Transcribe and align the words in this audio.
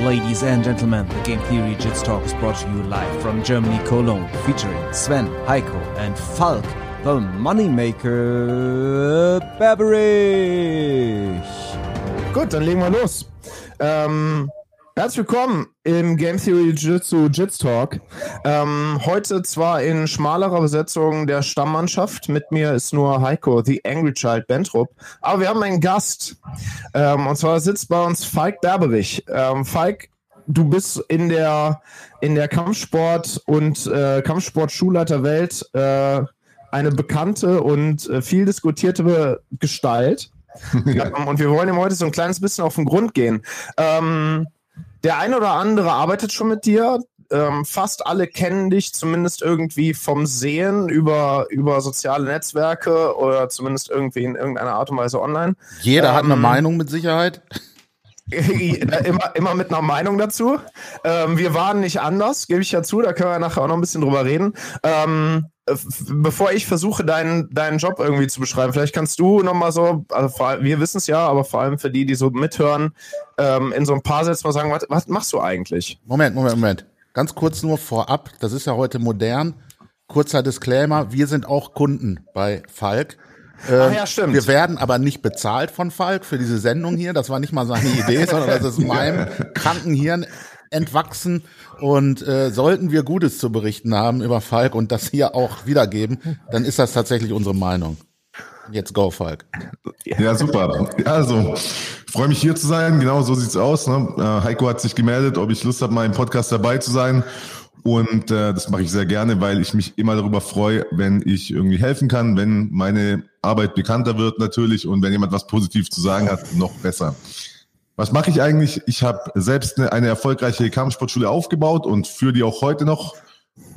Ladies 0.00 0.44
and 0.44 0.62
gentlemen, 0.62 1.08
the 1.08 1.20
Game 1.22 1.40
Theory 1.48 1.74
Jits 1.74 2.04
Talk 2.04 2.24
is 2.24 2.32
brought 2.34 2.54
to 2.58 2.68
you 2.68 2.84
live 2.84 3.20
from 3.20 3.42
Germany, 3.42 3.84
Cologne, 3.84 4.28
featuring 4.46 4.92
Sven, 4.92 5.26
Heiko, 5.44 5.74
and 5.98 6.16
Falk, 6.16 6.62
the 7.02 7.18
Moneymaker 7.18 8.48
Berberich. 9.58 11.42
Gut, 12.32 12.52
dann 12.52 12.62
legen 12.62 12.78
wir 12.80 12.90
los. 12.90 13.28
Ähm, 13.80 14.48
herzlich 14.94 15.26
willkommen 15.26 15.66
im 15.88 16.18
Game 16.18 16.36
Theory 16.36 16.72
Jiu-Jitsu 16.72 17.28
Jits 17.28 17.56
Talk. 17.56 17.98
Ähm, 18.44 19.00
heute 19.06 19.40
zwar 19.40 19.82
in 19.82 20.06
schmalerer 20.06 20.60
Besetzung 20.60 21.26
der 21.26 21.40
Stammmannschaft. 21.40 22.28
Mit 22.28 22.52
mir 22.52 22.74
ist 22.74 22.92
nur 22.92 23.22
Heiko, 23.22 23.62
The 23.64 23.82
Angry 23.86 24.12
Child 24.12 24.46
Bentrup. 24.46 24.90
Aber 25.22 25.40
wir 25.40 25.48
haben 25.48 25.62
einen 25.62 25.80
Gast. 25.80 26.36
Ähm, 26.92 27.26
und 27.26 27.36
zwar 27.36 27.58
sitzt 27.60 27.88
bei 27.88 28.04
uns 28.04 28.26
Falk 28.26 28.60
Berberich. 28.60 29.24
Ähm, 29.32 29.64
Falk, 29.64 30.10
du 30.46 30.64
bist 30.64 31.02
in 31.08 31.30
der, 31.30 31.80
in 32.20 32.34
der 32.34 32.48
Kampfsport- 32.48 33.40
und 33.46 33.86
äh, 33.86 34.20
Kampfsport-Schulleiterwelt 34.20 35.70
äh, 35.72 36.20
eine 36.70 36.90
bekannte 36.90 37.62
und 37.62 38.06
äh, 38.10 38.20
viel 38.20 38.44
diskutierte 38.44 39.40
Gestalt. 39.58 40.30
Ja. 40.84 41.14
Und 41.26 41.38
wir 41.38 41.50
wollen 41.50 41.68
ihm 41.68 41.76
heute 41.76 41.94
so 41.94 42.04
ein 42.04 42.10
kleines 42.10 42.40
bisschen 42.40 42.64
auf 42.64 42.74
den 42.74 42.84
Grund 42.84 43.14
gehen. 43.14 43.42
Ähm, 43.76 44.48
der 45.04 45.18
ein 45.18 45.34
oder 45.34 45.52
andere 45.52 45.92
arbeitet 45.92 46.32
schon 46.32 46.48
mit 46.48 46.64
dir. 46.64 47.00
Ähm, 47.30 47.66
fast 47.66 48.06
alle 48.06 48.26
kennen 48.26 48.70
dich 48.70 48.94
zumindest 48.94 49.42
irgendwie 49.42 49.92
vom 49.92 50.24
Sehen 50.24 50.88
über, 50.88 51.46
über 51.50 51.82
soziale 51.82 52.24
Netzwerke 52.24 53.16
oder 53.16 53.50
zumindest 53.50 53.90
irgendwie 53.90 54.24
in 54.24 54.34
irgendeiner 54.34 54.74
Art 54.74 54.90
und 54.90 54.96
Weise 54.96 55.20
online. 55.20 55.54
Jeder 55.82 56.10
ähm, 56.10 56.14
hat 56.14 56.24
eine 56.24 56.34
ähm, 56.34 56.40
Meinung 56.40 56.76
mit 56.78 56.88
Sicherheit. 56.88 57.42
Immer, 58.30 59.34
immer 59.34 59.54
mit 59.54 59.70
einer 59.70 59.82
Meinung 59.82 60.18
dazu. 60.18 60.58
Ähm, 61.04 61.38
wir 61.38 61.54
waren 61.54 61.80
nicht 61.80 62.00
anders, 62.00 62.46
gebe 62.46 62.60
ich 62.60 62.72
ja 62.72 62.82
zu, 62.82 63.00
da 63.00 63.12
können 63.12 63.30
wir 63.30 63.38
nachher 63.38 63.62
auch 63.62 63.68
noch 63.68 63.76
ein 63.76 63.80
bisschen 63.80 64.02
drüber 64.02 64.24
reden. 64.24 64.54
Ähm, 64.82 65.46
bevor 66.08 66.52
ich 66.52 66.66
versuche, 66.66 67.04
deinen, 67.04 67.48
deinen 67.50 67.78
Job 67.78 67.98
irgendwie 67.98 68.26
zu 68.26 68.40
beschreiben, 68.40 68.72
vielleicht 68.72 68.94
kannst 68.94 69.18
du 69.18 69.42
nochmal 69.42 69.72
so, 69.72 70.04
also 70.10 70.28
vor, 70.28 70.62
wir 70.62 70.80
wissen 70.80 70.98
es 70.98 71.06
ja, 71.06 71.26
aber 71.26 71.44
vor 71.44 71.60
allem 71.60 71.78
für 71.78 71.90
die, 71.90 72.06
die 72.06 72.14
so 72.14 72.30
mithören, 72.30 72.92
ähm, 73.38 73.72
in 73.72 73.86
so 73.86 73.94
ein 73.94 74.02
paar 74.02 74.24
Sätzen 74.24 74.46
mal 74.46 74.52
sagen, 74.52 74.70
was, 74.70 74.86
was 74.88 75.08
machst 75.08 75.32
du 75.32 75.40
eigentlich? 75.40 76.00
Moment, 76.04 76.34
Moment, 76.34 76.56
Moment. 76.56 76.86
Ganz 77.14 77.34
kurz 77.34 77.62
nur 77.62 77.78
vorab, 77.78 78.30
das 78.40 78.52
ist 78.52 78.66
ja 78.66 78.74
heute 78.74 78.98
modern. 78.98 79.54
Kurzer 80.06 80.42
Disclaimer, 80.42 81.12
wir 81.12 81.26
sind 81.26 81.46
auch 81.46 81.74
Kunden 81.74 82.20
bei 82.32 82.62
Falk. 82.72 83.18
Ach 83.66 83.92
ja, 83.92 84.06
stimmt. 84.06 84.34
Wir 84.34 84.46
werden 84.46 84.78
aber 84.78 84.98
nicht 84.98 85.22
bezahlt 85.22 85.70
von 85.70 85.90
Falk 85.90 86.24
für 86.24 86.38
diese 86.38 86.58
Sendung 86.58 86.96
hier. 86.96 87.12
Das 87.12 87.28
war 87.30 87.40
nicht 87.40 87.52
mal 87.52 87.66
seine 87.66 87.88
Idee, 87.88 88.24
sondern 88.30 88.62
das 88.62 88.64
ist 88.64 88.78
meinem 88.78 89.26
kranken 89.54 89.94
Hirn 89.94 90.26
entwachsen. 90.70 91.44
Und 91.80 92.26
äh, 92.26 92.50
sollten 92.50 92.90
wir 92.90 93.02
Gutes 93.02 93.38
zu 93.38 93.50
berichten 93.50 93.94
haben 93.94 94.22
über 94.22 94.40
Falk 94.40 94.74
und 94.74 94.92
das 94.92 95.08
hier 95.08 95.34
auch 95.34 95.66
wiedergeben, 95.66 96.18
dann 96.50 96.64
ist 96.64 96.78
das 96.78 96.92
tatsächlich 96.92 97.32
unsere 97.32 97.54
Meinung. 97.54 97.96
Jetzt 98.70 98.92
go, 98.92 99.10
Falk. 99.10 99.46
Ja, 100.04 100.34
super. 100.34 100.88
Also, 101.06 101.54
freue 102.10 102.28
mich 102.28 102.40
hier 102.40 102.54
zu 102.54 102.66
sein. 102.66 103.00
Genau 103.00 103.22
so 103.22 103.34
sieht's 103.34 103.56
aus. 103.56 103.86
Ne? 103.86 104.08
Äh, 104.18 104.44
Heiko 104.44 104.68
hat 104.68 104.80
sich 104.80 104.94
gemeldet, 104.94 105.38
ob 105.38 105.50
ich 105.50 105.64
Lust 105.64 105.80
habe, 105.80 105.94
mal 105.94 106.04
im 106.04 106.12
Podcast 106.12 106.52
dabei 106.52 106.78
zu 106.78 106.90
sein. 106.90 107.24
Und 107.82 108.30
äh, 108.30 108.52
das 108.52 108.68
mache 108.68 108.82
ich 108.82 108.90
sehr 108.90 109.06
gerne, 109.06 109.40
weil 109.40 109.60
ich 109.60 109.74
mich 109.74 109.96
immer 109.96 110.16
darüber 110.16 110.40
freue, 110.40 110.86
wenn 110.90 111.22
ich 111.24 111.50
irgendwie 111.50 111.78
helfen 111.78 112.08
kann, 112.08 112.36
wenn 112.36 112.70
meine 112.70 113.22
Arbeit 113.42 113.74
bekannter 113.74 114.18
wird 114.18 114.38
natürlich 114.38 114.86
und 114.86 115.02
wenn 115.02 115.12
jemand 115.12 115.32
was 115.32 115.46
positiv 115.46 115.90
zu 115.90 116.00
sagen 116.00 116.28
hat, 116.28 116.54
noch 116.54 116.72
besser. 116.72 117.14
Was 117.96 118.12
mache 118.12 118.30
ich 118.30 118.40
eigentlich? 118.42 118.82
Ich 118.86 119.02
habe 119.02 119.32
selbst 119.34 119.78
eine, 119.78 119.92
eine 119.92 120.06
erfolgreiche 120.06 120.70
Kampfsportschule 120.70 121.28
aufgebaut 121.28 121.86
und 121.86 122.06
führe 122.06 122.32
die 122.32 122.42
auch 122.42 122.62
heute 122.62 122.84
noch. 122.84 123.16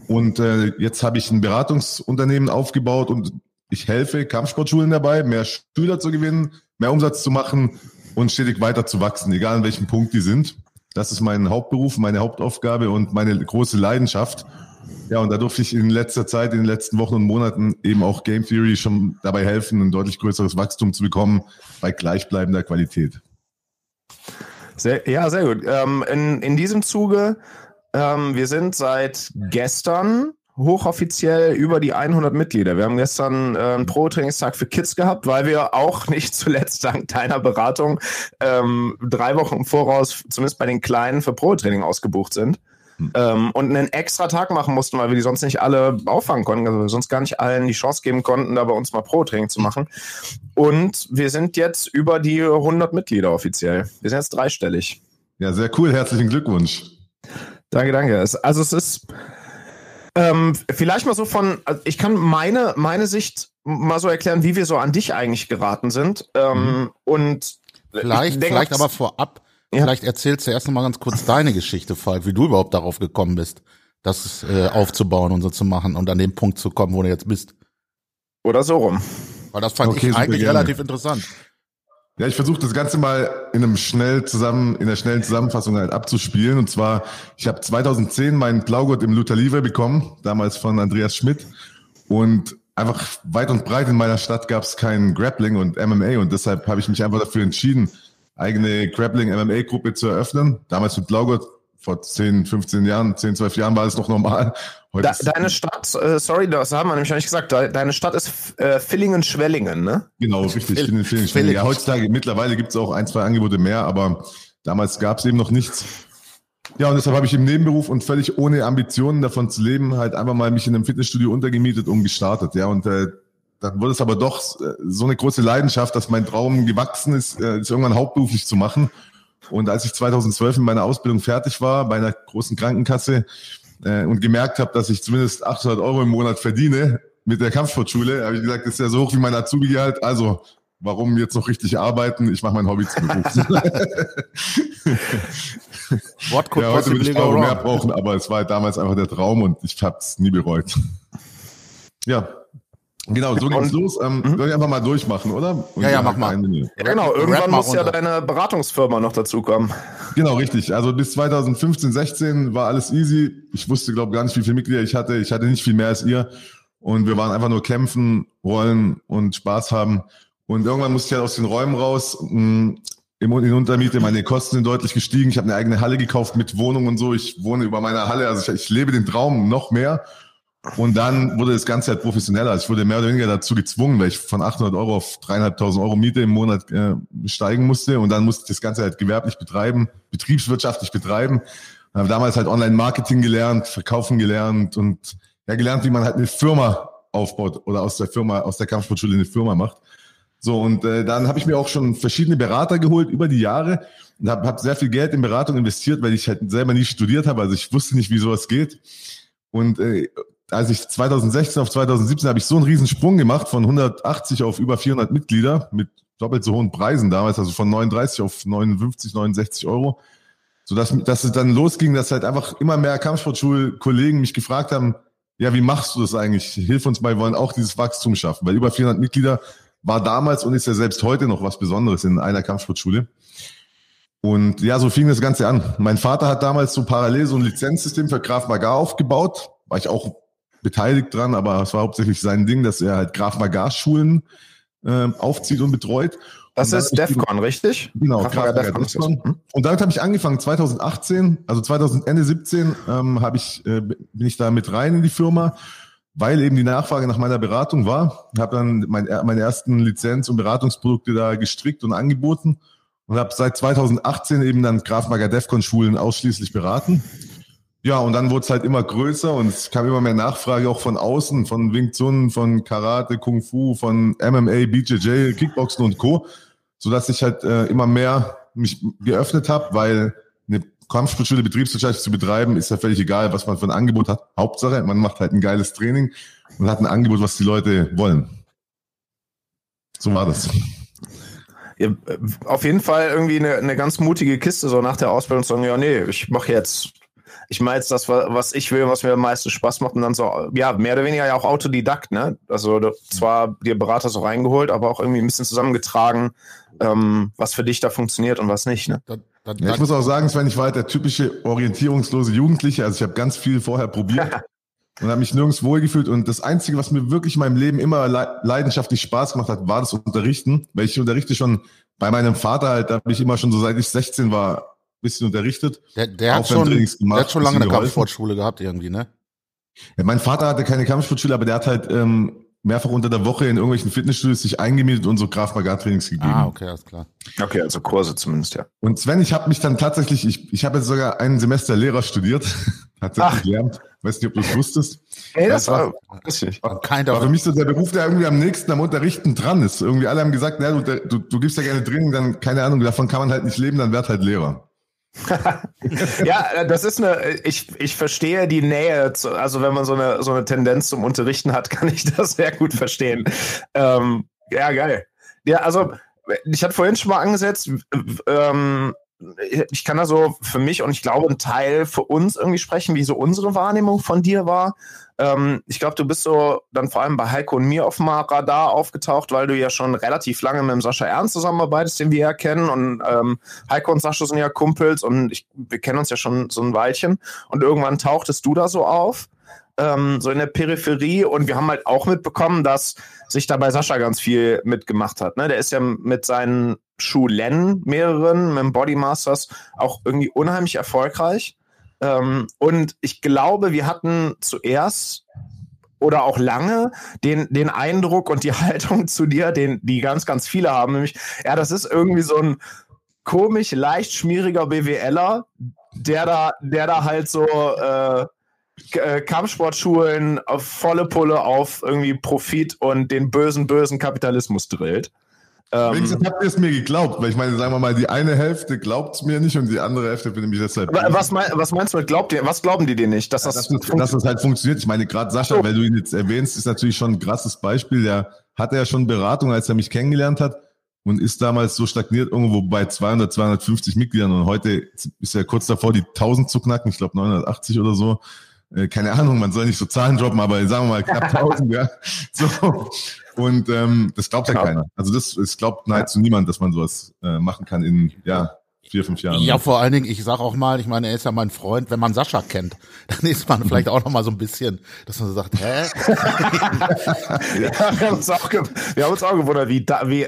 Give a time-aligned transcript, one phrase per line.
[0.08, 3.34] Und äh, jetzt habe ich ein Beratungsunternehmen aufgebaut und
[3.70, 7.80] ich helfe Kampfsportschulen dabei, mehr Schüler zu gewinnen, mehr Umsatz zu machen
[8.14, 10.56] und stetig weiter zu wachsen, egal an welchem Punkt die sind.
[10.94, 14.46] Das ist mein Hauptberuf, meine Hauptaufgabe und meine große Leidenschaft.
[15.10, 18.04] Ja, und da durfte ich in letzter Zeit, in den letzten Wochen und Monaten eben
[18.04, 21.44] auch Game Theory schon dabei helfen, ein deutlich größeres Wachstum zu bekommen
[21.80, 23.22] bei gleichbleibender Qualität.
[24.76, 25.64] Sehr, ja, sehr gut.
[25.66, 27.38] Ähm, in, in diesem Zuge,
[27.94, 30.32] ähm, wir sind seit gestern
[30.64, 32.78] hochoffiziell über die 100 Mitglieder.
[32.78, 37.08] Wir haben gestern äh, einen Pro-Trainingstag für Kids gehabt, weil wir auch nicht zuletzt dank
[37.08, 38.00] deiner Beratung
[38.40, 42.60] ähm, drei Wochen im Voraus, zumindest bei den Kleinen, für Pro-Training ausgebucht sind.
[42.98, 43.12] Hm.
[43.14, 46.68] Ähm, und einen extra Tag machen mussten, weil wir die sonst nicht alle auffangen konnten,
[46.68, 49.50] also wir sonst gar nicht allen die Chance geben konnten, da bei uns mal Pro-Training
[49.50, 49.88] zu machen.
[50.56, 53.90] Und wir sind jetzt über die 100 Mitglieder offiziell.
[54.02, 55.02] Wir sind jetzt dreistellig.
[55.40, 55.92] Ja, sehr cool.
[55.92, 56.84] Herzlichen Glückwunsch.
[57.72, 58.20] Danke, danke.
[58.20, 59.08] Also es ist
[60.16, 64.56] ähm, vielleicht mal so von, also ich kann meine, meine Sicht mal so erklären, wie
[64.56, 66.30] wir so an dich eigentlich geraten sind.
[66.36, 66.92] Ähm, mhm.
[67.04, 67.56] Und
[67.92, 69.42] vielleicht, denk, vielleicht aber vorab,
[69.74, 69.82] ja.
[69.82, 73.00] vielleicht erzählst du erst noch mal ganz kurz deine Geschichte, Falk, wie du überhaupt darauf
[73.00, 73.62] gekommen bist,
[74.04, 77.10] das äh, aufzubauen und so zu machen und an den Punkt zu kommen, wo du
[77.10, 77.54] jetzt bist.
[78.44, 79.02] Oder so rum.
[79.52, 80.60] Weil das fand okay, ich eigentlich gerne.
[80.60, 81.24] relativ interessant.
[82.20, 85.92] Ja, ich versuche das Ganze mal in einem schnell zusammen, in der schnellen Zusammenfassung halt
[85.92, 86.58] abzuspielen.
[86.58, 87.04] Und zwar,
[87.38, 91.48] ich habe 2010 meinen Blaugurt im Luther Livre bekommen, damals von Andreas Schmidt.
[92.08, 96.32] Und einfach weit und breit in meiner Stadt gab es kein Grappling und MMA und
[96.32, 97.90] deshalb habe ich mich einfach dafür entschieden,
[98.36, 100.60] eigene Grappling-MMA-Gruppe zu eröffnen.
[100.68, 101.46] Damals mit Blaugurt
[101.82, 104.54] vor 10, 15 Jahren, 10, 12 Jahren war es noch normal.
[104.94, 108.60] Da, deine Stadt, äh, sorry, das haben wir nämlich noch nicht gesagt, deine Stadt ist
[108.60, 110.06] äh, Villingen-Schwellingen, ne?
[110.20, 111.56] Genau, richtig, Villingen-Schwellingen.
[111.56, 114.26] Ja, heutzutage, mittlerweile gibt es auch ein, zwei Angebote mehr, aber
[114.64, 115.86] damals gab es eben noch nichts.
[116.78, 120.14] Ja, und deshalb habe ich im Nebenberuf und völlig ohne Ambitionen davon zu leben, halt
[120.14, 122.54] einfach mal mich in einem Fitnessstudio untergemietet und gestartet.
[122.56, 123.08] Ja, und äh,
[123.60, 127.40] dann wurde es aber doch äh, so eine große Leidenschaft, dass mein Traum gewachsen ist,
[127.40, 128.92] äh, es irgendwann hauptberuflich zu machen.
[129.50, 133.26] Und als ich 2012 in meiner Ausbildung fertig war, bei einer großen Krankenkasse,
[133.84, 138.26] äh, und gemerkt habe, dass ich zumindest 800 Euro im Monat verdiene mit der Kampfsportschule,
[138.26, 140.42] habe ich gesagt, das ist ja so hoch wie mein Azubi-Gehalt, also
[140.80, 142.34] warum jetzt noch richtig arbeiten?
[142.34, 143.26] Ich mache mein Hobby zum Beruf.
[146.32, 149.08] What could ja, heute würde ich Euro mehr brauchen, aber es war damals einfach der
[149.08, 150.74] Traum und ich habe es nie bereut.
[152.06, 152.30] Ja,
[153.08, 154.00] Genau, so geht's los.
[154.02, 154.38] Ähm, mhm.
[154.38, 155.64] Soll ich einfach mal durchmachen, oder?
[155.76, 156.34] Und ja, ja, mach mal.
[156.34, 159.72] Ja, genau, irgendwann muss ja deine Beratungsfirma noch dazukommen.
[160.16, 160.74] Genau, richtig.
[160.74, 163.32] Also bis 2015, 16 war alles easy.
[163.54, 165.18] Ich wusste, glaube gar nicht, wie viele Mitglieder ich hatte.
[165.18, 166.30] Ich hatte nicht viel mehr als ihr.
[166.80, 170.04] Und wir waren einfach nur kämpfen, rollen und Spaß haben.
[170.46, 172.18] Und irgendwann musste ich halt aus den Räumen raus.
[172.20, 172.80] Hm,
[173.20, 175.30] in Untermiete, meine Kosten sind deutlich gestiegen.
[175.30, 177.14] Ich habe eine eigene Halle gekauft mit Wohnung und so.
[177.14, 180.04] Ich wohne über meiner Halle, also ich, ich lebe den Traum noch mehr.
[180.78, 182.56] Und dann wurde das Ganze halt professioneller.
[182.56, 185.96] Ich wurde mehr oder weniger dazu gezwungen, weil ich von 800 Euro auf 3.500 Euro
[185.96, 188.00] Miete im Monat äh, steigen musste.
[188.00, 191.42] Und dann musste ich das Ganze halt gewerblich betreiben, betriebswirtschaftlich betreiben.
[191.94, 195.18] Und habe damals halt Online-Marketing gelernt, Verkaufen gelernt und
[195.48, 199.16] ja gelernt, wie man halt eine Firma aufbaut oder aus der Firma, aus der Kampfsportschule
[199.16, 199.78] eine Firma macht.
[200.40, 203.86] So, und äh, dann habe ich mir auch schon verschiedene Berater geholt über die Jahre
[204.20, 207.28] und habe hab sehr viel Geld in Beratung investiert, weil ich halt selber nie studiert
[207.28, 207.42] habe.
[207.42, 208.80] Also ich wusste nicht, wie sowas geht.
[209.52, 210.10] Und äh,
[210.52, 214.60] als ich 2016 auf 2017 habe ich so einen riesen Sprung gemacht von 180 auf
[214.60, 219.68] über 400 Mitglieder mit doppelt so hohen Preisen damals, also von 39 auf 59, 69
[219.68, 220.00] Euro,
[220.64, 224.96] so dass, es dann losging, dass halt einfach immer mehr Kampfsportschulkollegen mich gefragt haben,
[225.38, 226.54] ja, wie machst du das eigentlich?
[226.54, 229.42] Hilf uns mal, wir wollen auch dieses Wachstum schaffen, weil über 400 Mitglieder
[229.82, 233.08] war damals und ist ja selbst heute noch was Besonderes in einer Kampfsportschule.
[234.22, 235.64] Und ja, so fing das Ganze an.
[235.80, 239.50] Mein Vater hat damals so parallel so ein Lizenzsystem für Graf Magar aufgebaut.
[239.66, 240.21] War ich auch
[240.62, 244.24] beteiligt dran, aber es war hauptsächlich sein Ding, dass er halt Graf Magar Schulen
[244.86, 246.18] äh, aufzieht und betreut.
[246.54, 247.92] Das ist DEFCON, richtig?
[247.96, 248.84] Genau, Graf Magar Defcon.
[248.84, 249.22] Defcon.
[249.24, 249.36] Hm?
[249.54, 254.28] Und damit habe ich angefangen, 2018, also 2000, Ende 17, ähm, habe ich, äh, bin
[254.28, 255.56] ich da mit rein in die Firma
[256.14, 258.30] weil eben die Nachfrage nach meiner Beratung war.
[258.38, 262.60] Habe dann mein, meine ersten Lizenz- und Beratungsprodukte da gestrickt und angeboten
[263.08, 267.04] und habe seit 2018 eben dann Graf Maga Defcon Schulen ausschließlich beraten.
[267.84, 270.80] Ja, und dann wurde es halt immer größer und es kam immer mehr Nachfrage auch
[270.80, 276.28] von außen, von Wing Chun, von Karate, Kung Fu, von MMA, BJJ, Kickboxen und Co.,
[276.78, 280.14] sodass ich halt äh, immer mehr mich geöffnet habe, weil
[280.48, 284.22] eine Kampfsportschule betriebswirtschaftlich zu betreiben, ist ja völlig egal, was man für ein Angebot hat.
[284.38, 286.12] Hauptsache, man macht halt ein geiles Training
[286.60, 288.30] und hat ein Angebot, was die Leute wollen.
[289.98, 290.50] So war das.
[291.78, 291.90] Ja,
[292.46, 295.64] auf jeden Fall irgendwie eine, eine ganz mutige Kiste, so nach der Ausbildung zu sagen,
[295.64, 296.94] ja, nee, ich mache jetzt,
[297.52, 300.14] ich mache jetzt das, was ich will, was mir am meisten Spaß macht und dann
[300.14, 302.38] so, ja, mehr oder weniger ja auch Autodidakt, ne?
[302.48, 306.32] Also zwar dir Berater so reingeholt, aber auch irgendwie ein bisschen zusammengetragen,
[306.80, 309.02] ähm, was für dich da funktioniert und was nicht, ne?
[309.44, 312.86] Dann, ja, ich muss auch sagen, Sven, ich war halt der typische orientierungslose Jugendliche.
[312.86, 314.32] Also ich habe ganz viel vorher probiert
[315.02, 316.08] und habe mich nirgends wohlgefühlt.
[316.08, 319.82] Und das Einzige, was mir wirklich in meinem Leben immer leidenschaftlich Spaß gemacht hat, war
[319.82, 320.68] das Unterrichten.
[320.74, 321.62] Weil ich unterrichte schon
[321.98, 324.71] bei meinem Vater halt, da habe ich immer schon so seit ich 16 war,
[325.02, 325.82] bisschen unterrichtet.
[325.96, 329.08] Der, der, hat, schon, gemacht, der hat schon lange eine Kampfsportschule gehabt irgendwie, ne?
[329.98, 333.48] Ja, mein Vater hatte keine Kampfsportschule, aber der hat halt ähm, mehrfach unter der Woche
[333.48, 336.32] in irgendwelchen Fitnessstudios sich eingemietet und so Graf Trainings gegeben.
[336.32, 337.08] Ah, okay, alles klar.
[337.42, 338.66] Okay, also Kurse zumindest, ja.
[338.80, 342.02] Und Sven, ich habe mich dann tatsächlich, ich, ich habe jetzt sogar ein Semester Lehrer
[342.02, 342.46] studiert,
[343.00, 343.80] tatsächlich gelernt.
[344.04, 345.00] Weiß nicht, ob du es wusstest.
[345.36, 348.72] Ey, das, das war, war, war für mich so der Beruf, der irgendwie am nächsten
[348.72, 349.82] am Unterrichten dran ist.
[349.82, 352.80] Irgendwie alle haben gesagt, na, du, du, du gibst ja gerne Training, dann keine Ahnung,
[352.80, 354.71] davon kann man halt nicht leben, dann werd halt Lehrer.
[356.24, 360.24] ja, das ist eine, ich, ich verstehe die Nähe, zu, also wenn man so eine,
[360.24, 363.26] so eine Tendenz zum Unterrichten hat, kann ich das sehr gut verstehen.
[363.74, 365.06] Ähm, ja, geil.
[365.44, 365.94] Ja, also
[366.46, 367.70] ich hatte vorhin schon mal angesetzt,
[368.28, 368.94] ähm,
[369.70, 372.96] ich kann da so für mich und ich glaube ein Teil für uns irgendwie sprechen,
[372.96, 374.76] wie so unsere Wahrnehmung von dir war.
[375.18, 378.10] Ähm, ich glaube, du bist so dann vor allem bei Heiko und mir auf dem
[378.10, 382.20] Radar aufgetaucht, weil du ja schon relativ lange mit dem Sascha Ernst zusammenarbeitest, den wir
[382.20, 382.70] ja kennen.
[382.70, 386.50] Und ähm, Heiko und Sascha sind ja Kumpels und ich, wir kennen uns ja schon
[386.50, 387.20] so ein Weilchen.
[387.50, 389.28] Und irgendwann tauchtest du da so auf
[389.78, 392.96] ähm, so in der Peripherie und wir haben halt auch mitbekommen, dass
[393.28, 395.38] sich da bei Sascha ganz viel mitgemacht hat.
[395.38, 395.48] Ne?
[395.48, 401.58] Der ist ja mit seinen Schulen, mehreren, mit dem Bodymasters auch irgendwie unheimlich erfolgreich.
[402.02, 405.26] Ähm, und ich glaube, wir hatten zuerst
[406.00, 406.92] oder auch lange
[407.24, 411.16] den, den Eindruck und die Haltung zu dir, den die ganz, ganz viele haben, nämlich,
[411.46, 412.58] ja, das ist irgendwie so ein
[413.24, 415.46] komisch, leicht schmieriger BWLer,
[415.94, 418.26] der da, der da halt so äh,
[418.94, 425.12] äh, Kampfsportschulen auf volle Pulle auf irgendwie Profit und den bösen, bösen Kapitalismus drillt.
[425.74, 428.36] Ähm, Wenigstens habt ihr es mir geglaubt, weil ich meine, sagen wir mal, die eine
[428.36, 430.90] Hälfte glaubt es mir nicht und die andere Hälfte bin ich deshalb.
[430.92, 433.32] Was, mein, was meinst du mit glaubt ihr, was glauben die dir nicht?
[433.32, 434.80] Dass, ja, das, dass, dass das halt funktioniert.
[434.80, 435.64] Ich meine, gerade Sascha, oh.
[435.64, 438.04] weil du ihn jetzt erwähnst, ist natürlich schon ein krasses Beispiel.
[438.04, 440.58] Der hatte ja schon Beratung, als er mich kennengelernt hat
[441.04, 445.68] und ist damals so stagniert irgendwo bei 200, 250 Mitgliedern und heute ist er kurz
[445.68, 448.20] davor, die 1000 zu knacken, ich glaube 980 oder so.
[448.76, 451.74] Äh, keine Ahnung, man soll nicht so Zahlen droppen, aber sagen wir mal knapp 1000,
[451.74, 451.90] ja.
[452.34, 452.90] So.
[453.36, 454.86] Und ähm, das glaubt ja keiner.
[454.96, 458.58] Also das, es glaubt nahezu niemand, dass man sowas äh, machen kann in, ja,
[458.92, 459.42] vier, fünf Jahren.
[459.42, 461.90] Ja, vor allen Dingen, ich sag auch mal, ich meine, er ist ja mein Freund,
[461.90, 462.76] wenn man Sascha kennt,
[463.08, 465.86] dann ist man vielleicht auch noch mal so ein bisschen, dass man so sagt, hä?
[467.62, 470.28] ja, wir, haben uns auch wir haben uns auch gewundert, wie, da, wie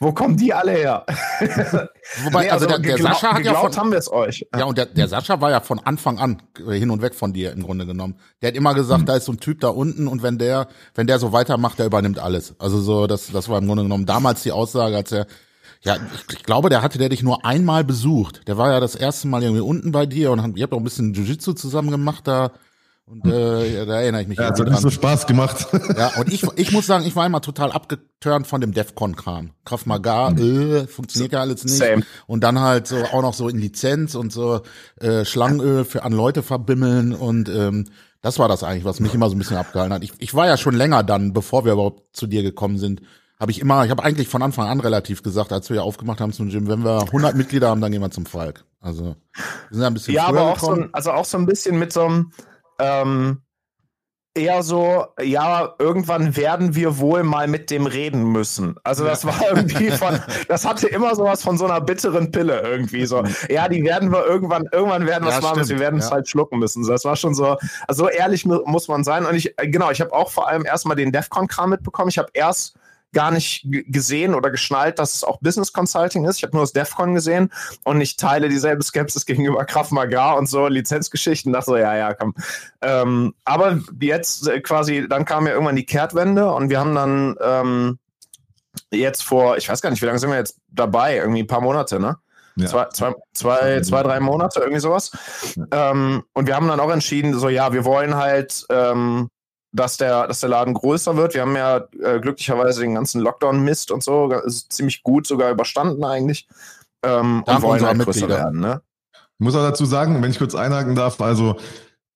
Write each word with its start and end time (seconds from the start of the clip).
wo 0.00 0.12
kommen 0.12 0.36
die 0.36 0.52
alle 0.52 0.72
her? 0.72 1.06
Wobei, 2.24 2.44
nee, 2.44 2.50
also, 2.50 2.66
also, 2.66 2.82
der, 2.82 2.96
der 2.96 2.98
Sascha 2.98 3.32
hat 3.32 3.44
ja 3.44 3.54
von, 3.54 3.74
haben 3.74 3.90
wir 3.90 3.98
es 3.98 4.12
euch. 4.12 4.46
Ja, 4.54 4.64
und 4.64 4.76
der, 4.76 4.86
der 4.86 5.08
Sascha 5.08 5.40
war 5.40 5.50
ja 5.50 5.60
von 5.60 5.78
Anfang 5.78 6.18
an 6.18 6.42
hin 6.68 6.90
und 6.90 7.00
weg 7.00 7.14
von 7.14 7.32
dir 7.32 7.52
im 7.52 7.62
Grunde 7.62 7.86
genommen. 7.86 8.16
Der 8.42 8.48
hat 8.48 8.56
immer 8.56 8.74
gesagt, 8.74 9.02
mhm. 9.02 9.06
da 9.06 9.16
ist 9.16 9.24
so 9.24 9.32
ein 9.32 9.40
Typ 9.40 9.60
da 9.60 9.68
unten 9.68 10.08
und 10.08 10.22
wenn 10.22 10.36
der, 10.36 10.68
wenn 10.94 11.06
der 11.06 11.18
so 11.18 11.32
weitermacht, 11.32 11.78
der 11.78 11.86
übernimmt 11.86 12.18
alles. 12.18 12.54
Also 12.58 12.80
so, 12.80 13.06
das, 13.06 13.32
das 13.32 13.48
war 13.48 13.58
im 13.58 13.66
Grunde 13.66 13.84
genommen 13.84 14.04
damals 14.04 14.42
die 14.42 14.52
Aussage, 14.52 14.94
als 14.94 15.10
er 15.10 15.26
ja, 15.84 15.96
ich, 15.96 16.36
ich, 16.38 16.42
glaube, 16.42 16.70
der 16.70 16.82
hatte 16.82 16.98
der 16.98 17.08
dich 17.08 17.22
nur 17.22 17.44
einmal 17.44 17.84
besucht. 17.84 18.46
Der 18.48 18.56
war 18.56 18.70
ja 18.70 18.80
das 18.80 18.94
erste 18.94 19.28
Mal 19.28 19.42
irgendwie 19.42 19.62
unten 19.62 19.92
bei 19.92 20.06
dir 20.06 20.30
und 20.30 20.56
ihr 20.56 20.62
habt 20.62 20.72
auch 20.72 20.78
ein 20.78 20.84
bisschen 20.84 21.14
Jiu-Jitsu 21.14 21.52
zusammen 21.52 21.90
gemacht 21.90 22.26
da. 22.26 22.52
Und 23.06 23.26
äh, 23.26 23.84
da 23.84 24.00
erinnere 24.00 24.22
ich 24.22 24.28
mich. 24.28 24.38
Ja, 24.38 24.46
hat 24.46 24.58
nicht 24.58 24.80
so 24.80 24.88
Spaß 24.88 25.26
gemacht. 25.26 25.66
Ja, 25.96 26.12
und 26.18 26.32
ich, 26.32 26.42
ich 26.56 26.72
muss 26.72 26.86
sagen, 26.86 27.04
ich 27.04 27.14
war 27.14 27.26
immer 27.26 27.42
total 27.42 27.70
abgeturnt 27.70 28.46
von 28.46 28.62
dem 28.62 28.72
Defcon-Kram. 28.72 29.50
Kraft 29.64 29.86
Maga, 29.86 30.30
äh, 30.30 30.86
funktioniert 30.86 31.32
ja 31.32 31.40
alles 31.40 31.64
nicht. 31.64 31.76
Same. 31.76 32.02
Und 32.26 32.42
dann 32.42 32.58
halt 32.60 32.86
so 32.86 32.96
auch 32.96 33.20
noch 33.20 33.34
so 33.34 33.48
in 33.48 33.58
Lizenz 33.58 34.14
und 34.14 34.32
so 34.32 34.62
äh, 35.00 35.26
Schlangenöl 35.26 35.84
für 35.84 36.02
an 36.02 36.14
Leute 36.14 36.42
verbimmeln 36.42 37.12
und 37.12 37.50
ähm, 37.50 37.84
das 38.22 38.38
war 38.38 38.48
das 38.48 38.62
eigentlich, 38.62 38.86
was 38.86 39.00
mich 39.00 39.12
immer 39.12 39.28
so 39.28 39.36
ein 39.36 39.38
bisschen 39.38 39.58
abgehalten 39.58 39.92
hat. 39.92 40.02
Ich, 40.02 40.12
ich 40.16 40.32
war 40.32 40.46
ja 40.46 40.56
schon 40.56 40.74
länger 40.74 41.02
dann, 41.02 41.34
bevor 41.34 41.66
wir 41.66 41.74
überhaupt 41.74 42.16
zu 42.16 42.26
dir 42.26 42.42
gekommen 42.42 42.78
sind, 42.78 43.02
habe 43.40 43.50
ich 43.50 43.60
immer, 43.60 43.84
ich 43.84 43.90
habe 43.90 44.02
eigentlich 44.02 44.28
von 44.28 44.42
Anfang 44.42 44.68
an 44.68 44.80
relativ 44.80 45.22
gesagt, 45.22 45.52
als 45.52 45.68
wir 45.68 45.76
ja 45.76 45.82
aufgemacht 45.82 46.20
haben 46.20 46.32
zum 46.32 46.48
Gym, 46.50 46.68
wenn 46.68 46.84
wir 46.84 47.02
100 47.02 47.34
Mitglieder 47.34 47.68
haben, 47.68 47.80
dann 47.80 47.92
gehen 47.92 48.00
wir 48.00 48.10
zum 48.10 48.26
Falk. 48.26 48.64
Also 48.80 49.16
wir 49.70 49.76
sind 49.76 49.82
ein 49.82 49.94
bisschen 49.94 50.14
Ja, 50.14 50.26
aber 50.26 50.42
auch 50.42 50.54
gekommen. 50.54 50.76
so, 50.76 50.82
ein, 50.84 50.94
also 50.94 51.12
auch 51.12 51.24
so 51.24 51.38
ein 51.38 51.46
bisschen 51.46 51.78
mit 51.78 51.92
so 51.92 52.02
einem 52.02 52.32
ähm, 52.78 53.42
eher 54.36 54.62
so, 54.62 55.06
ja, 55.22 55.74
irgendwann 55.78 56.36
werden 56.36 56.74
wir 56.74 56.98
wohl 56.98 57.22
mal 57.22 57.46
mit 57.46 57.70
dem 57.70 57.86
reden 57.86 58.32
müssen. 58.32 58.74
Also 58.82 59.04
das 59.04 59.24
war 59.24 59.40
irgendwie 59.48 59.90
von, 59.92 60.18
das 60.48 60.64
hatte 60.64 60.88
immer 60.88 61.14
sowas 61.14 61.42
von 61.42 61.56
so 61.56 61.64
einer 61.64 61.80
bitteren 61.80 62.32
Pille 62.32 62.60
irgendwie 62.60 63.06
so. 63.06 63.22
Ja, 63.48 63.68
die 63.68 63.84
werden 63.84 64.10
wir 64.10 64.26
irgendwann, 64.26 64.68
irgendwann 64.72 65.06
werden 65.06 65.24
wir 65.24 65.30
es 65.30 65.36
ja, 65.36 65.40
machen 65.40 65.58
müssen, 65.58 65.70
wir 65.70 65.78
werden 65.78 66.00
es 66.00 66.10
halt 66.10 66.28
schlucken 66.28 66.58
müssen. 66.58 66.86
Das 66.86 67.04
war 67.04 67.16
schon 67.16 67.34
so, 67.34 67.56
also 67.86 68.04
so 68.04 68.08
ehrlich 68.08 68.44
muss 68.44 68.88
man 68.88 69.04
sein. 69.04 69.24
Und 69.24 69.36
ich, 69.36 69.54
genau, 69.56 69.90
ich 69.90 70.00
habe 70.00 70.12
auch 70.12 70.30
vor 70.30 70.48
allem 70.48 70.64
erstmal 70.64 70.96
den 70.96 71.12
DEFCON-Kram 71.12 71.70
mitbekommen. 71.70 72.08
Ich 72.08 72.18
habe 72.18 72.28
erst 72.32 72.74
gar 73.14 73.30
nicht 73.30 73.66
gesehen 73.86 74.34
oder 74.34 74.50
geschnallt, 74.50 74.98
dass 74.98 75.14
es 75.14 75.24
auch 75.24 75.38
Business 75.40 75.72
Consulting 75.72 76.26
ist. 76.26 76.36
Ich 76.36 76.42
habe 76.42 76.54
nur 76.54 76.62
das 76.62 76.72
DEFCON 76.72 77.14
gesehen 77.14 77.50
und 77.84 78.00
ich 78.00 78.16
teile 78.16 78.48
dieselbe 78.48 78.82
Skepsis 78.82 79.24
gegenüber 79.24 79.64
Kraft 79.64 79.92
Maga 79.92 80.32
und 80.32 80.48
so 80.48 80.66
Lizenzgeschichten. 80.66 81.52
Dachte 81.52 81.66
so, 81.66 81.76
ja, 81.76 81.96
ja, 81.96 82.12
komm. 82.14 82.34
Ähm, 82.82 83.34
aber 83.44 83.80
jetzt 84.00 84.48
äh, 84.48 84.60
quasi, 84.60 85.06
dann 85.08 85.24
kam 85.24 85.46
ja 85.46 85.52
irgendwann 85.52 85.76
die 85.76 85.86
Kehrtwende 85.86 86.52
und 86.52 86.68
wir 86.68 86.78
haben 86.78 86.94
dann 86.94 87.36
ähm, 87.40 87.98
jetzt 88.90 89.22
vor, 89.22 89.56
ich 89.56 89.68
weiß 89.68 89.80
gar 89.80 89.90
nicht, 89.90 90.02
wie 90.02 90.06
lange 90.06 90.18
sind 90.18 90.30
wir 90.30 90.38
jetzt 90.38 90.58
dabei? 90.68 91.16
Irgendwie 91.16 91.42
ein 91.42 91.46
paar 91.46 91.60
Monate, 91.60 92.00
ne? 92.00 92.18
Ja. 92.56 92.66
Zwei, 92.66 92.84
zwei, 92.90 93.14
zwei, 93.32 93.80
zwei, 93.80 94.02
drei 94.02 94.20
Monate, 94.20 94.60
irgendwie 94.60 94.80
sowas. 94.80 95.10
Ja. 95.56 95.90
Ähm, 95.90 96.22
und 96.34 96.46
wir 96.46 96.54
haben 96.54 96.68
dann 96.68 96.78
auch 96.80 96.90
entschieden, 96.90 97.34
so 97.34 97.48
ja, 97.48 97.72
wir 97.72 97.84
wollen 97.84 98.14
halt 98.14 98.64
ähm, 98.70 99.28
dass 99.74 99.96
der, 99.96 100.28
dass 100.28 100.40
der 100.40 100.48
Laden 100.48 100.72
größer 100.72 101.16
wird. 101.16 101.34
Wir 101.34 101.42
haben 101.42 101.56
ja 101.56 101.78
äh, 102.00 102.20
glücklicherweise 102.20 102.80
den 102.80 102.94
ganzen 102.94 103.20
Lockdown-Mist 103.20 103.90
und 103.90 104.02
so, 104.02 104.32
ziemlich 104.68 105.02
gut 105.02 105.26
sogar 105.26 105.50
überstanden 105.50 106.04
eigentlich. 106.04 106.48
Ähm, 107.02 107.42
und 107.44 107.62
wollen 107.62 107.84
halt 107.84 107.98
größer 107.98 108.28
werden, 108.28 108.60
ne? 108.60 108.80
Ich 109.12 109.44
muss 109.44 109.56
auch 109.56 109.68
dazu 109.68 109.84
sagen, 109.84 110.22
wenn 110.22 110.30
ich 110.30 110.38
kurz 110.38 110.54
einhaken 110.54 110.94
darf, 110.94 111.20
also 111.20 111.56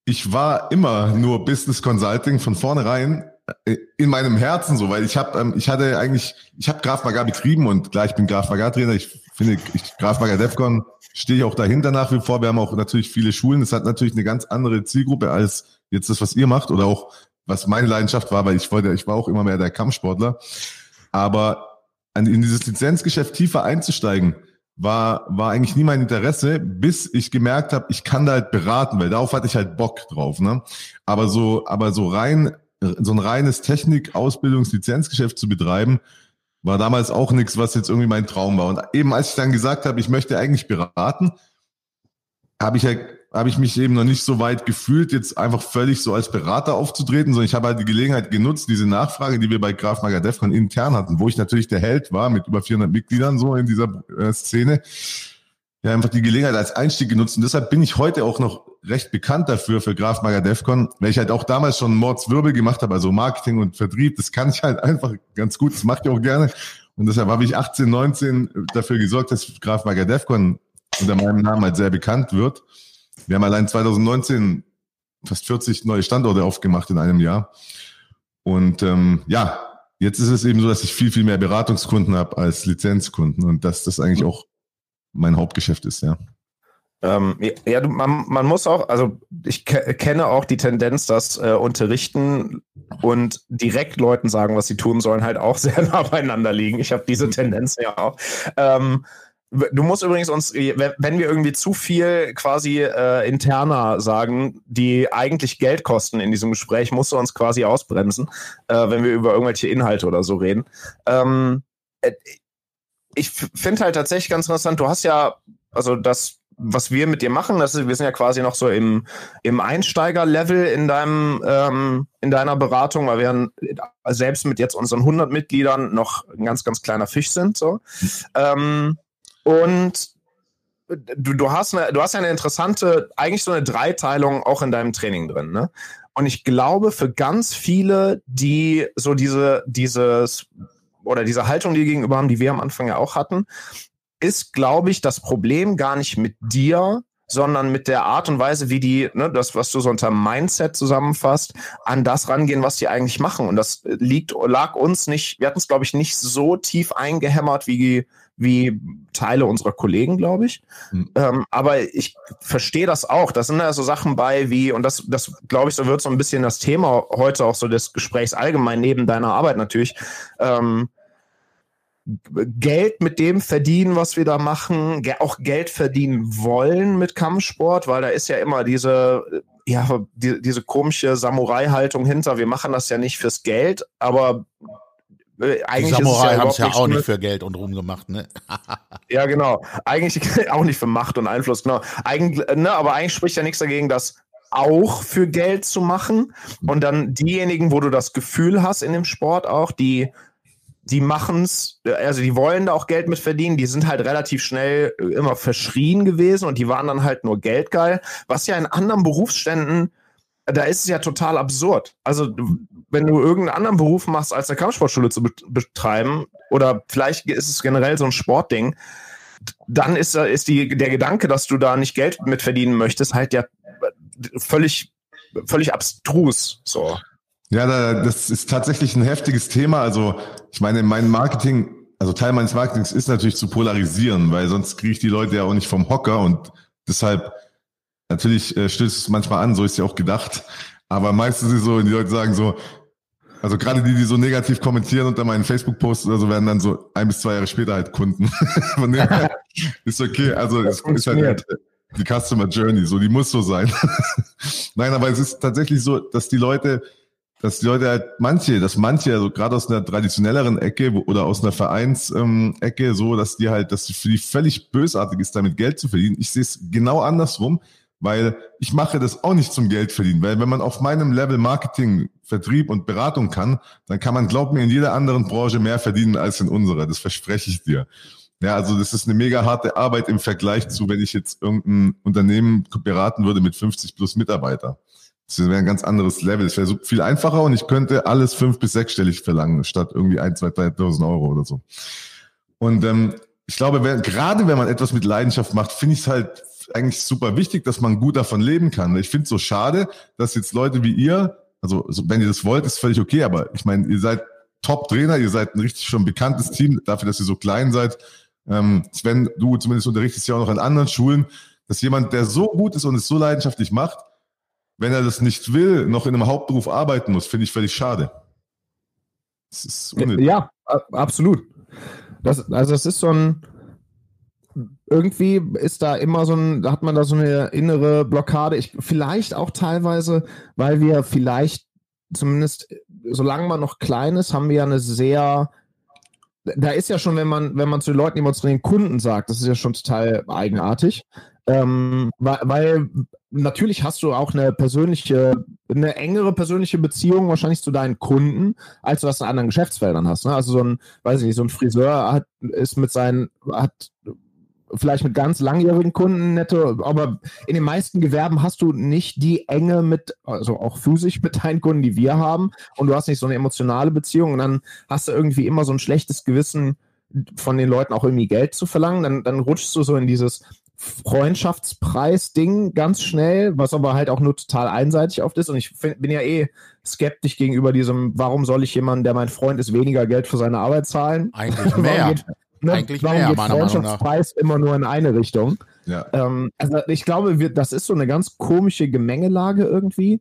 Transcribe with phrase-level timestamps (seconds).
[0.04, 3.28] ich war immer nur Business Consulting von vornherein
[3.64, 7.04] äh, in meinem Herzen so, weil ich habe, ähm, ich hatte eigentlich, ich habe Graf
[7.04, 8.92] Maga betrieben und klar, ich bin Graf Maga Trainer.
[8.92, 12.40] Ich finde, ich, Graf Maga Defcon stehe ich auch dahinter nach wie vor.
[12.40, 13.60] Wir haben auch natürlich viele Schulen.
[13.60, 17.12] Das hat natürlich eine ganz andere Zielgruppe als jetzt das, was ihr macht oder auch
[17.48, 20.38] was meine Leidenschaft war, weil ich wollte, ich war auch immer mehr der Kampfsportler.
[21.10, 21.80] Aber
[22.14, 24.36] in dieses Lizenzgeschäft tiefer einzusteigen,
[24.78, 29.00] war, war eigentlich nie mein Interesse, bis ich gemerkt habe, ich kann da halt beraten,
[29.00, 30.38] weil darauf hatte ich halt Bock drauf.
[30.38, 30.62] Ne?
[31.04, 36.00] Aber so, aber so rein, so ein reines Technik-Ausbildungs-Lizenzgeschäft zu betreiben,
[36.62, 38.66] war damals auch nichts, was jetzt irgendwie mein Traum war.
[38.66, 41.32] Und eben als ich dann gesagt habe, ich möchte eigentlich beraten,
[42.62, 45.60] habe ich ja halt habe ich mich eben noch nicht so weit gefühlt, jetzt einfach
[45.60, 49.50] völlig so als Berater aufzutreten, sondern ich habe halt die Gelegenheit genutzt, diese Nachfrage, die
[49.50, 52.62] wir bei Graf Maga Defcon intern hatten, wo ich natürlich der Held war mit über
[52.62, 54.82] 400 Mitgliedern so in dieser äh, Szene,
[55.82, 59.10] ja einfach die Gelegenheit als Einstieg genutzt und deshalb bin ich heute auch noch recht
[59.10, 62.94] bekannt dafür für Graf Maga Defcon, weil ich halt auch damals schon Mordswirbel gemacht habe,
[62.94, 66.22] also Marketing und Vertrieb, das kann ich halt einfach ganz gut, das mache ich auch
[66.22, 66.50] gerne
[66.96, 70.58] und deshalb habe ich 18, 19 dafür gesorgt, dass Graf Maga Defcon
[71.00, 72.62] unter meinem Namen halt sehr bekannt wird.
[73.28, 74.64] Wir haben allein 2019
[75.24, 77.52] fast 40 neue Standorte aufgemacht in einem Jahr.
[78.42, 79.60] Und ähm, ja,
[79.98, 83.64] jetzt ist es eben so, dass ich viel, viel mehr Beratungskunden habe als Lizenzkunden und
[83.64, 84.46] dass das eigentlich auch
[85.12, 86.16] mein Hauptgeschäft ist, ja.
[87.00, 91.52] Ähm, ja, man, man, muss auch, also ich ke kenne auch die Tendenz, dass äh,
[91.52, 92.62] Unterrichten
[93.02, 96.80] und direkt Leuten sagen, was sie tun sollen, halt auch sehr nah beieinander liegen.
[96.80, 98.16] Ich habe diese Tendenz ja auch.
[98.56, 99.04] Ähm,
[99.50, 105.58] Du musst übrigens uns, wenn wir irgendwie zu viel quasi äh, interner sagen, die eigentlich
[105.58, 108.28] Geld kosten in diesem Gespräch, musst du uns quasi ausbremsen,
[108.68, 110.66] äh, wenn wir über irgendwelche Inhalte oder so reden.
[111.06, 111.62] Ähm,
[112.02, 112.12] äh,
[113.14, 115.36] ich finde halt tatsächlich ganz interessant, du hast ja,
[115.70, 118.68] also das, was wir mit dir machen, das ist, wir sind ja quasi noch so
[118.68, 119.06] im,
[119.42, 123.48] im Einsteiger-Level in deinem, ähm, in deiner Beratung, weil wir
[124.08, 127.80] selbst mit jetzt unseren 100 Mitgliedern noch ein ganz, ganz kleiner Fisch sind, so.
[128.00, 128.10] Mhm.
[128.34, 128.98] Ähm,
[129.48, 130.10] und
[130.88, 134.92] du, du, hast eine, du hast eine interessante, eigentlich so eine Dreiteilung auch in deinem
[134.92, 135.70] Training drin, ne?
[136.12, 140.46] Und ich glaube, für ganz viele, die so diese, dieses
[141.02, 143.46] oder diese Haltung, die gegenüber haben, die wir am Anfang ja auch hatten,
[144.20, 148.68] ist, glaube ich, das Problem gar nicht mit dir, sondern mit der Art und Weise,
[148.68, 152.88] wie die, ne, das, was du so unter Mindset zusammenfasst, an das rangehen, was die
[152.88, 153.48] eigentlich machen.
[153.48, 157.66] Und das liegt, lag uns nicht, wir hatten es, glaube ich, nicht so tief eingehämmert
[157.66, 158.06] wie,
[158.38, 158.80] wie
[159.12, 160.62] Teile unserer Kollegen, glaube ich.
[160.92, 161.10] Mhm.
[161.16, 163.32] Ähm, aber ich verstehe das auch.
[163.32, 166.08] Das sind ja so Sachen bei wie, und das, das glaube ich, so wird so
[166.08, 169.96] ein bisschen das Thema heute auch so des Gesprächs allgemein neben deiner Arbeit natürlich.
[170.38, 170.88] Ähm,
[172.58, 178.00] Geld mit dem verdienen, was wir da machen, auch Geld verdienen wollen mit Kampfsport, weil
[178.00, 182.38] da ist ja immer diese, ja, die, diese komische Samurai-Haltung hinter.
[182.38, 184.46] Wir machen das ja nicht fürs Geld, aber
[185.40, 188.08] äh, eigentlich die Samurai ja haben es ja auch nicht für Geld und Ruhm gemacht,
[188.08, 188.28] ne?
[189.10, 189.64] ja, genau.
[189.84, 191.80] Eigentlich auch nicht für Macht und Einfluss, genau.
[192.04, 194.16] Eigentlich, ne, aber eigentlich spricht ja nichts dagegen, das
[194.50, 196.34] auch für Geld zu machen.
[196.66, 200.12] Und dann diejenigen, wo du das Gefühl hast in dem Sport auch, die
[200.90, 204.94] die machen's, also die wollen da auch Geld mit verdienen, die sind halt relativ schnell
[204.98, 209.02] äh, immer verschrien gewesen und die waren dann halt nur geldgeil, was ja in anderen
[209.02, 209.92] Berufsständen,
[210.46, 211.94] da ist es ja total absurd.
[212.04, 212.34] Also
[212.90, 217.62] wenn du irgendeinen anderen Beruf machst, als eine Kampfsportschule zu betreiben, oder vielleicht ist es
[217.62, 218.74] generell so ein Sportding,
[219.66, 223.32] dann ist, ist die, der Gedanke, dass du da nicht Geld mit verdienen möchtest, halt
[223.32, 223.44] ja
[224.36, 224.92] völlig,
[225.46, 226.60] völlig abstrus.
[226.64, 226.98] So.
[227.50, 227.66] Ja,
[228.02, 229.80] das ist tatsächlich ein heftiges Thema.
[229.80, 230.20] Also
[230.52, 234.92] ich meine, mein Marketing, also Teil meines Marketings ist natürlich zu polarisieren, weil sonst kriege
[234.92, 236.52] ich die Leute ja auch nicht vom Hocker und
[236.86, 237.32] deshalb
[238.08, 240.44] natürlich äh, stößt es manchmal an, so ist ja auch gedacht.
[240.88, 242.56] Aber meistens ist es so, wenn die Leute sagen so,
[243.42, 246.90] also gerade die, die so negativ kommentieren unter meinen Facebook-Posts oder so, werden dann so
[246.94, 248.26] ein bis zwei Jahre später halt Kunden.
[248.74, 249.06] Von dem
[249.84, 250.32] ist okay.
[250.32, 251.44] Also es ist halt
[251.96, 253.72] die Customer Journey, so die muss so sein.
[254.74, 256.82] Nein, aber es ist tatsächlich so, dass die Leute
[257.40, 261.42] dass die Leute halt manche, dass manche, also gerade aus einer traditionelleren Ecke oder aus
[261.42, 265.56] einer Vereinsecke, ähm, so, dass die halt, dass die für die völlig bösartig ist, damit
[265.56, 266.16] Geld zu verdienen.
[266.18, 267.60] Ich sehe es genau andersrum,
[268.00, 271.38] weil ich mache das auch nicht zum Geld verdienen, weil wenn man auf meinem Level
[271.38, 275.78] Marketing, Vertrieb und Beratung kann, dann kann man, glaub mir, in jeder anderen Branche mehr
[275.78, 276.86] verdienen als in unserer.
[276.86, 277.86] Das verspreche ich dir.
[278.40, 281.96] Ja, also das ist eine mega harte Arbeit im Vergleich zu, wenn ich jetzt irgendein
[282.04, 284.78] Unternehmen beraten würde mit 50 plus Mitarbeiter.
[285.26, 286.46] Das wäre ein ganz anderes Level.
[286.46, 290.20] Es wäre so viel einfacher und ich könnte alles fünf- bis sechsstellig verlangen, statt irgendwie
[290.20, 291.60] ein, zwei, dreitausend Euro oder so.
[292.58, 293.14] Und ähm,
[293.46, 297.02] ich glaube, wenn, gerade wenn man etwas mit Leidenschaft macht, finde ich es halt eigentlich
[297.02, 298.96] super wichtig, dass man gut davon leben kann.
[298.96, 302.66] Ich finde es so schade, dass jetzt Leute wie ihr, also wenn ihr das wollt,
[302.66, 304.22] ist völlig okay, aber ich meine, ihr seid
[304.62, 307.98] Top-Trainer, ihr seid ein richtig schon bekanntes Team, dafür, dass ihr so klein seid.
[308.48, 311.26] Ähm, Sven, du zumindest unterrichtest ja auch noch an anderen Schulen,
[311.66, 313.98] dass jemand, der so gut ist und es so leidenschaftlich macht,
[314.78, 318.10] wenn er das nicht will, noch in einem Hauptberuf arbeiten muss, finde ich völlig schade.
[319.50, 320.26] Das ist unnötig.
[320.26, 320.50] Ja,
[320.92, 321.42] absolut.
[322.22, 323.42] Das, also es ist so ein,
[324.90, 328.56] irgendwie ist da immer so ein, da hat man da so eine innere Blockade.
[328.56, 330.24] Ich, vielleicht auch teilweise,
[330.56, 331.66] weil wir vielleicht
[332.12, 332.74] zumindest,
[333.10, 335.50] solange man noch klein ist, haben wir ja eine sehr,
[336.44, 338.62] da ist ja schon, wenn man, wenn man zu den Leuten, die man zu den
[338.62, 341.04] Kunden sagt, das ist ja schon total eigenartig.
[341.46, 342.90] Ähm, weil, weil
[343.30, 349.00] natürlich hast du auch eine persönliche, eine engere persönliche Beziehung wahrscheinlich zu deinen Kunden, als
[349.00, 350.26] du das in anderen Geschäftsfeldern hast.
[350.26, 350.34] Ne?
[350.34, 353.90] Also so ein, weiß ich nicht, so ein Friseur hat, ist mit seinen, hat
[354.74, 359.48] vielleicht mit ganz langjährigen Kunden netto, aber in den meisten Gewerben hast du nicht die
[359.48, 363.18] Enge mit, also auch physisch mit deinen Kunden, die wir haben, und du hast nicht
[363.18, 366.76] so eine emotionale Beziehung und dann hast du irgendwie immer so ein schlechtes Gewissen
[367.36, 370.42] von den Leuten auch irgendwie Geld zu verlangen, dann, dann rutschst du so in dieses,
[370.78, 375.50] Freundschaftspreis-Ding ganz schnell, was aber halt auch nur total einseitig oft ist.
[375.50, 376.48] Und ich find, bin ja eh
[376.86, 380.58] skeptisch gegenüber diesem, warum soll ich jemanden, der mein Freund ist, weniger Geld für seine
[380.58, 381.30] Arbeit zahlen?
[381.32, 382.14] Eigentlich mehr.
[382.14, 382.24] geht,
[382.62, 385.58] ne, Eigentlich warum mehr, geht Freundschaftspreis immer nur in eine Richtung?
[385.86, 386.06] Ja.
[386.12, 390.20] Ähm, also ich glaube, wir, das ist so eine ganz komische Gemengelage irgendwie.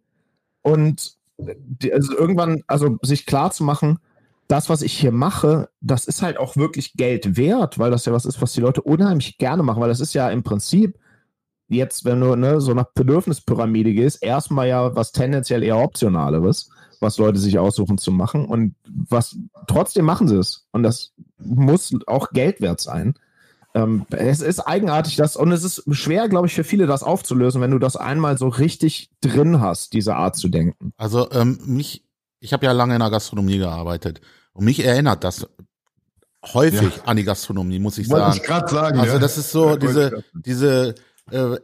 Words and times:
Und 0.62 1.18
die, 1.38 1.94
also 1.94 2.18
irgendwann, 2.18 2.64
also 2.68 2.98
sich 3.02 3.26
klar 3.26 3.52
zu 3.52 3.64
machen, 3.64 4.00
das, 4.48 4.70
was 4.70 4.82
ich 4.82 4.94
hier 4.94 5.12
mache, 5.12 5.70
das 5.82 6.08
ist 6.08 6.22
halt 6.22 6.38
auch 6.38 6.56
wirklich 6.56 6.94
Geld 6.94 7.38
wert, 7.38 7.80
weil 7.80 7.92
das 7.92 8.06
ja 8.06 8.14
was 8.14 8.26
ist, 8.26 8.42
was 8.42 8.54
die 8.54 8.62
Leute 8.62 8.82
unheimlich 8.82 9.38
gerne 9.38 9.62
machen, 9.62 9.82
weil 9.82 9.90
das 9.90 10.00
ist 10.00 10.14
ja 10.14 10.30
im 10.30 10.44
Prinzip 10.44 10.98
jetzt, 11.70 12.06
wenn 12.06 12.22
du 12.22 12.36
ne, 12.36 12.62
so 12.62 12.74
nach 12.74 12.88
Bedürfnispyramide 12.94 13.94
gehst, 13.94 14.24
erstmal 14.24 14.68
ja 14.68 14.96
was 14.96 15.12
tendenziell 15.12 15.64
eher 15.64 15.78
optionaleres, 15.78 16.70
was 17.00 17.18
Leute 17.18 17.40
sich 17.40 17.60
aussuchen 17.60 17.98
zu 17.98 18.12
machen 18.12 18.46
und 18.46 18.76
was 18.86 19.38
trotzdem 19.68 20.06
machen 20.06 20.28
sie 20.28 20.38
es 20.38 20.68
und 20.72 20.84
das 20.84 21.14
muss 21.38 21.94
auch 22.08 22.32
Geld 22.32 22.62
wert 22.62 22.82
sein. 22.82 23.16
Ähm, 23.74 24.06
es 24.10 24.42
ist 24.42 24.62
eigenartig, 24.62 25.18
das 25.18 25.36
und 25.36 25.52
es 25.52 25.64
ist 25.64 25.84
schwer, 25.92 26.30
glaube 26.30 26.48
ich, 26.48 26.56
für 26.56 26.64
viele 26.64 26.88
das 26.88 27.04
aufzulösen, 27.04 27.62
wenn 27.62 27.72
du 27.72 27.80
das 27.80 27.96
einmal 27.96 28.38
so 28.38 28.48
richtig 28.48 29.12
drin 29.22 29.60
hast, 29.60 29.94
diese 29.94 30.16
Art 30.16 30.36
zu 30.36 30.48
denken. 30.48 30.94
Also 30.98 31.30
ähm, 31.32 31.60
mich 31.66 32.04
ich 32.40 32.54
habe 32.54 32.66
ja 32.66 32.72
lange 32.72 32.94
in 32.94 33.00
der 33.00 33.10
Gastronomie 33.10 33.58
gearbeitet 33.58 34.22
und 34.54 34.66
mich 34.66 34.84
erinnert 34.84 35.24
das 35.24 35.48
häufig 36.54 36.96
ja. 36.96 37.04
an 37.06 37.18
die 37.18 37.24
Gastronomie, 37.24 37.80
muss 37.80 37.98
ich 37.98 38.08
sagen. 38.08 38.24
Wollte 38.24 38.38
ich 38.38 38.44
gerade 38.44 38.70
sagen. 38.70 39.00
Also 39.00 39.20
das 39.20 39.38
ist 39.38 39.52
so 39.52 39.76
diese 39.76 40.24
diese 40.34 40.96
äh, 41.32 41.58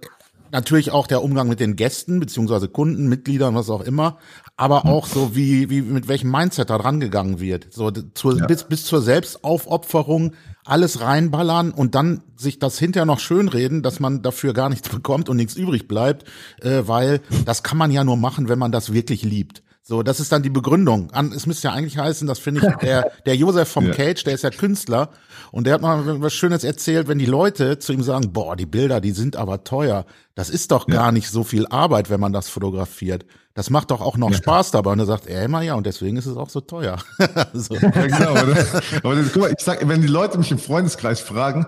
natürlich 0.52 0.92
auch 0.92 1.08
der 1.08 1.24
Umgang 1.24 1.50
mit 1.50 1.60
den 1.60 1.76
Gästen 1.76 2.20
beziehungsweise 2.20 2.70
Kunden, 2.70 3.10
Mitgliedern, 3.10 3.56
was 3.56 3.70
auch 3.70 3.82
immer, 3.82 4.18
aber 4.56 4.84
hm. 4.84 4.90
auch 4.90 5.08
so 5.08 5.36
wie 5.36 5.70
wie 5.70 5.82
mit 5.82 6.08
welchem 6.08 6.32
Mindset 6.32 6.70
da 6.70 6.78
dran 6.78 7.00
gegangen 7.00 7.40
wird, 7.40 7.68
so 7.74 7.92
zur, 7.92 8.38
ja. 8.38 8.46
bis 8.46 8.64
bis 8.64 8.86
zur 8.86 9.02
Selbstaufopferung 9.02 10.34
alles 10.66 11.02
reinballern 11.02 11.72
und 11.72 11.96
dann 11.96 12.22
sich 12.38 12.60
das 12.60 12.80
hinterher 12.80 13.06
noch 13.06 13.20
schönreden, 13.20 13.84
dass 13.84 14.00
man 14.00 14.22
dafür 14.22 14.54
gar 14.54 14.70
nichts 14.70 14.90
bekommt 14.96 15.28
und 15.28 15.38
nichts 15.38 15.56
übrig 15.56 15.88
bleibt, 15.88 16.26
äh, 16.62 16.84
weil 16.86 17.22
das 17.46 17.64
kann 17.64 17.78
man 17.78 17.92
ja 17.92 18.04
nur 18.04 18.18
machen, 18.18 18.48
wenn 18.48 18.60
man 18.60 18.72
das 18.72 18.94
wirklich 18.94 19.24
liebt. 19.24 19.64
So, 19.86 20.02
das 20.02 20.22
ist 20.22 20.32
dann 20.32 20.44
die 20.44 20.50
Begründung. 20.50 21.12
An, 21.12 21.34
es 21.34 21.46
müsste 21.46 21.68
ja 21.68 21.74
eigentlich 21.74 21.98
heißen, 21.98 22.26
das 22.26 22.40
finde 22.40 22.62
ich, 22.66 22.76
der, 22.82 23.12
der 23.26 23.36
Josef 23.36 23.68
vom 23.68 23.88
Ja. 23.88 23.94
Cage, 23.94 24.24
der 24.24 24.34
ist 24.34 24.44
ja 24.44 24.50
Künstler 24.50 25.10
und 25.52 25.68
der 25.68 25.74
hat 25.74 25.82
mal 25.82 26.22
was 26.22 26.34
Schönes 26.34 26.64
erzählt, 26.64 27.10
wenn 27.10 27.20
die 27.20 27.26
Leute 27.26 27.80
zu 27.80 27.92
ihm 27.92 28.02
sagen, 28.02 28.32
boah, 28.32 28.56
die 28.56 28.66
Bilder, 28.66 29.02
die 29.02 29.12
sind 29.12 29.36
aber 29.36 29.66
teuer. 29.66 30.06
Das 30.36 30.50
ist 30.50 30.72
doch 30.72 30.88
gar 30.88 31.12
nicht 31.12 31.30
so 31.30 31.44
viel 31.44 31.68
Arbeit, 31.68 32.10
wenn 32.10 32.22
man 32.22 32.32
das 32.32 32.48
fotografiert. 32.48 33.26
Das 33.56 33.70
macht 33.70 33.92
doch 33.92 34.00
auch 34.02 34.18
noch 34.18 34.34
Spaß 34.34 34.72
dabei. 34.72 34.94
Und 34.94 35.00
er 35.00 35.06
sagt, 35.06 35.28
er 35.28 35.44
immer 35.44 35.62
ja, 35.62 35.76
und 35.76 35.86
deswegen 35.86 36.16
ist 36.18 36.26
es 36.26 36.38
auch 36.38 36.50
so 36.50 36.62
teuer. 36.62 36.98
so. 37.54 37.76
Ja, 37.76 37.90
genau. 37.90 38.36
Aber, 38.36 38.56
das, 38.56 38.74
aber 39.04 39.16
das, 39.16 39.34
guck 39.34 39.42
mal, 39.44 39.54
ich 39.56 39.64
sag, 39.64 39.88
wenn 39.88 40.02
die 40.02 40.08
Leute 40.08 40.38
mich 40.38 40.50
im 40.50 40.58
Freundeskreis 40.60 41.20
fragen, 41.20 41.68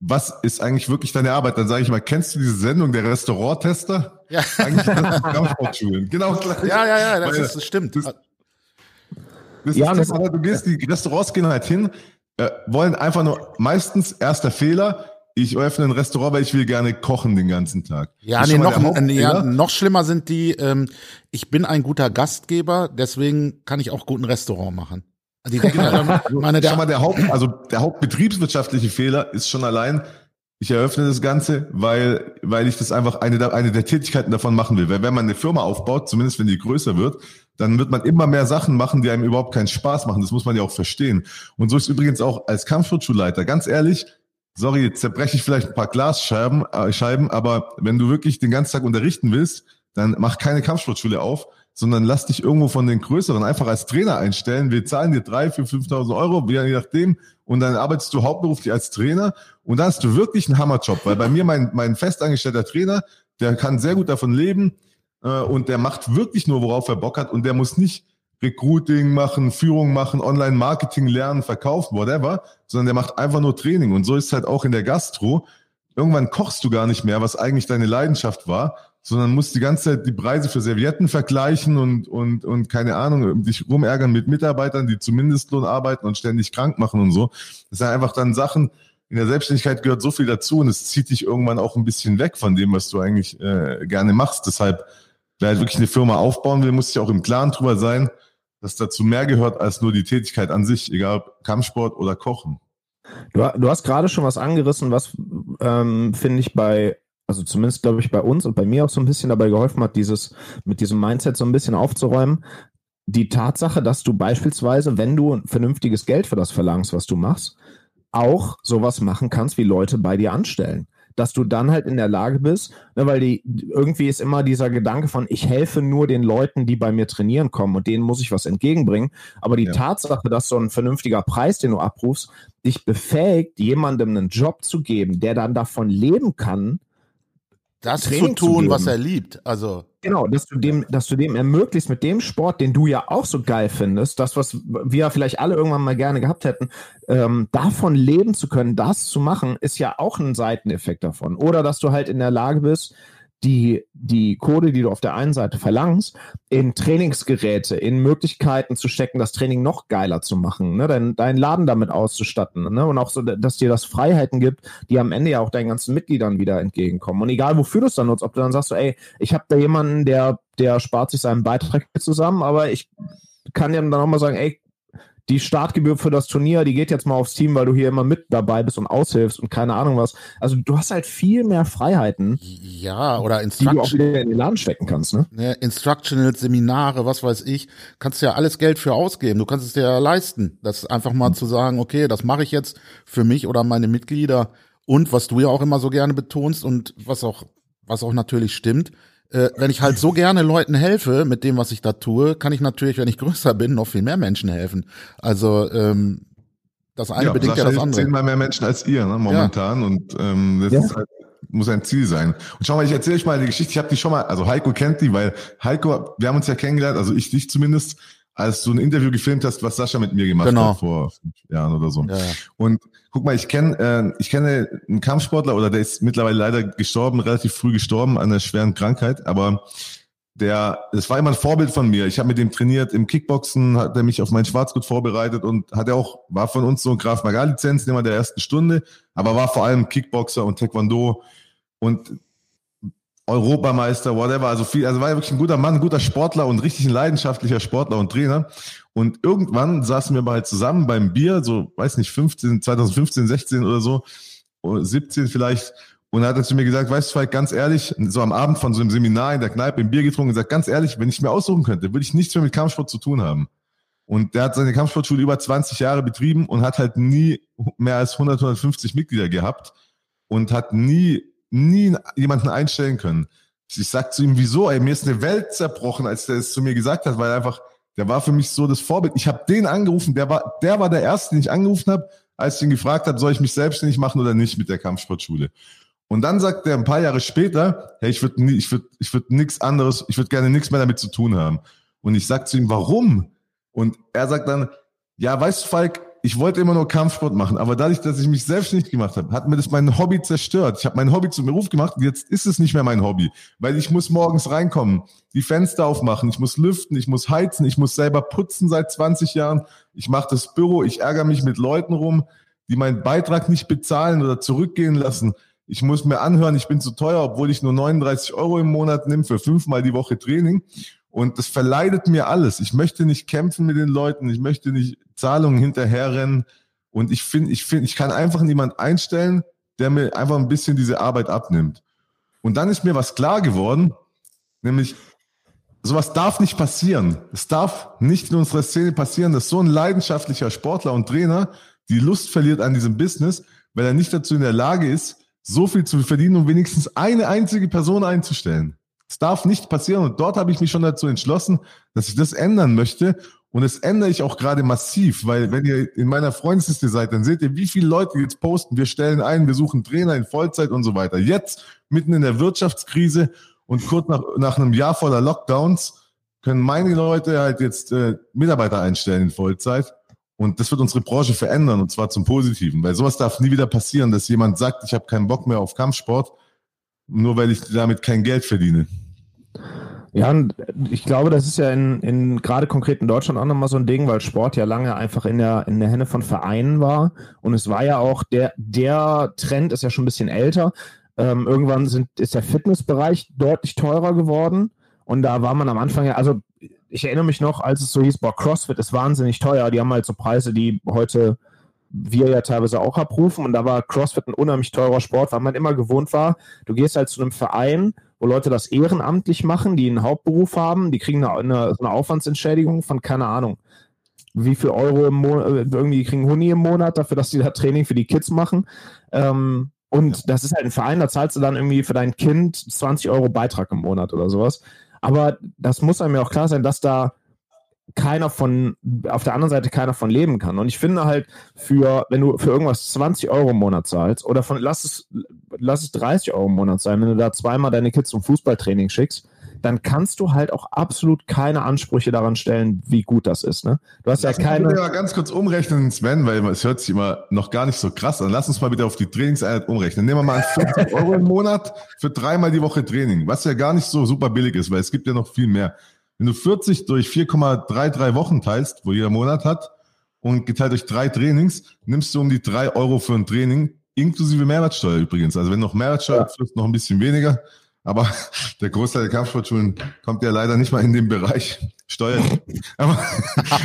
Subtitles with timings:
[0.00, 3.04] was ist eigentlich wirklich deine Arbeit, dann sage ich mal, kennst du diese Sendung der
[3.04, 4.20] Restauranttester?
[4.30, 4.40] Ja.
[4.58, 5.78] Eigentlich das.
[6.10, 6.64] Genau gleich.
[6.64, 7.96] Ja, ja, ja, das, Weil ist, das stimmt.
[7.96, 8.14] das-
[9.64, 11.90] Das Ja, ist das- aber du gehst, die Restaurants gehen halt hin,
[12.36, 15.04] äh, wollen einfach nur, meistens erster Fehler,
[15.36, 18.10] ich öffne ein Restaurant, weil ich will gerne kochen den ganzen Tag.
[18.18, 20.88] Ja, Das ist nee, noch, nee, ja, noch schlimmer sind die, ähm,
[21.30, 25.04] ich bin ein guter Gastgeber, deswegen kann ich auch gut ein Restaurant machen.
[25.48, 29.64] Die denken, ja, meine, Schau mal, der, der Haupt, also der hauptbetriebswirtschaftliche Fehler ist schon
[29.64, 30.02] allein,
[30.60, 34.54] ich eröffne das Ganze, weil, weil ich das einfach eine der, eine der Tätigkeiten davon
[34.54, 34.88] machen will.
[34.88, 37.20] Weil wenn man eine Firma aufbaut, zumindest wenn die größer wird,
[37.56, 40.22] dann wird man immer mehr Sachen machen, die einem überhaupt keinen Spaß machen.
[40.22, 41.26] Das muss man ja auch verstehen.
[41.56, 43.44] Und so ist übrigens auch als Kampfsportschulleiter.
[43.44, 44.06] Ganz ehrlich,
[44.54, 48.52] sorry, jetzt zerbreche ich vielleicht ein paar Glasscheiben, äh, Scheiben, aber wenn du wirklich den
[48.52, 53.00] ganzen Tag unterrichten willst, dann mach keine Kampfsportschule auf, sondern lass dich irgendwo von den
[53.00, 54.70] Größeren einfach als Trainer einstellen.
[54.70, 58.90] Wir zahlen dir drei, für 5.000 Euro, je nachdem, und dann arbeitest du hauptberuflich als
[58.90, 59.34] Trainer.
[59.64, 63.02] Und dann hast du wirklich einen Hammerjob, weil bei mir mein, mein festangestellter Trainer,
[63.40, 64.76] der kann sehr gut davon leben
[65.22, 67.32] äh, und der macht wirklich nur, worauf er Bock hat.
[67.32, 68.06] Und der muss nicht
[68.42, 73.92] Recruiting machen, Führung machen, Online-Marketing lernen, verkaufen, whatever, sondern der macht einfach nur Training.
[73.92, 75.46] Und so ist es halt auch in der Gastro.
[75.94, 79.90] Irgendwann kochst du gar nicht mehr, was eigentlich deine Leidenschaft war, sondern musst die ganze
[79.90, 84.86] Zeit die Preise für Servietten vergleichen und, und, und keine Ahnung, dich rumärgern mit Mitarbeitern,
[84.86, 87.30] die zum Mindestlohn arbeiten und ständig krank machen und so.
[87.70, 88.70] Das sind einfach dann Sachen,
[89.12, 92.18] in der Selbstständigkeit gehört so viel dazu und es zieht dich irgendwann auch ein bisschen
[92.18, 94.46] weg von dem, was du eigentlich äh, gerne machst.
[94.46, 94.86] Deshalb,
[95.38, 98.08] wer halt wirklich eine Firma aufbauen will, muss sich auch im Klaren drüber sein,
[98.62, 102.58] dass dazu mehr gehört als nur die Tätigkeit an sich, egal Kampfsport oder Kochen.
[103.34, 105.14] Du, du hast gerade schon was angerissen, was
[105.60, 106.96] ähm, finde ich bei,
[107.32, 109.82] also zumindest glaube ich bei uns und bei mir auch so ein bisschen dabei geholfen
[109.82, 112.44] hat, dieses mit diesem Mindset so ein bisschen aufzuräumen.
[113.06, 117.16] Die Tatsache, dass du beispielsweise, wenn du ein vernünftiges Geld für das verlangst, was du
[117.16, 117.56] machst,
[118.10, 120.86] auch sowas machen kannst, wie Leute bei dir anstellen.
[121.16, 124.70] Dass du dann halt in der Lage bist, ne, weil die, irgendwie ist immer dieser
[124.70, 128.20] Gedanke von, ich helfe nur den Leuten, die bei mir trainieren kommen und denen muss
[128.22, 129.10] ich was entgegenbringen.
[129.42, 129.72] Aber die Ja.
[129.72, 132.30] Tatsache, dass so ein vernünftiger Preis, den du abrufst,
[132.64, 136.80] dich befähigt, jemandem einen Job zu geben, der dann davon leben kann,
[137.82, 138.90] das Training zu zu tun, was geben.
[138.90, 139.46] er liebt.
[139.46, 143.04] Also, Genau, dass du dem, dass du dem ermöglicht mit dem Sport, den du ja
[143.06, 146.70] auch so geil findest, das, was wir vielleicht alle irgendwann mal gerne gehabt hätten,
[147.06, 151.36] ähm, davon leben zu können, das zu machen, ist ja auch ein Seiteneffekt davon.
[151.36, 152.96] Oder dass du halt in der Lage bist,
[153.44, 156.16] die, die Code, die du auf der einen Seite verlangst,
[156.48, 160.86] in Trainingsgeräte, in Möglichkeiten zu stecken, das Training noch geiler zu machen, ne?
[160.86, 162.86] dein, deinen Laden damit auszustatten ne?
[162.86, 165.94] und auch so, dass dir das Freiheiten gibt, die am Ende ja auch deinen ganzen
[165.94, 167.22] Mitgliedern wieder entgegenkommen.
[167.22, 169.44] Und egal, wofür du es dann nutzt, ob du dann sagst, so, ey, ich habe
[169.48, 172.90] da jemanden, der, der spart sich seinen Beitrag zusammen, aber ich
[173.54, 174.61] kann dir dann auch mal sagen, ey,
[175.28, 178.02] die Startgebühr für das Turnier, die geht jetzt mal aufs Team, weil du hier immer
[178.02, 180.14] mit dabei bist und aushilfst und keine Ahnung was.
[180.40, 184.30] Also du hast halt viel mehr Freiheiten, ja, oder die du auch Instruction, wieder in
[184.30, 185.26] den Laden stecken kannst, ne?
[185.30, 187.68] ne, Instructional, Seminare, was weiß ich,
[188.00, 189.38] kannst du ja alles Geld für ausgeben.
[189.38, 190.58] Du kannst es dir ja leisten.
[190.62, 194.50] Das einfach mal zu sagen, okay, das mache ich jetzt für mich oder meine Mitglieder.
[194.86, 197.44] Und was du ja auch immer so gerne betonst und was auch,
[197.86, 198.90] was auch natürlich stimmt,
[199.32, 202.52] äh, wenn ich halt so gerne Leuten helfe mit dem, was ich da tue, kann
[202.52, 204.86] ich natürlich, wenn ich größer bin, noch viel mehr Menschen helfen.
[205.18, 206.22] Also ähm,
[206.94, 208.02] das eine bedingt ja das andere.
[208.02, 209.82] zehnmal mehr Menschen als ihr, ne, momentan.
[209.82, 210.80] Und ähm, das Ja.
[210.80, 211.08] ist halt,
[211.48, 212.34] muss ein Ziel sein.
[212.58, 213.70] Und schau mal, ich erzähle euch mal die Geschichte.
[213.72, 216.54] Ich habe die schon mal, also Heiko kennt die, weil Heiko, wir haben uns ja
[216.54, 217.96] kennengelernt, also ich dich zumindest,
[218.34, 220.70] als du ein Interview gefilmt hast, was Sascha mit mir gemacht Genau.
[220.70, 222.04] hat vor fünf Jahren oder so.
[222.04, 222.32] Ja, ja.
[222.56, 226.62] Und guck mal, ich kenne äh, ich kenne einen Kampfsportler oder der ist mittlerweile leider
[226.62, 229.64] gestorben, relativ früh gestorben an einer schweren Krankheit, aber
[230.34, 232.06] der, es war immer ein Vorbild von mir.
[232.06, 235.70] Ich habe mit dem trainiert im Kickboxen, hat er mich auf mein Schwarzgurt vorbereitet und
[235.72, 238.82] hat er auch, war von uns so ein Graf Magal Lizenznehmer der ersten Stunde,
[239.14, 241.22] aber war vor allem Kickboxer und Taekwondo
[241.80, 242.12] und
[243.26, 244.48] Europameister, whatever.
[244.48, 246.92] Also viel, also war ja wirklich ein guter Mann, ein guter Sportler und richtig ein
[246.92, 248.48] leidenschaftlicher Sportler und Trainer.
[248.94, 253.80] Und irgendwann saßen wir mal zusammen beim Bier, so, weiß nicht, 15, 2015, 16 oder
[253.80, 254.04] so,
[254.60, 255.72] oder 17 vielleicht.
[256.10, 258.74] Und hat er zu mir gesagt, weißt du, Falk, ganz ehrlich, so am Abend von
[258.74, 261.30] so einem Seminar in der Kneipe ein Bier getrunken gesagt, ganz ehrlich, wenn ich mir
[261.30, 263.48] aussuchen könnte, würde ich nichts mehr mit Kampfsport zu tun haben.
[264.04, 267.40] Und der hat seine Kampfsportschule über 20 Jahre betrieben und hat halt nie
[267.78, 269.72] mehr als 100, 150 Mitglieder gehabt
[270.28, 273.28] und hat nie, nie jemanden einstellen können.
[273.68, 274.70] Ich, sag zu ihm, wieso?
[274.70, 277.60] Ey, mir ist eine Welt zerbrochen, als der es zu mir gesagt hat, weil einfach,
[277.96, 279.14] der war für mich so das Vorbild.
[279.16, 282.56] Ich habe den angerufen, der war, der war der Erste, den ich angerufen habe, als
[282.56, 285.50] ich ihn gefragt habe, soll ich mich selbstständig machen oder nicht mit der Kampfsportschule.
[286.08, 289.30] Und dann sagt er ein paar Jahre später, hey, ich würde ich würd, ich würd
[289.30, 291.60] nichts anderes, ich würde gerne nichts mehr damit zu tun haben.
[292.02, 293.30] Und ich sag zu ihm, warum?
[293.70, 294.68] Und er sagt dann,
[295.16, 298.44] ja, weißt du, Falk, ich wollte immer nur Kampfsport machen, aber dadurch, dass ich mich
[298.44, 300.78] selbstständig gemacht habe, hat mir das mein Hobby zerstört.
[300.78, 303.30] Ich habe mein Hobby zum Beruf gemacht und jetzt ist es nicht mehr mein Hobby,
[303.58, 305.02] weil ich muss morgens reinkommen,
[305.34, 309.34] die Fenster aufmachen, ich muss lüften, ich muss heizen, ich muss selber putzen seit 20
[309.34, 309.62] Jahren,
[309.94, 312.24] ich mache das Büro, ich ärgere mich mit Leuten rum,
[312.68, 315.34] die meinen Beitrag nicht bezahlen oder zurückgehen lassen.
[315.66, 319.08] Ich muss mir anhören, ich bin zu teuer, obwohl ich nur 39 Euro im Monat
[319.08, 320.62] nehme für fünfmal die Woche Training.
[321.12, 322.58] Und das verleidet mir alles.
[322.58, 324.30] Ich möchte nicht kämpfen mit den Leuten.
[324.30, 326.46] Ich möchte nicht Zahlungen hinterherrennen.
[326.90, 329.44] Und ich finde, ich finde, ich kann einfach niemand einstellen,
[329.78, 331.82] der mir einfach ein bisschen diese Arbeit abnimmt.
[332.40, 333.92] Und dann ist mir was klar geworden,
[334.62, 334.94] nämlich
[335.82, 337.18] sowas darf nicht passieren.
[337.30, 341.50] Es darf nicht in unserer Szene passieren, dass so ein leidenschaftlicher Sportler und Trainer
[341.90, 343.44] die Lust verliert an diesem Business,
[343.74, 347.28] weil er nicht dazu in der Lage ist, so viel zu verdienen, um wenigstens eine
[347.28, 348.78] einzige Person einzustellen.
[349.12, 350.04] Es darf nicht passieren.
[350.04, 351.60] Und dort habe ich mich schon dazu entschlossen,
[351.92, 353.18] dass ich das ändern möchte.
[353.50, 357.22] Und das ändere ich auch gerade massiv, weil wenn ihr in meiner Freundesliste seid, dann
[357.22, 360.70] seht ihr, wie viele Leute jetzt posten, wir stellen ein, wir suchen Trainer in Vollzeit
[360.70, 361.18] und so weiter.
[361.18, 363.30] Jetzt, mitten in der Wirtschaftskrise
[363.66, 365.92] und kurz nach, nach einem Jahr voller Lockdowns,
[366.40, 369.92] können meine Leute halt jetzt äh, Mitarbeiter einstellen in Vollzeit.
[370.36, 372.82] Und das wird unsere Branche verändern, und zwar zum Positiven.
[372.82, 375.74] Weil sowas darf nie wieder passieren, dass jemand sagt, ich habe keinen Bock mehr auf
[375.74, 376.32] Kampfsport,
[377.06, 378.86] nur weil ich damit kein Geld verdiene.
[380.14, 380.34] Ja,
[380.90, 383.86] ich glaube, das ist ja in, in gerade konkret in Deutschland auch nochmal so ein
[383.86, 387.12] Ding, weil Sport ja lange einfach in der, in der Hände von Vereinen war.
[387.40, 390.72] Und es war ja auch, der, der Trend ist ja schon ein bisschen älter.
[391.16, 394.70] Ähm, irgendwann sind, ist der Fitnessbereich deutlich teurer geworden.
[395.06, 396.40] Und da war man am Anfang ja, also
[396.90, 399.70] ich erinnere mich noch, als es so hieß, boah, CrossFit ist wahnsinnig teuer.
[399.70, 401.38] Die haben halt so Preise, die heute
[401.92, 403.44] wir ja teilweise auch abrufen.
[403.44, 406.96] Und da war CrossFit ein unheimlich teurer Sport, weil man immer gewohnt war, du gehst
[406.96, 411.24] halt zu einem Verein, wo Leute das ehrenamtlich machen, die einen Hauptberuf haben, die kriegen
[411.24, 413.58] eine, eine, eine Aufwandsentschädigung von, keine Ahnung,
[414.34, 417.84] wie viel Euro im Monat, irgendwie kriegen Huni im Monat dafür, dass die da Training
[417.84, 418.66] für die Kids machen.
[419.12, 420.22] Ähm, und ja.
[420.26, 423.28] das ist halt ein Verein, da zahlst du dann irgendwie für dein Kind 20 Euro
[423.28, 424.62] Beitrag im Monat oder sowas.
[425.02, 427.12] Aber das muss einem ja auch klar sein, dass da
[427.94, 428.76] keiner von,
[429.08, 430.58] auf der anderen Seite keiner von leben kann.
[430.58, 434.42] Und ich finde halt, für, wenn du für irgendwas 20 Euro im Monat zahlst, oder
[434.42, 435.08] von, lass es,
[435.58, 438.88] lass es 30 Euro im Monat sein, wenn du da zweimal deine Kids zum Fußballtraining
[438.88, 439.26] schickst,
[439.62, 443.64] dann kannst du halt auch absolut keine Ansprüche daran stellen, wie gut das ist.
[443.64, 443.78] Ne?
[444.02, 444.68] Du hast Lass ja keine.
[444.68, 447.90] Ich mal ganz kurz umrechnen, Sven, weil es hört sich immer noch gar nicht so
[447.90, 448.30] krass an.
[448.30, 450.04] Lass uns mal wieder auf die Trainingseinheit umrechnen.
[450.04, 453.72] Nehmen wir mal 50 Euro im Monat für dreimal die Woche Training, was ja gar
[453.72, 455.76] nicht so super billig ist, weil es gibt ja noch viel mehr.
[456.22, 459.72] Wenn du 40 durch 4,33 Wochen teilst, wo jeder Monat hat,
[460.20, 464.44] und geteilt durch drei Trainings, nimmst du um die drei Euro für ein Training, inklusive
[464.44, 465.36] Mehrwertsteuer übrigens.
[465.36, 466.26] Also wenn noch Mehrwertsteuer ja.
[466.28, 467.40] frisst, noch ein bisschen weniger.
[467.82, 468.08] Aber
[468.60, 471.58] der Großteil der Kampfsportschulen kommt ja leider nicht mal in den Bereich
[471.88, 472.38] Steuern.
[472.76, 473.04] Aber,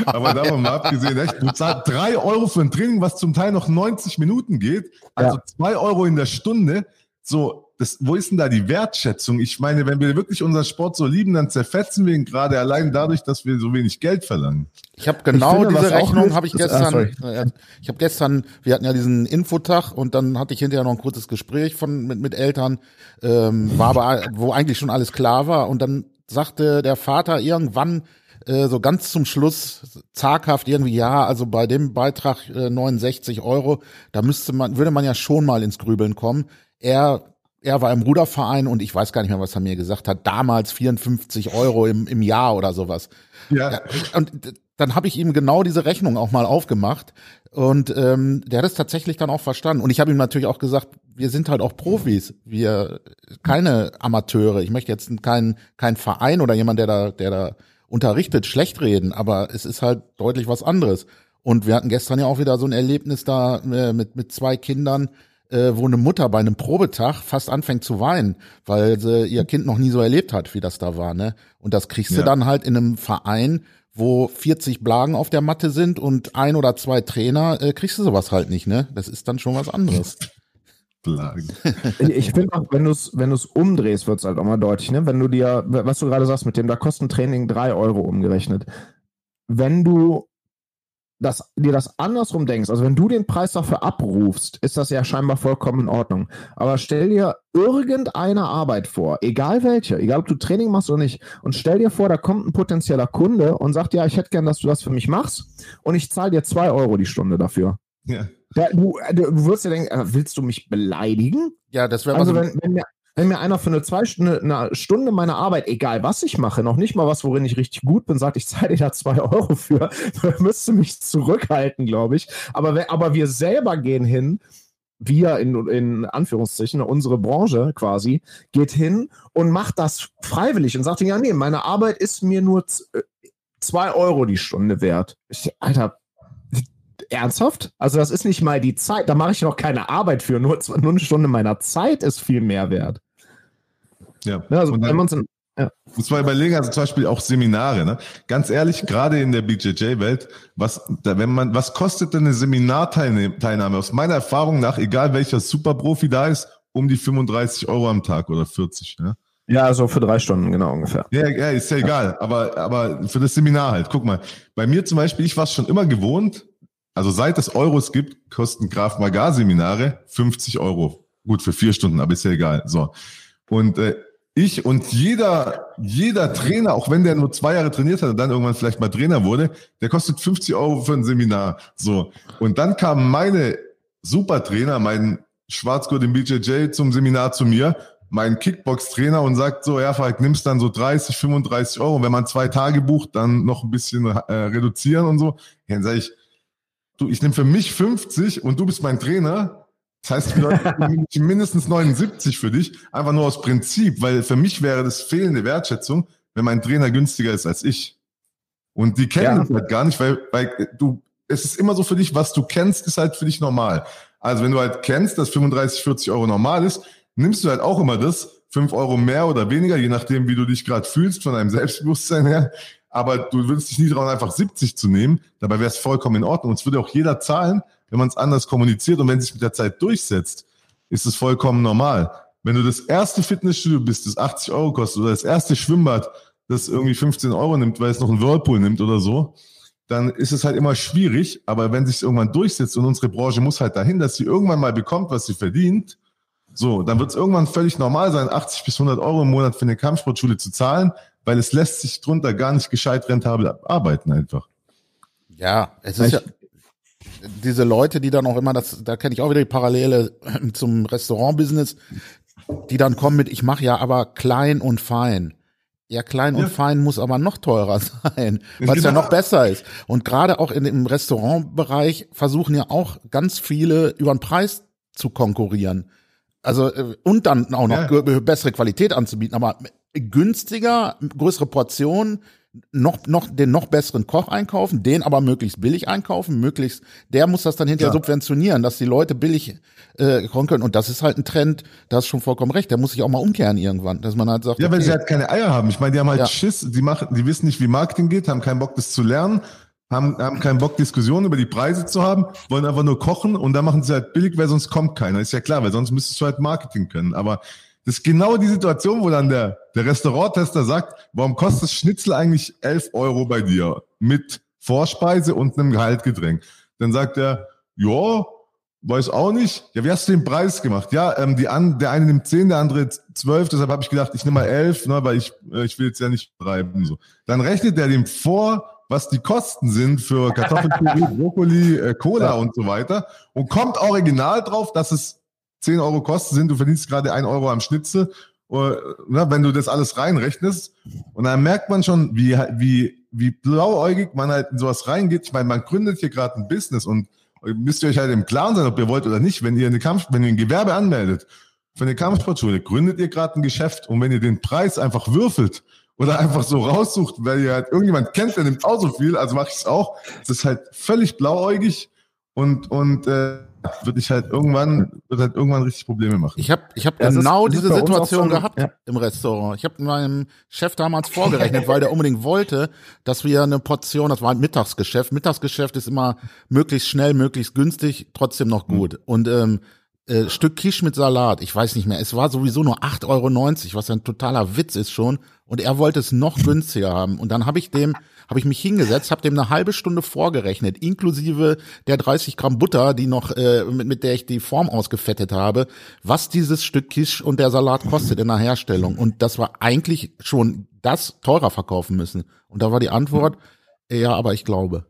[0.08, 3.52] aber davon mal abgesehen, echt, du zahlst drei Euro für ein Training, was zum Teil
[3.52, 5.44] noch 90 Minuten geht, also ja.
[5.46, 6.88] zwei Euro in der Stunde.
[7.22, 9.40] So, das, wo ist denn da die Wertschätzung?
[9.40, 12.92] Ich meine, wenn wir wirklich unseren Sport so lieben, dann zerfetzen wir ihn gerade allein
[12.92, 14.68] dadurch, dass wir so wenig Geld verlangen.
[14.96, 17.12] Ich habe genau ich finde, diese Rechnung habe ich gestern.
[17.22, 17.46] Ah,
[17.80, 20.98] ich habe gestern, wir hatten ja diesen Infotag und dann hatte ich hinterher noch ein
[20.98, 22.80] kurzes Gespräch von mit, mit Eltern,
[23.22, 28.04] ähm, war aber wo eigentlich schon alles klar war und dann sagte der Vater irgendwann
[28.48, 33.84] äh, so ganz zum Schluss zaghaft irgendwie, ja, also bei dem Beitrag äh, 69 Euro,
[34.12, 36.46] da müsste man, würde man ja schon mal ins Grübeln kommen.
[36.80, 37.37] Er
[37.68, 40.26] er war im Ruderverein und ich weiß gar nicht mehr, was er mir gesagt hat.
[40.26, 43.10] Damals 54 Euro im, im Jahr oder sowas.
[43.50, 43.82] Ja.
[44.14, 44.32] Und
[44.78, 47.14] dann habe ich ihm genau diese Rechnung auch mal aufgemacht
[47.52, 49.84] und ähm, der hat es tatsächlich dann auch verstanden.
[49.84, 53.02] Und ich habe ihm natürlich auch gesagt, wir sind halt auch Profis, wir
[53.44, 54.62] keine Amateure.
[54.62, 57.56] Ich möchte jetzt keinen kein Verein oder jemand, der da, der da
[57.90, 61.06] unterrichtet, schlecht reden, aber es ist halt deutlich was anderes.
[61.44, 64.58] Und wir hatten gestern ja auch wieder so ein Erlebnis da äh, mit, mit zwei
[64.58, 65.10] Kindern,
[65.50, 69.66] äh, wo eine Mutter bei einem Probetag fast anfängt zu weinen, weil sie ihr Kind
[69.66, 71.14] noch nie so erlebt hat, wie das da war.
[71.14, 71.36] Ne?
[71.60, 72.18] Und das kriegst ja.
[72.18, 76.56] du dann halt in einem Verein, wo 40 Blagen auf der Matte sind und ein
[76.56, 78.68] oder zwei Trainer, äh, kriegst du sowas halt nicht.
[78.68, 78.88] Ne?
[78.94, 80.18] Das ist dann schon was anderes.
[81.04, 81.48] Blagen.
[82.00, 84.92] ich finde auch, wenn du es wenn du's umdrehst, wird es halt auch mal deutlich.
[84.92, 85.06] Ne?
[85.06, 88.02] Wenn du dir, was du gerade sagst, mit dem, da kostet ein Training drei Euro
[88.02, 88.66] umgerechnet.
[89.48, 90.28] Wenn du
[91.20, 95.04] das, dir das andersrum denkst, also wenn du den Preis dafür abrufst, ist das ja
[95.04, 96.30] scheinbar vollkommen in Ordnung.
[96.56, 101.24] Aber stell dir irgendeine Arbeit vor, egal welche, egal ob du Training machst oder nicht,
[101.42, 104.46] und stell dir vor, da kommt ein potenzieller Kunde und sagt, ja, ich hätte gern,
[104.46, 107.80] dass du das für mich machst und ich zahle dir zwei Euro die Stunde dafür.
[108.06, 108.28] Ja.
[108.52, 111.52] Da, du, du wirst ja denken, äh, willst du mich beleidigen?
[111.70, 112.84] Ja, das wäre also, so wenn, wenn, mir,
[113.18, 116.62] wenn mir einer für eine, zwei Stunde, eine Stunde meiner Arbeit, egal was ich mache,
[116.62, 119.20] noch nicht mal was, worin ich richtig gut bin, sagt, ich zahle dir da zwei
[119.22, 119.90] Euro für,
[120.38, 122.28] müsste mich zurückhalten, glaube ich.
[122.54, 124.40] Aber, aber wir selber gehen hin,
[125.00, 131.02] wir in, in Anführungszeichen, unsere Branche quasi, geht hin und macht das freiwillig und sagt,
[131.02, 133.02] ja, nee, meine Arbeit ist mir nur äh,
[133.60, 135.18] zwei Euro die Stunde wert.
[135.28, 135.98] Ich, Alter,
[137.10, 137.72] ernsthaft?
[137.80, 140.60] Also das ist nicht mal die Zeit, da mache ich noch keine Arbeit für, nur,
[140.68, 143.02] nur eine Stunde meiner Zeit ist viel mehr wert.
[144.28, 145.08] Ja, ja also wenn man
[145.58, 145.72] ja.
[145.96, 147.98] Muss man überlegen, also zum Beispiel auch Seminare, ne?
[148.28, 153.76] Ganz ehrlich, gerade in der BJJ-Welt, was, da, wenn man, was kostet denn eine Seminarteilnahme?
[153.76, 158.30] Aus meiner Erfahrung nach, egal welcher Superprofi da ist, um die 35 Euro am Tag
[158.30, 159.18] oder 40, ne?
[159.48, 161.06] Ja, also für drei Stunden, genau ungefähr.
[161.10, 162.18] Ja, ja ist ja egal.
[162.20, 163.90] Aber, aber für das Seminar halt.
[163.90, 164.20] Guck mal,
[164.56, 166.46] bei mir zum Beispiel, ich war es schon immer gewohnt,
[166.94, 171.08] also seit es Euros gibt, kosten Graf Magar Seminare 50 Euro.
[171.26, 172.64] Gut, für vier Stunden, aber ist ja egal.
[172.66, 172.94] So.
[173.50, 173.96] Und äh,
[174.38, 178.30] ich und jeder, jeder Trainer, auch wenn der nur zwei Jahre trainiert hat und dann
[178.30, 179.50] irgendwann vielleicht mal Trainer wurde,
[179.82, 181.58] der kostet 50 Euro für ein Seminar.
[181.76, 182.12] So.
[182.40, 183.58] Und dann kamen meine
[184.04, 185.20] Supertrainer, mein
[185.50, 187.76] Schwarzgurt im BJJ zum Seminar zu mir,
[188.10, 192.02] mein Kickbox-Trainer und sagt so, ja, Falk, nimmst dann so 30, 35 Euro.
[192.04, 195.38] Wenn man zwei Tage bucht, dann noch ein bisschen äh, reduzieren und so.
[195.68, 196.12] Ja, dann sage ich,
[196.98, 199.67] du, ich nehme für mich 50 und du bist mein Trainer
[200.08, 200.38] das heißt,
[201.20, 206.08] mindestens 79 für dich, einfach nur aus Prinzip, weil für mich wäre das fehlende Wertschätzung,
[206.34, 207.98] wenn mein Trainer günstiger ist als ich.
[208.74, 209.40] Und die kennen ja.
[209.40, 212.44] das halt gar nicht, weil, weil du, es ist immer so für dich, was du
[212.44, 213.86] kennst, ist halt für dich normal.
[214.20, 216.82] Also wenn du halt kennst, dass 35, 40 Euro normal ist,
[217.16, 220.46] nimmst du halt auch immer das, 5 Euro mehr oder weniger, je nachdem, wie du
[220.46, 222.52] dich gerade fühlst, von deinem Selbstbewusstsein her.
[222.90, 225.20] Aber du würdest dich nie trauen, einfach 70 zu nehmen.
[225.40, 226.52] Dabei wäre es vollkommen in Ordnung.
[226.52, 229.34] Und es würde auch jeder zahlen, wenn man es anders kommuniziert und wenn es sich
[229.34, 230.46] mit der Zeit durchsetzt,
[230.90, 232.12] ist es vollkommen normal.
[232.44, 236.10] Wenn du das erste Fitnessstudio bist, das 80 Euro kostet, oder das erste Schwimmbad,
[236.48, 239.36] das irgendwie 15 Euro nimmt, weil es noch einen Whirlpool nimmt oder so,
[239.88, 241.42] dann ist es halt immer schwierig.
[241.46, 244.74] Aber wenn sich irgendwann durchsetzt und unsere Branche muss halt dahin, dass sie irgendwann mal
[244.74, 245.98] bekommt, was sie verdient,
[246.54, 249.64] so, dann wird es irgendwann völlig normal sein, 80 bis 100 Euro im Monat für
[249.64, 250.92] eine Kampfsportschule zu zahlen,
[251.24, 254.48] weil es lässt sich drunter gar nicht gescheit rentabel arbeiten einfach.
[255.30, 256.22] Ja, es ist ja,
[257.44, 260.18] diese Leute, die dann auch immer, das, da kenne ich auch wieder die Parallele
[260.54, 261.76] zum Restaurant-Business,
[262.70, 265.34] die dann kommen mit, ich mache ja aber klein und fein.
[265.90, 266.44] Ja, klein ja.
[266.44, 267.80] und fein muss aber noch teurer
[268.16, 269.04] sein, weil es ja genau.
[269.04, 269.64] noch besser ist.
[269.88, 275.10] Und gerade auch in dem Restaurantbereich versuchen ja auch ganz viele über den Preis zu
[275.10, 275.90] konkurrieren.
[276.42, 278.20] Also äh, und dann auch noch ja.
[278.20, 279.60] bessere Qualität anzubieten, aber
[279.94, 282.22] günstiger, größere Portionen,
[282.72, 287.44] noch, noch, den noch besseren Koch einkaufen, den aber möglichst billig einkaufen, möglichst, der muss
[287.44, 288.00] das dann hinterher ja.
[288.00, 289.60] subventionieren, dass die Leute billig
[289.98, 290.64] äh, kommen können.
[290.64, 293.10] Und das ist halt ein Trend, da ist schon vollkommen recht, der muss sich auch
[293.10, 294.60] mal umkehren irgendwann, dass man halt sagt.
[294.60, 295.70] Ja, okay, weil sie halt keine Eier haben.
[295.70, 296.28] Ich meine, die haben halt ja.
[296.28, 299.42] Schiss, die machen, die wissen nicht, wie Marketing geht, haben keinen Bock, das zu lernen,
[299.90, 303.54] haben, haben keinen Bock, Diskussionen über die Preise zu haben, wollen einfach nur kochen und
[303.54, 305.20] dann machen sie halt billig, weil sonst kommt keiner.
[305.20, 307.14] Ist ja klar, weil sonst müsstest du halt Marketing können.
[307.14, 307.42] Aber
[307.88, 312.54] das ist genau die Situation, wo dann der, der Restauranttester sagt, warum kostet Schnitzel eigentlich
[312.60, 316.44] 11 Euro bei dir mit Vorspeise und einem Gehaltgetränk?
[316.80, 317.48] Dann sagt er,
[317.78, 318.26] ja,
[318.82, 319.70] weiß auch nicht.
[319.74, 320.92] Ja, wie hast du den Preis gemacht?
[320.92, 324.12] Ja, ähm, die an, der eine nimmt 10, der andere 12, deshalb habe ich gedacht,
[324.14, 326.84] ich nehme mal 11, ne, weil ich, äh, ich will jetzt ja nicht treiben.
[326.84, 326.98] So.
[327.26, 332.54] Dann rechnet er dem vor, was die Kosten sind für Kartoffelpüree, Brokkoli, äh, Cola und
[332.54, 335.22] so weiter und kommt original drauf, dass es
[335.62, 338.12] 10 Euro Kosten sind, du verdienst gerade 1 Euro am Schnitzel,
[338.48, 340.74] oder, ne, wenn du das alles reinrechnest.
[341.14, 345.26] Und dann merkt man schon, wie, wie, wie blauäugig man halt in sowas reingeht.
[345.26, 347.10] Ich meine, man gründet hier gerade ein Business und
[347.44, 349.44] müsst ihr euch halt im Klaren sein, ob ihr wollt oder nicht.
[349.44, 351.28] Wenn ihr eine Kampf, wenn ihr ein Gewerbe anmeldet
[351.76, 355.64] für eine Kampfsportschule, gründet ihr gerade ein Geschäft und wenn ihr den Preis einfach würfelt
[355.98, 359.36] oder einfach so raussucht, weil ihr halt irgendjemand kennt, der nimmt auch so viel, also
[359.36, 359.98] mache ich es auch.
[360.20, 361.90] Das ist halt völlig blauäugig
[362.34, 363.40] und und äh,
[363.84, 366.36] würde ich halt irgendwann, wird halt irgendwann richtig Probleme machen.
[366.38, 368.72] Ich habe ich hab ja, genau diese Situation so gehabt ja.
[368.86, 369.58] im Restaurant.
[369.58, 372.70] Ich habe meinem Chef damals vorgerechnet, weil der unbedingt wollte,
[373.04, 375.12] dass wir eine Portion, das war ein Mittagsgeschäft.
[375.12, 376.18] Mittagsgeschäft ist immer
[376.50, 378.94] möglichst schnell, möglichst günstig, trotzdem noch gut.
[378.94, 379.00] Mhm.
[379.06, 379.60] Und ähm,
[380.08, 381.42] äh, Stück Quiche mit Salat.
[381.42, 382.00] Ich weiß nicht mehr.
[382.00, 385.20] Es war sowieso nur 8,90 Euro, was ein totaler Witz ist schon.
[385.46, 387.20] Und er wollte es noch günstiger haben.
[387.20, 387.94] Und dann habe ich dem,
[388.30, 392.94] habe ich mich hingesetzt, habe dem eine halbe Stunde vorgerechnet, inklusive der 30 Gramm Butter,
[392.94, 395.68] die noch, äh, mit, mit der ich die Form ausgefettet habe,
[396.04, 398.98] was dieses Stück Quiche und der Salat kostet in der Herstellung.
[398.98, 402.26] Und das war eigentlich schon das teurer verkaufen müssen.
[402.48, 403.38] Und da war die Antwort,
[403.92, 404.86] ja, aber ich glaube.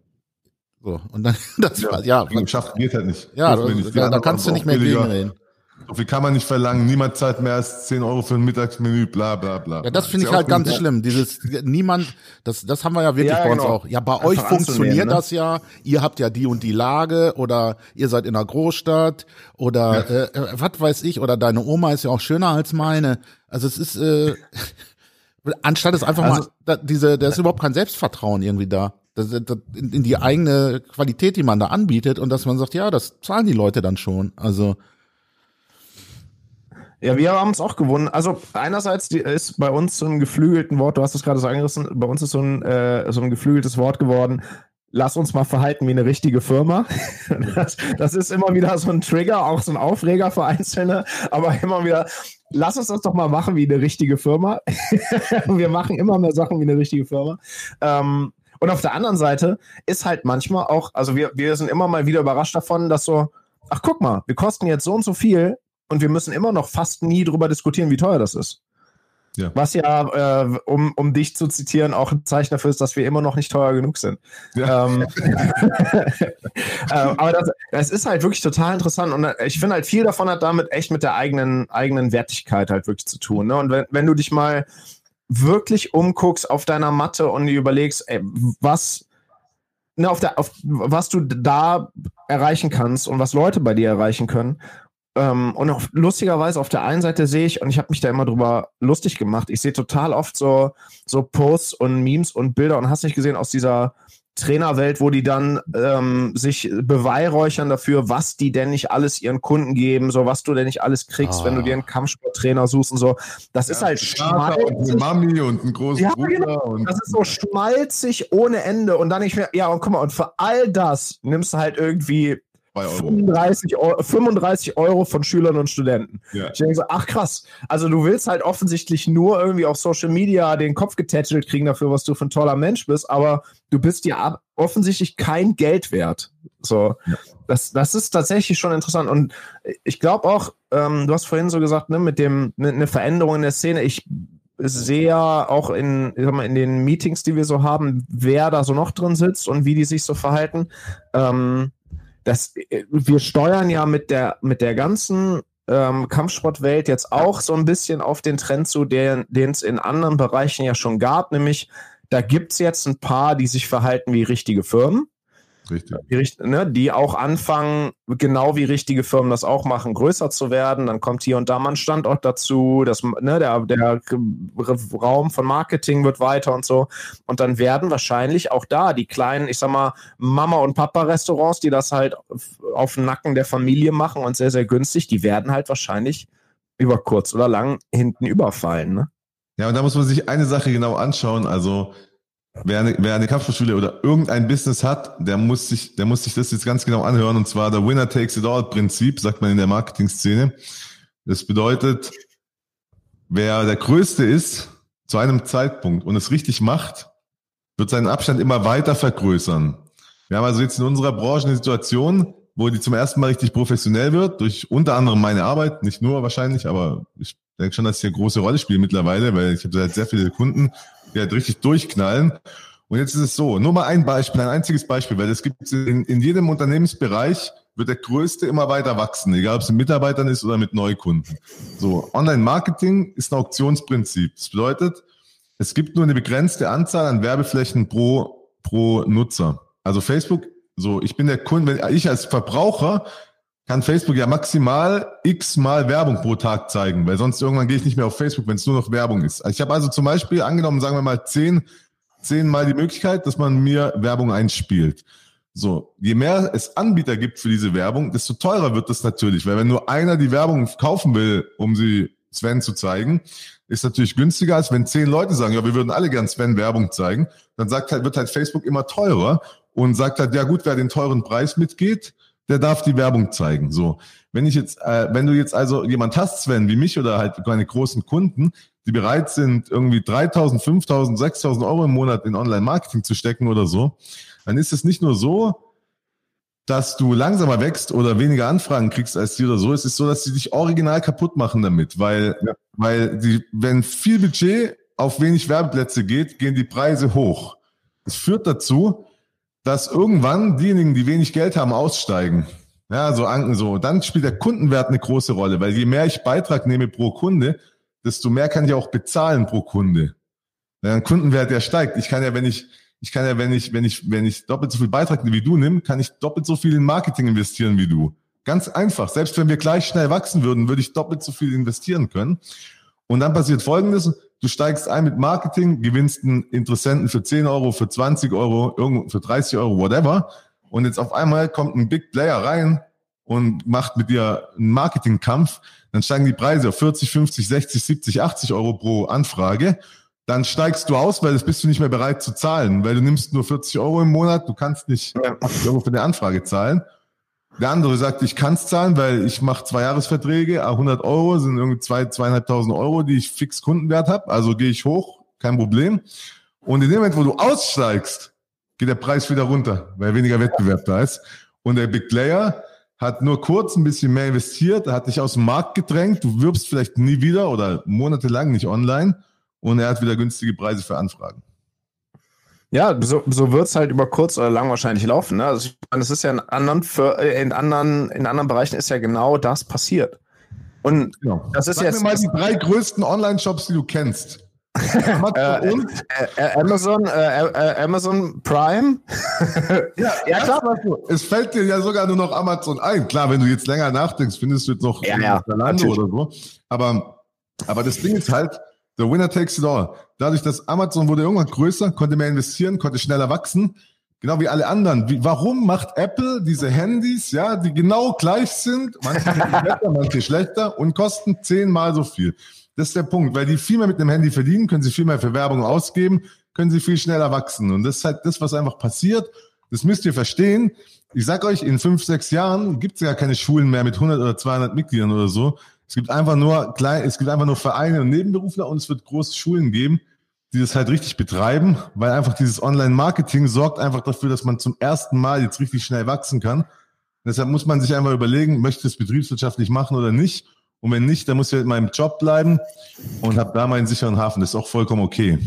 [0.81, 3.29] So, und dann, das Ja, war, ja, Wissenschaft geht halt nicht.
[3.35, 5.33] ja, Dürfen wir da, Ja, kannst du nicht mehr gegenreden.
[5.87, 6.85] So viel kann man nicht verlangen.
[6.85, 9.83] Niemand zahlt mehr als 10 Euro für ein Mittagsmenü, bla bla bla.
[9.83, 11.01] Ja, das finde ich ja halt ganz schlimm.
[11.01, 12.13] Dieses niemand,
[12.43, 13.73] das das haben wir ja wirklich Ja, bei uns genau.
[13.73, 13.85] auch.
[13.87, 15.13] Ja, bei Einfach euch funktioniert ne?
[15.13, 15.59] das ja.
[15.83, 19.25] Ihr habt ja die und die Lage oder ihr seid in einer Großstadt
[19.55, 23.19] oder äh, äh, was weiß ich oder deine Oma ist ja auch schöner als meine.
[23.47, 24.33] Also es ist äh,
[25.61, 28.93] anstatt es einfach Also- mal da, diese, da ist überhaupt kein Selbstvertrauen irgendwie da.
[29.15, 32.73] Das, das, in, in die eigene Qualität, die man da anbietet und dass man sagt,
[32.73, 34.31] ja, das zahlen die Leute dann schon.
[34.35, 34.75] Also
[36.99, 38.07] Ja, wir haben es auch gewonnen.
[38.07, 41.47] Also einerseits die, ist bei uns so ein geflügelten Wort, du hast es gerade so
[41.47, 44.41] angerissen, bei uns ist so ein, äh, so ein geflügeltes Wort geworden.
[44.89, 46.85] Lass uns mal verhalten wie eine richtige Firma.
[47.55, 51.55] Das, das ist immer wieder so ein Trigger, auch so ein Aufreger für Einzelne, aber
[51.61, 52.07] immer wieder,
[52.51, 54.59] lass uns das doch mal machen wie eine richtige Firma.
[55.45, 57.37] wir machen immer mehr Sachen wie eine richtige Firma.
[57.81, 61.87] Ähm, und auf der anderen Seite ist halt manchmal auch, also wir, wir sind immer
[61.87, 63.27] mal wieder überrascht davon, dass so,
[63.69, 65.57] ach guck mal, wir kosten jetzt so und so viel
[65.89, 68.61] und wir müssen immer noch fast nie drüber diskutieren, wie teuer das ist.
[69.37, 69.51] Ja.
[69.53, 73.05] Was ja, äh, um, um dich zu zitieren, auch ein Zeichen dafür ist, dass wir
[73.05, 74.19] immer noch nicht teuer genug sind.
[74.55, 74.87] Ja.
[74.87, 76.31] Ähm, ähm,
[76.91, 80.27] aber das, das ist halt wirklich total interessant und äh, ich finde halt viel davon
[80.27, 83.47] hat damit echt mit der eigenen, eigenen Wertigkeit halt wirklich zu tun.
[83.47, 83.55] Ne?
[83.55, 84.65] Und wenn, wenn du dich mal
[85.29, 88.21] wirklich umguckst auf deiner Matte und dir überlegst, ey,
[88.59, 89.05] was,
[89.97, 91.91] ne, auf der, auf, was du da
[92.27, 94.61] erreichen kannst und was Leute bei dir erreichen können.
[95.17, 98.09] Ähm, und auch lustigerweise auf der einen Seite sehe ich, und ich habe mich da
[98.09, 100.71] immer drüber lustig gemacht, ich sehe total oft so,
[101.05, 103.93] so Posts und Memes und Bilder und hast nicht gesehen aus dieser
[104.35, 109.73] Trainerwelt, wo die dann ähm, sich beweihräuchern dafür, was die denn nicht alles ihren Kunden
[109.73, 111.45] geben, so was du denn nicht alles kriegst, Ah.
[111.45, 113.15] wenn du dir einen Kampfsporttrainer suchst und so.
[113.53, 114.99] Das ist halt Vater und eine schmalzig.
[114.99, 116.27] Mami und ein großer Ja, Bruder.
[116.27, 116.61] genau.
[116.65, 118.97] Und Das ist so schmalzig ohne Ende.
[118.99, 121.77] Und dann nicht mehr, ja, und guck mal, und für all das nimmst du halt
[121.77, 122.37] irgendwie
[122.77, 122.91] Euro.
[122.95, 126.21] 35 Euro, 35 Euro von Schülern und Studenten.
[126.33, 126.47] Ja.
[126.51, 127.43] Ich denke so, ach krass.
[127.67, 131.91] Also du willst halt offensichtlich nur irgendwie auf Social Media den Kopf getätschelt kriegen dafür,
[131.91, 136.31] was du für ein toller Mensch bist, aber du bist ab- offensichtlich kein Geld wert.
[136.61, 136.95] So,
[137.47, 139.09] das, das ist tatsächlich schon interessant.
[139.09, 139.33] Und
[139.83, 143.35] ich glaube auch, ähm, du hast vorhin so gesagt, ne, mit dem, ne, eine Veränderung
[143.35, 143.83] in der Szene.
[143.83, 144.05] Ich
[144.59, 148.49] sehe ja auch in, ich sag mal, in den Meetings, die wir so haben, wer
[148.49, 150.69] da so noch drin sitzt und wie die sich so verhalten.
[151.13, 151.71] Ähm,
[152.27, 157.53] das, äh, wir steuern ja mit der, mit der ganzen ähm, Kampfsportwelt jetzt auch so
[157.53, 161.31] ein bisschen auf den Trend zu, den den es in anderen Bereichen ja schon gab,
[161.31, 161.69] nämlich
[162.09, 165.07] da gibt es jetzt ein paar, die sich verhalten wie richtige Firmen
[165.69, 165.97] Richtig.
[166.09, 170.87] die, ne, die auch anfangen, genau wie richtige Firmen das auch machen, größer zu werden.
[170.87, 174.01] Dann kommt hier und da mal ein Standort dazu, das, ne, der, der
[174.93, 176.87] Raum von Marketing wird weiter und so.
[177.25, 181.69] Und dann werden wahrscheinlich auch da die kleinen, ich sag mal, Mama- und Papa-Restaurants, die
[181.69, 185.51] das halt auf, auf dem Nacken der Familie machen und sehr, sehr günstig, die werden
[185.51, 186.27] halt wahrscheinlich
[186.77, 188.93] über kurz oder lang hinten überfallen.
[188.93, 189.09] Ne?
[189.57, 191.47] Ja, und da muss man sich eine Sache genau anschauen.
[191.47, 191.93] Also,
[192.63, 196.33] wer eine, wer eine Kampfsportschule oder irgendein Business hat, der muss sich, der muss sich
[196.33, 197.37] das jetzt ganz genau anhören.
[197.37, 200.53] Und zwar der Winner takes it all Prinzip, sagt man in der Marketing-Szene.
[201.25, 202.11] Das bedeutet,
[203.29, 204.69] wer der Größte ist
[205.07, 207.09] zu einem Zeitpunkt und es richtig macht,
[207.77, 209.77] wird seinen Abstand immer weiter vergrößern.
[210.29, 213.53] Wir haben also jetzt in unserer Branche eine Situation, wo die zum ersten Mal richtig
[213.53, 218.01] professionell wird, durch unter anderem meine Arbeit, nicht nur wahrscheinlich, aber ich denke schon, dass
[218.01, 220.71] hier eine große Rolle spielt mittlerweile, weil ich habe sehr viele Kunden,
[221.15, 222.33] halt richtig durchknallen.
[222.89, 225.71] Und jetzt ist es so, nur mal ein Beispiel, ein einziges Beispiel, weil es gibt
[225.71, 230.27] in, in jedem Unternehmensbereich wird der Größte immer weiter wachsen, egal ob es mit Mitarbeitern
[230.27, 231.37] ist oder mit Neukunden.
[231.77, 234.35] So, Online-Marketing ist ein Auktionsprinzip.
[234.35, 235.03] Das bedeutet,
[235.59, 239.61] es gibt nur eine begrenzte Anzahl an Werbeflächen pro, pro Nutzer.
[239.83, 240.45] Also Facebook,
[240.75, 243.05] so, ich bin der Kunde, wenn ich als Verbraucher
[243.67, 247.85] kann Facebook ja maximal x mal Werbung pro Tag zeigen, weil sonst irgendwann gehe ich
[247.85, 249.45] nicht mehr auf Facebook, wenn es nur noch Werbung ist.
[249.47, 251.63] Ich habe also zum Beispiel angenommen, sagen wir mal zehn,
[252.21, 255.03] zehn mal die Möglichkeit, dass man mir Werbung einspielt.
[255.53, 259.57] So, je mehr es Anbieter gibt für diese Werbung, desto teurer wird das natürlich, weil
[259.57, 263.21] wenn nur einer die Werbung kaufen will, um sie Sven zu zeigen,
[263.67, 266.91] ist natürlich günstiger, als wenn zehn Leute sagen, ja, wir würden alle gern Sven Werbung
[266.91, 267.27] zeigen.
[267.57, 269.41] Dann sagt halt, wird halt Facebook immer teurer
[269.73, 272.13] und sagt halt, ja gut, wer den teuren Preis mitgeht,
[272.49, 273.71] der darf die Werbung zeigen.
[273.71, 273.99] So,
[274.31, 277.45] wenn ich jetzt, äh, wenn du jetzt also jemand hast, Sven, wie mich oder halt
[277.45, 278.51] meine großen Kunden,
[278.85, 283.67] die bereit sind, irgendwie 3.000, 5.000, 6.000 Euro im Monat in Online-Marketing zu stecken oder
[283.67, 283.97] so,
[284.45, 285.67] dann ist es nicht nur so,
[286.67, 289.73] dass du langsamer wächst oder weniger Anfragen kriegst als die oder so.
[289.73, 292.53] Es ist so, dass sie dich original kaputt machen damit, weil, ja.
[292.75, 297.57] weil die, wenn viel Budget auf wenig Werbeplätze geht, gehen die Preise hoch.
[298.03, 299.06] Das führt dazu,
[299.67, 302.47] dass irgendwann diejenigen, die wenig Geld haben, aussteigen.
[302.89, 303.77] Ja, so, so.
[303.77, 307.59] Dann spielt der Kundenwert eine große Rolle, weil je mehr ich Beitrag nehme pro Kunde,
[308.05, 310.15] desto mehr kann ich auch bezahlen pro Kunde.
[310.81, 311.97] Ja, ein Kundenwert, der steigt.
[311.97, 312.65] Ich kann ja, wenn ich,
[313.01, 315.57] ich kann ja, wenn ich, wenn ich, wenn ich doppelt so viel Beitrag wie du
[315.57, 318.15] nimm, kann ich doppelt so viel in Marketing investieren wie du.
[318.45, 319.09] Ganz einfach.
[319.09, 322.39] Selbst wenn wir gleich schnell wachsen würden, würde ich doppelt so viel investieren können.
[323.07, 324.13] Und dann passiert Folgendes.
[324.39, 329.09] Du steigst ein mit Marketing, gewinnst einen Interessenten für 10 Euro, für 20 Euro, irgendwo
[329.09, 330.29] für 30 Euro, whatever.
[330.69, 332.81] Und jetzt auf einmal kommt ein Big Player rein
[333.23, 335.59] und macht mit dir einen Marketingkampf.
[335.91, 339.79] Dann steigen die Preise auf 40, 50, 60, 70, 80 Euro pro Anfrage
[340.27, 343.01] dann steigst du aus, weil das bist du nicht mehr bereit zu zahlen, weil du
[343.01, 346.81] nimmst nur 40 Euro im Monat, du kannst nicht 80 Euro für eine Anfrage zahlen.
[347.59, 351.57] Der andere sagt, ich kann es zahlen, weil ich mache zwei Jahresverträge, 100 Euro sind
[351.57, 356.01] irgendwie zwei, zweieinhalbtausend Euro, die ich fix Kundenwert habe, also gehe ich hoch, kein Problem.
[356.59, 358.33] Und in dem Moment, wo du aussteigst,
[358.77, 361.19] geht der Preis wieder runter, weil weniger Wettbewerb da ist.
[361.63, 362.63] Und der Big Player
[362.99, 366.67] hat nur kurz ein bisschen mehr investiert, hat dich aus dem Markt gedrängt, du wirbst
[366.67, 369.23] vielleicht nie wieder oder monatelang nicht online
[369.59, 371.41] und er hat wieder günstige Preise für Anfragen.
[372.69, 375.37] Ja, so, so wird es halt über kurz oder lang wahrscheinlich laufen.
[375.37, 375.45] Ne?
[375.45, 378.89] Also ich meine, es ist ja in anderen, äh, in anderen, in anderen Bereichen ist
[378.89, 380.19] ja genau das passiert.
[380.83, 381.49] Und genau.
[381.53, 382.03] das ist Sag jetzt.
[382.03, 384.47] Mir mal die drei größten Online-Shops, die du kennst.
[385.35, 385.69] äh,
[386.37, 388.99] äh, Amazon, äh, äh, Amazon Prime.
[389.97, 390.61] ja, ja klar,
[391.09, 393.07] es fällt dir ja sogar nur noch Amazon ein.
[393.07, 396.31] Klar, wenn du jetzt länger nachdenkst, findest du jetzt noch ja, ja, oder so.
[396.69, 397.23] Aber,
[397.65, 398.59] aber das Ding ist halt,
[398.97, 399.95] The winner takes it all.
[400.17, 403.75] Dadurch, dass Amazon wurde irgendwann größer, konnte mehr investieren, konnte schneller wachsen.
[404.19, 405.07] Genau wie alle anderen.
[405.07, 410.79] Wie, warum macht Apple diese Handys, ja, die genau gleich sind, manche besser, manche schlechter
[410.79, 412.35] und kosten zehnmal so viel?
[412.75, 415.05] Das ist der Punkt, weil die viel mehr mit dem Handy verdienen, können sie viel
[415.05, 416.23] mehr für Werbung ausgeben,
[416.55, 417.71] können sie viel schneller wachsen.
[417.71, 419.29] Und das ist halt das, was einfach passiert.
[419.69, 420.71] Das müsst ihr verstehen.
[421.13, 424.19] Ich sag euch, in fünf, sechs Jahren gibt es ja keine Schulen mehr mit 100
[424.19, 425.59] oder 200 Mitgliedern oder so.
[425.87, 429.05] Es gibt einfach nur klein, es gibt einfach nur Vereine und Nebenberufler und es wird
[429.05, 430.01] große Schulen geben,
[430.53, 434.75] die das halt richtig betreiben, weil einfach dieses Online-Marketing sorgt einfach dafür, dass man zum
[434.79, 436.65] ersten Mal jetzt richtig schnell wachsen kann.
[437.25, 440.47] deshalb muss man sich einfach überlegen, möchte ich das betriebswirtschaftlich machen oder nicht?
[440.79, 442.59] Und wenn nicht, dann muss ich halt in meinem Job bleiben
[443.21, 444.41] und habe da meinen sicheren Hafen.
[444.41, 445.39] Das ist auch vollkommen okay.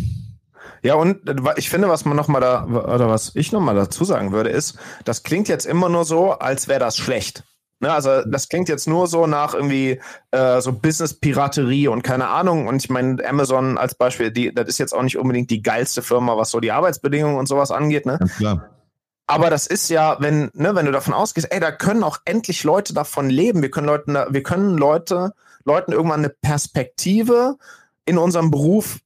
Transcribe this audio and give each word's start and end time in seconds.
Ja, 0.83 0.95
und 0.95 1.19
ich 1.57 1.69
finde, 1.69 1.89
was 1.89 2.05
man 2.05 2.17
noch 2.17 2.29
mal 2.29 2.41
da, 2.41 2.65
oder 2.65 3.09
was 3.09 3.33
ich 3.35 3.53
noch 3.53 3.61
mal 3.61 3.75
dazu 3.75 4.05
sagen 4.05 4.33
würde, 4.33 4.51
ist, 4.51 4.79
das 5.05 5.23
klingt 5.23 5.49
jetzt 5.49 5.67
immer 5.67 5.89
nur 5.89 6.05
so, 6.05 6.33
als 6.33 6.69
wäre 6.69 6.81
das 6.81 6.97
schlecht. 6.97 7.45
Ne, 7.83 7.91
also 7.91 8.23
das 8.27 8.51
klingt 8.51 8.69
jetzt 8.69 8.87
nur 8.87 9.07
so 9.07 9.27
nach 9.27 9.55
irgendwie 9.55 10.01
äh, 10.33 10.61
so 10.61 10.73
Business-Piraterie 10.73 11.89
und 11.89 12.03
keine 12.03 12.29
Ahnung. 12.29 12.67
Und 12.67 12.85
ich 12.85 12.91
meine, 12.91 13.27
Amazon 13.27 13.79
als 13.79 13.95
Beispiel, 13.95 14.31
die, 14.31 14.55
das 14.55 14.69
ist 14.69 14.79
jetzt 14.79 14.95
auch 14.95 15.03
nicht 15.03 15.17
unbedingt 15.17 15.51
die 15.51 15.63
geilste 15.63 16.03
Firma, 16.03 16.37
was 16.37 16.51
so 16.51 16.61
die 16.61 16.73
Arbeitsbedingungen 16.73 17.39
und 17.39 17.47
sowas 17.47 17.71
angeht. 17.71 18.05
Ne? 18.05 18.19
Ganz 18.19 18.37
klar. 18.37 18.69
Aber 19.27 19.49
das 19.49 19.67
ist 19.67 19.89
ja, 19.89 20.17
wenn, 20.21 20.51
ne, 20.55 20.75
wenn 20.75 20.87
du 20.87 20.93
davon 20.93 21.15
ausgehst, 21.15 21.51
ey, 21.51 21.61
da 21.61 21.71
können 21.71 22.03
auch 22.03 22.19
endlich 22.27 22.65
Leute 22.65 22.93
davon 22.93 23.31
leben. 23.31 23.63
Wir 23.63 23.71
können 23.71 23.87
Leuten, 23.87 24.15
wir 24.15 24.43
können 24.43 24.77
Leute, 24.77 25.33
Leuten 25.65 25.93
irgendwann 25.93 26.21
eine 26.21 26.31
Perspektive 26.31 27.57
in 28.05 28.19
unserem 28.19 28.51
Beruf 28.51 28.99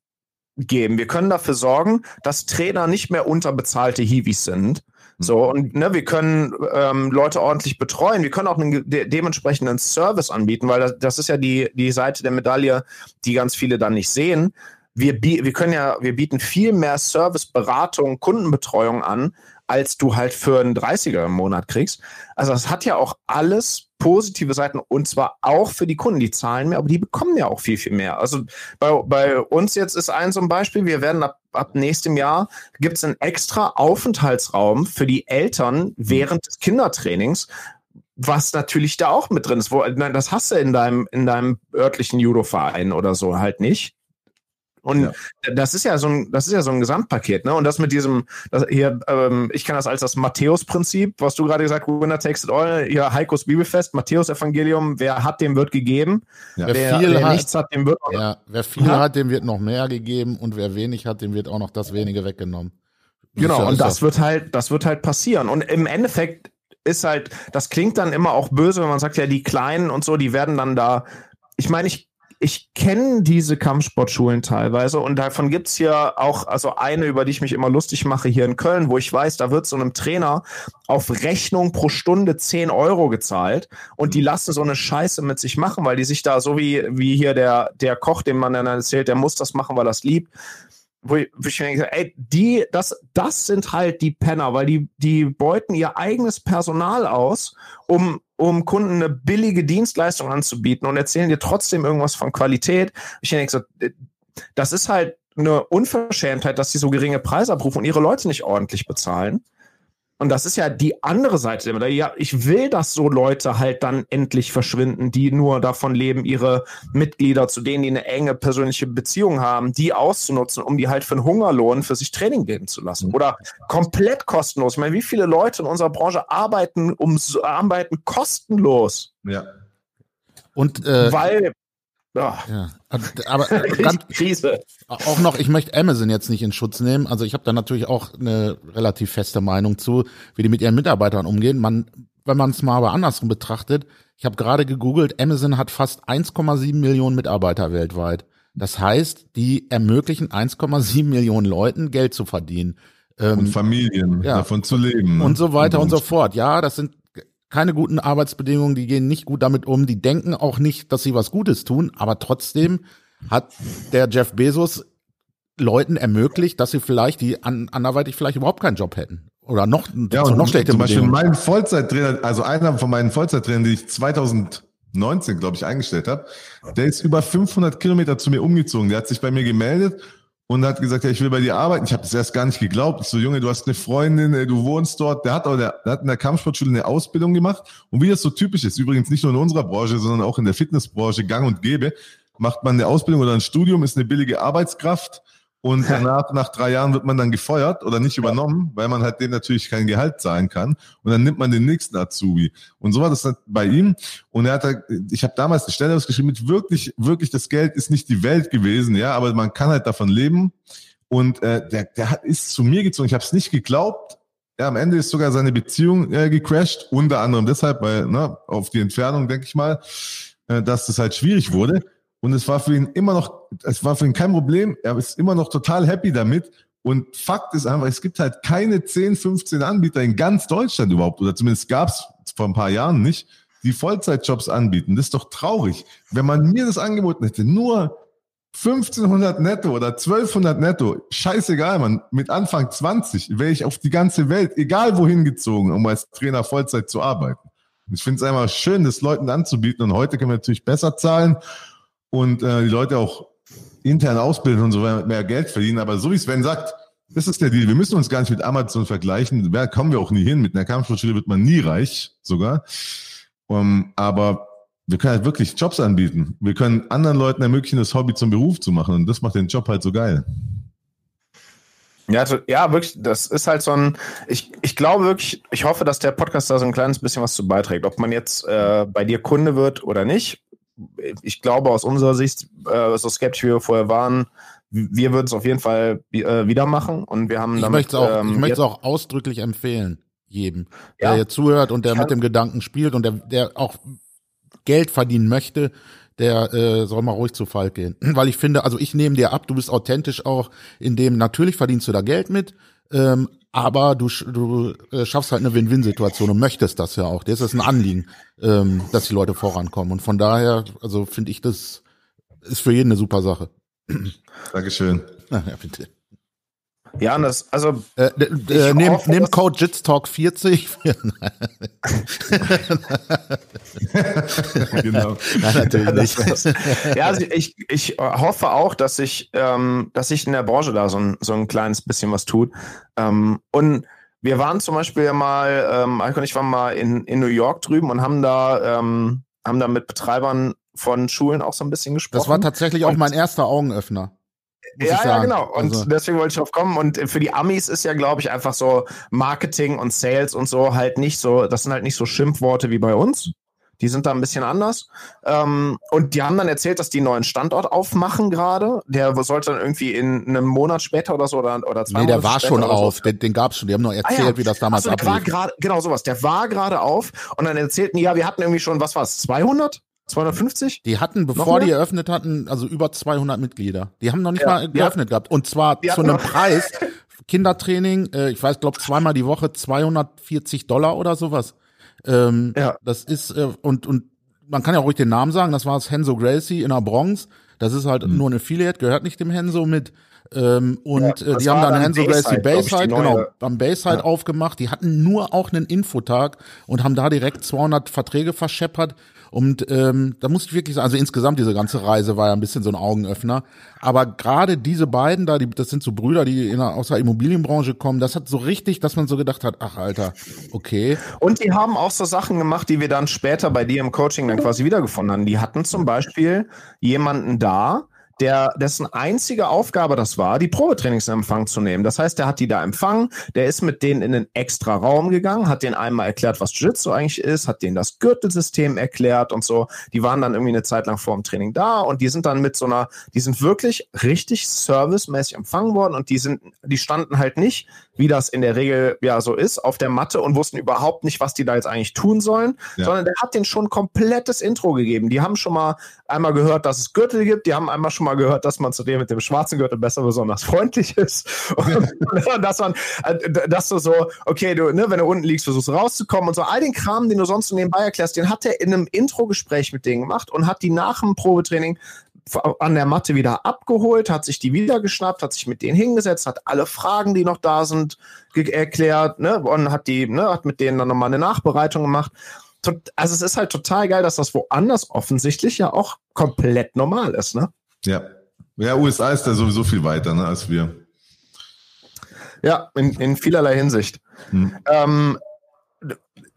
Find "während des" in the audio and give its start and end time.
35.97-36.59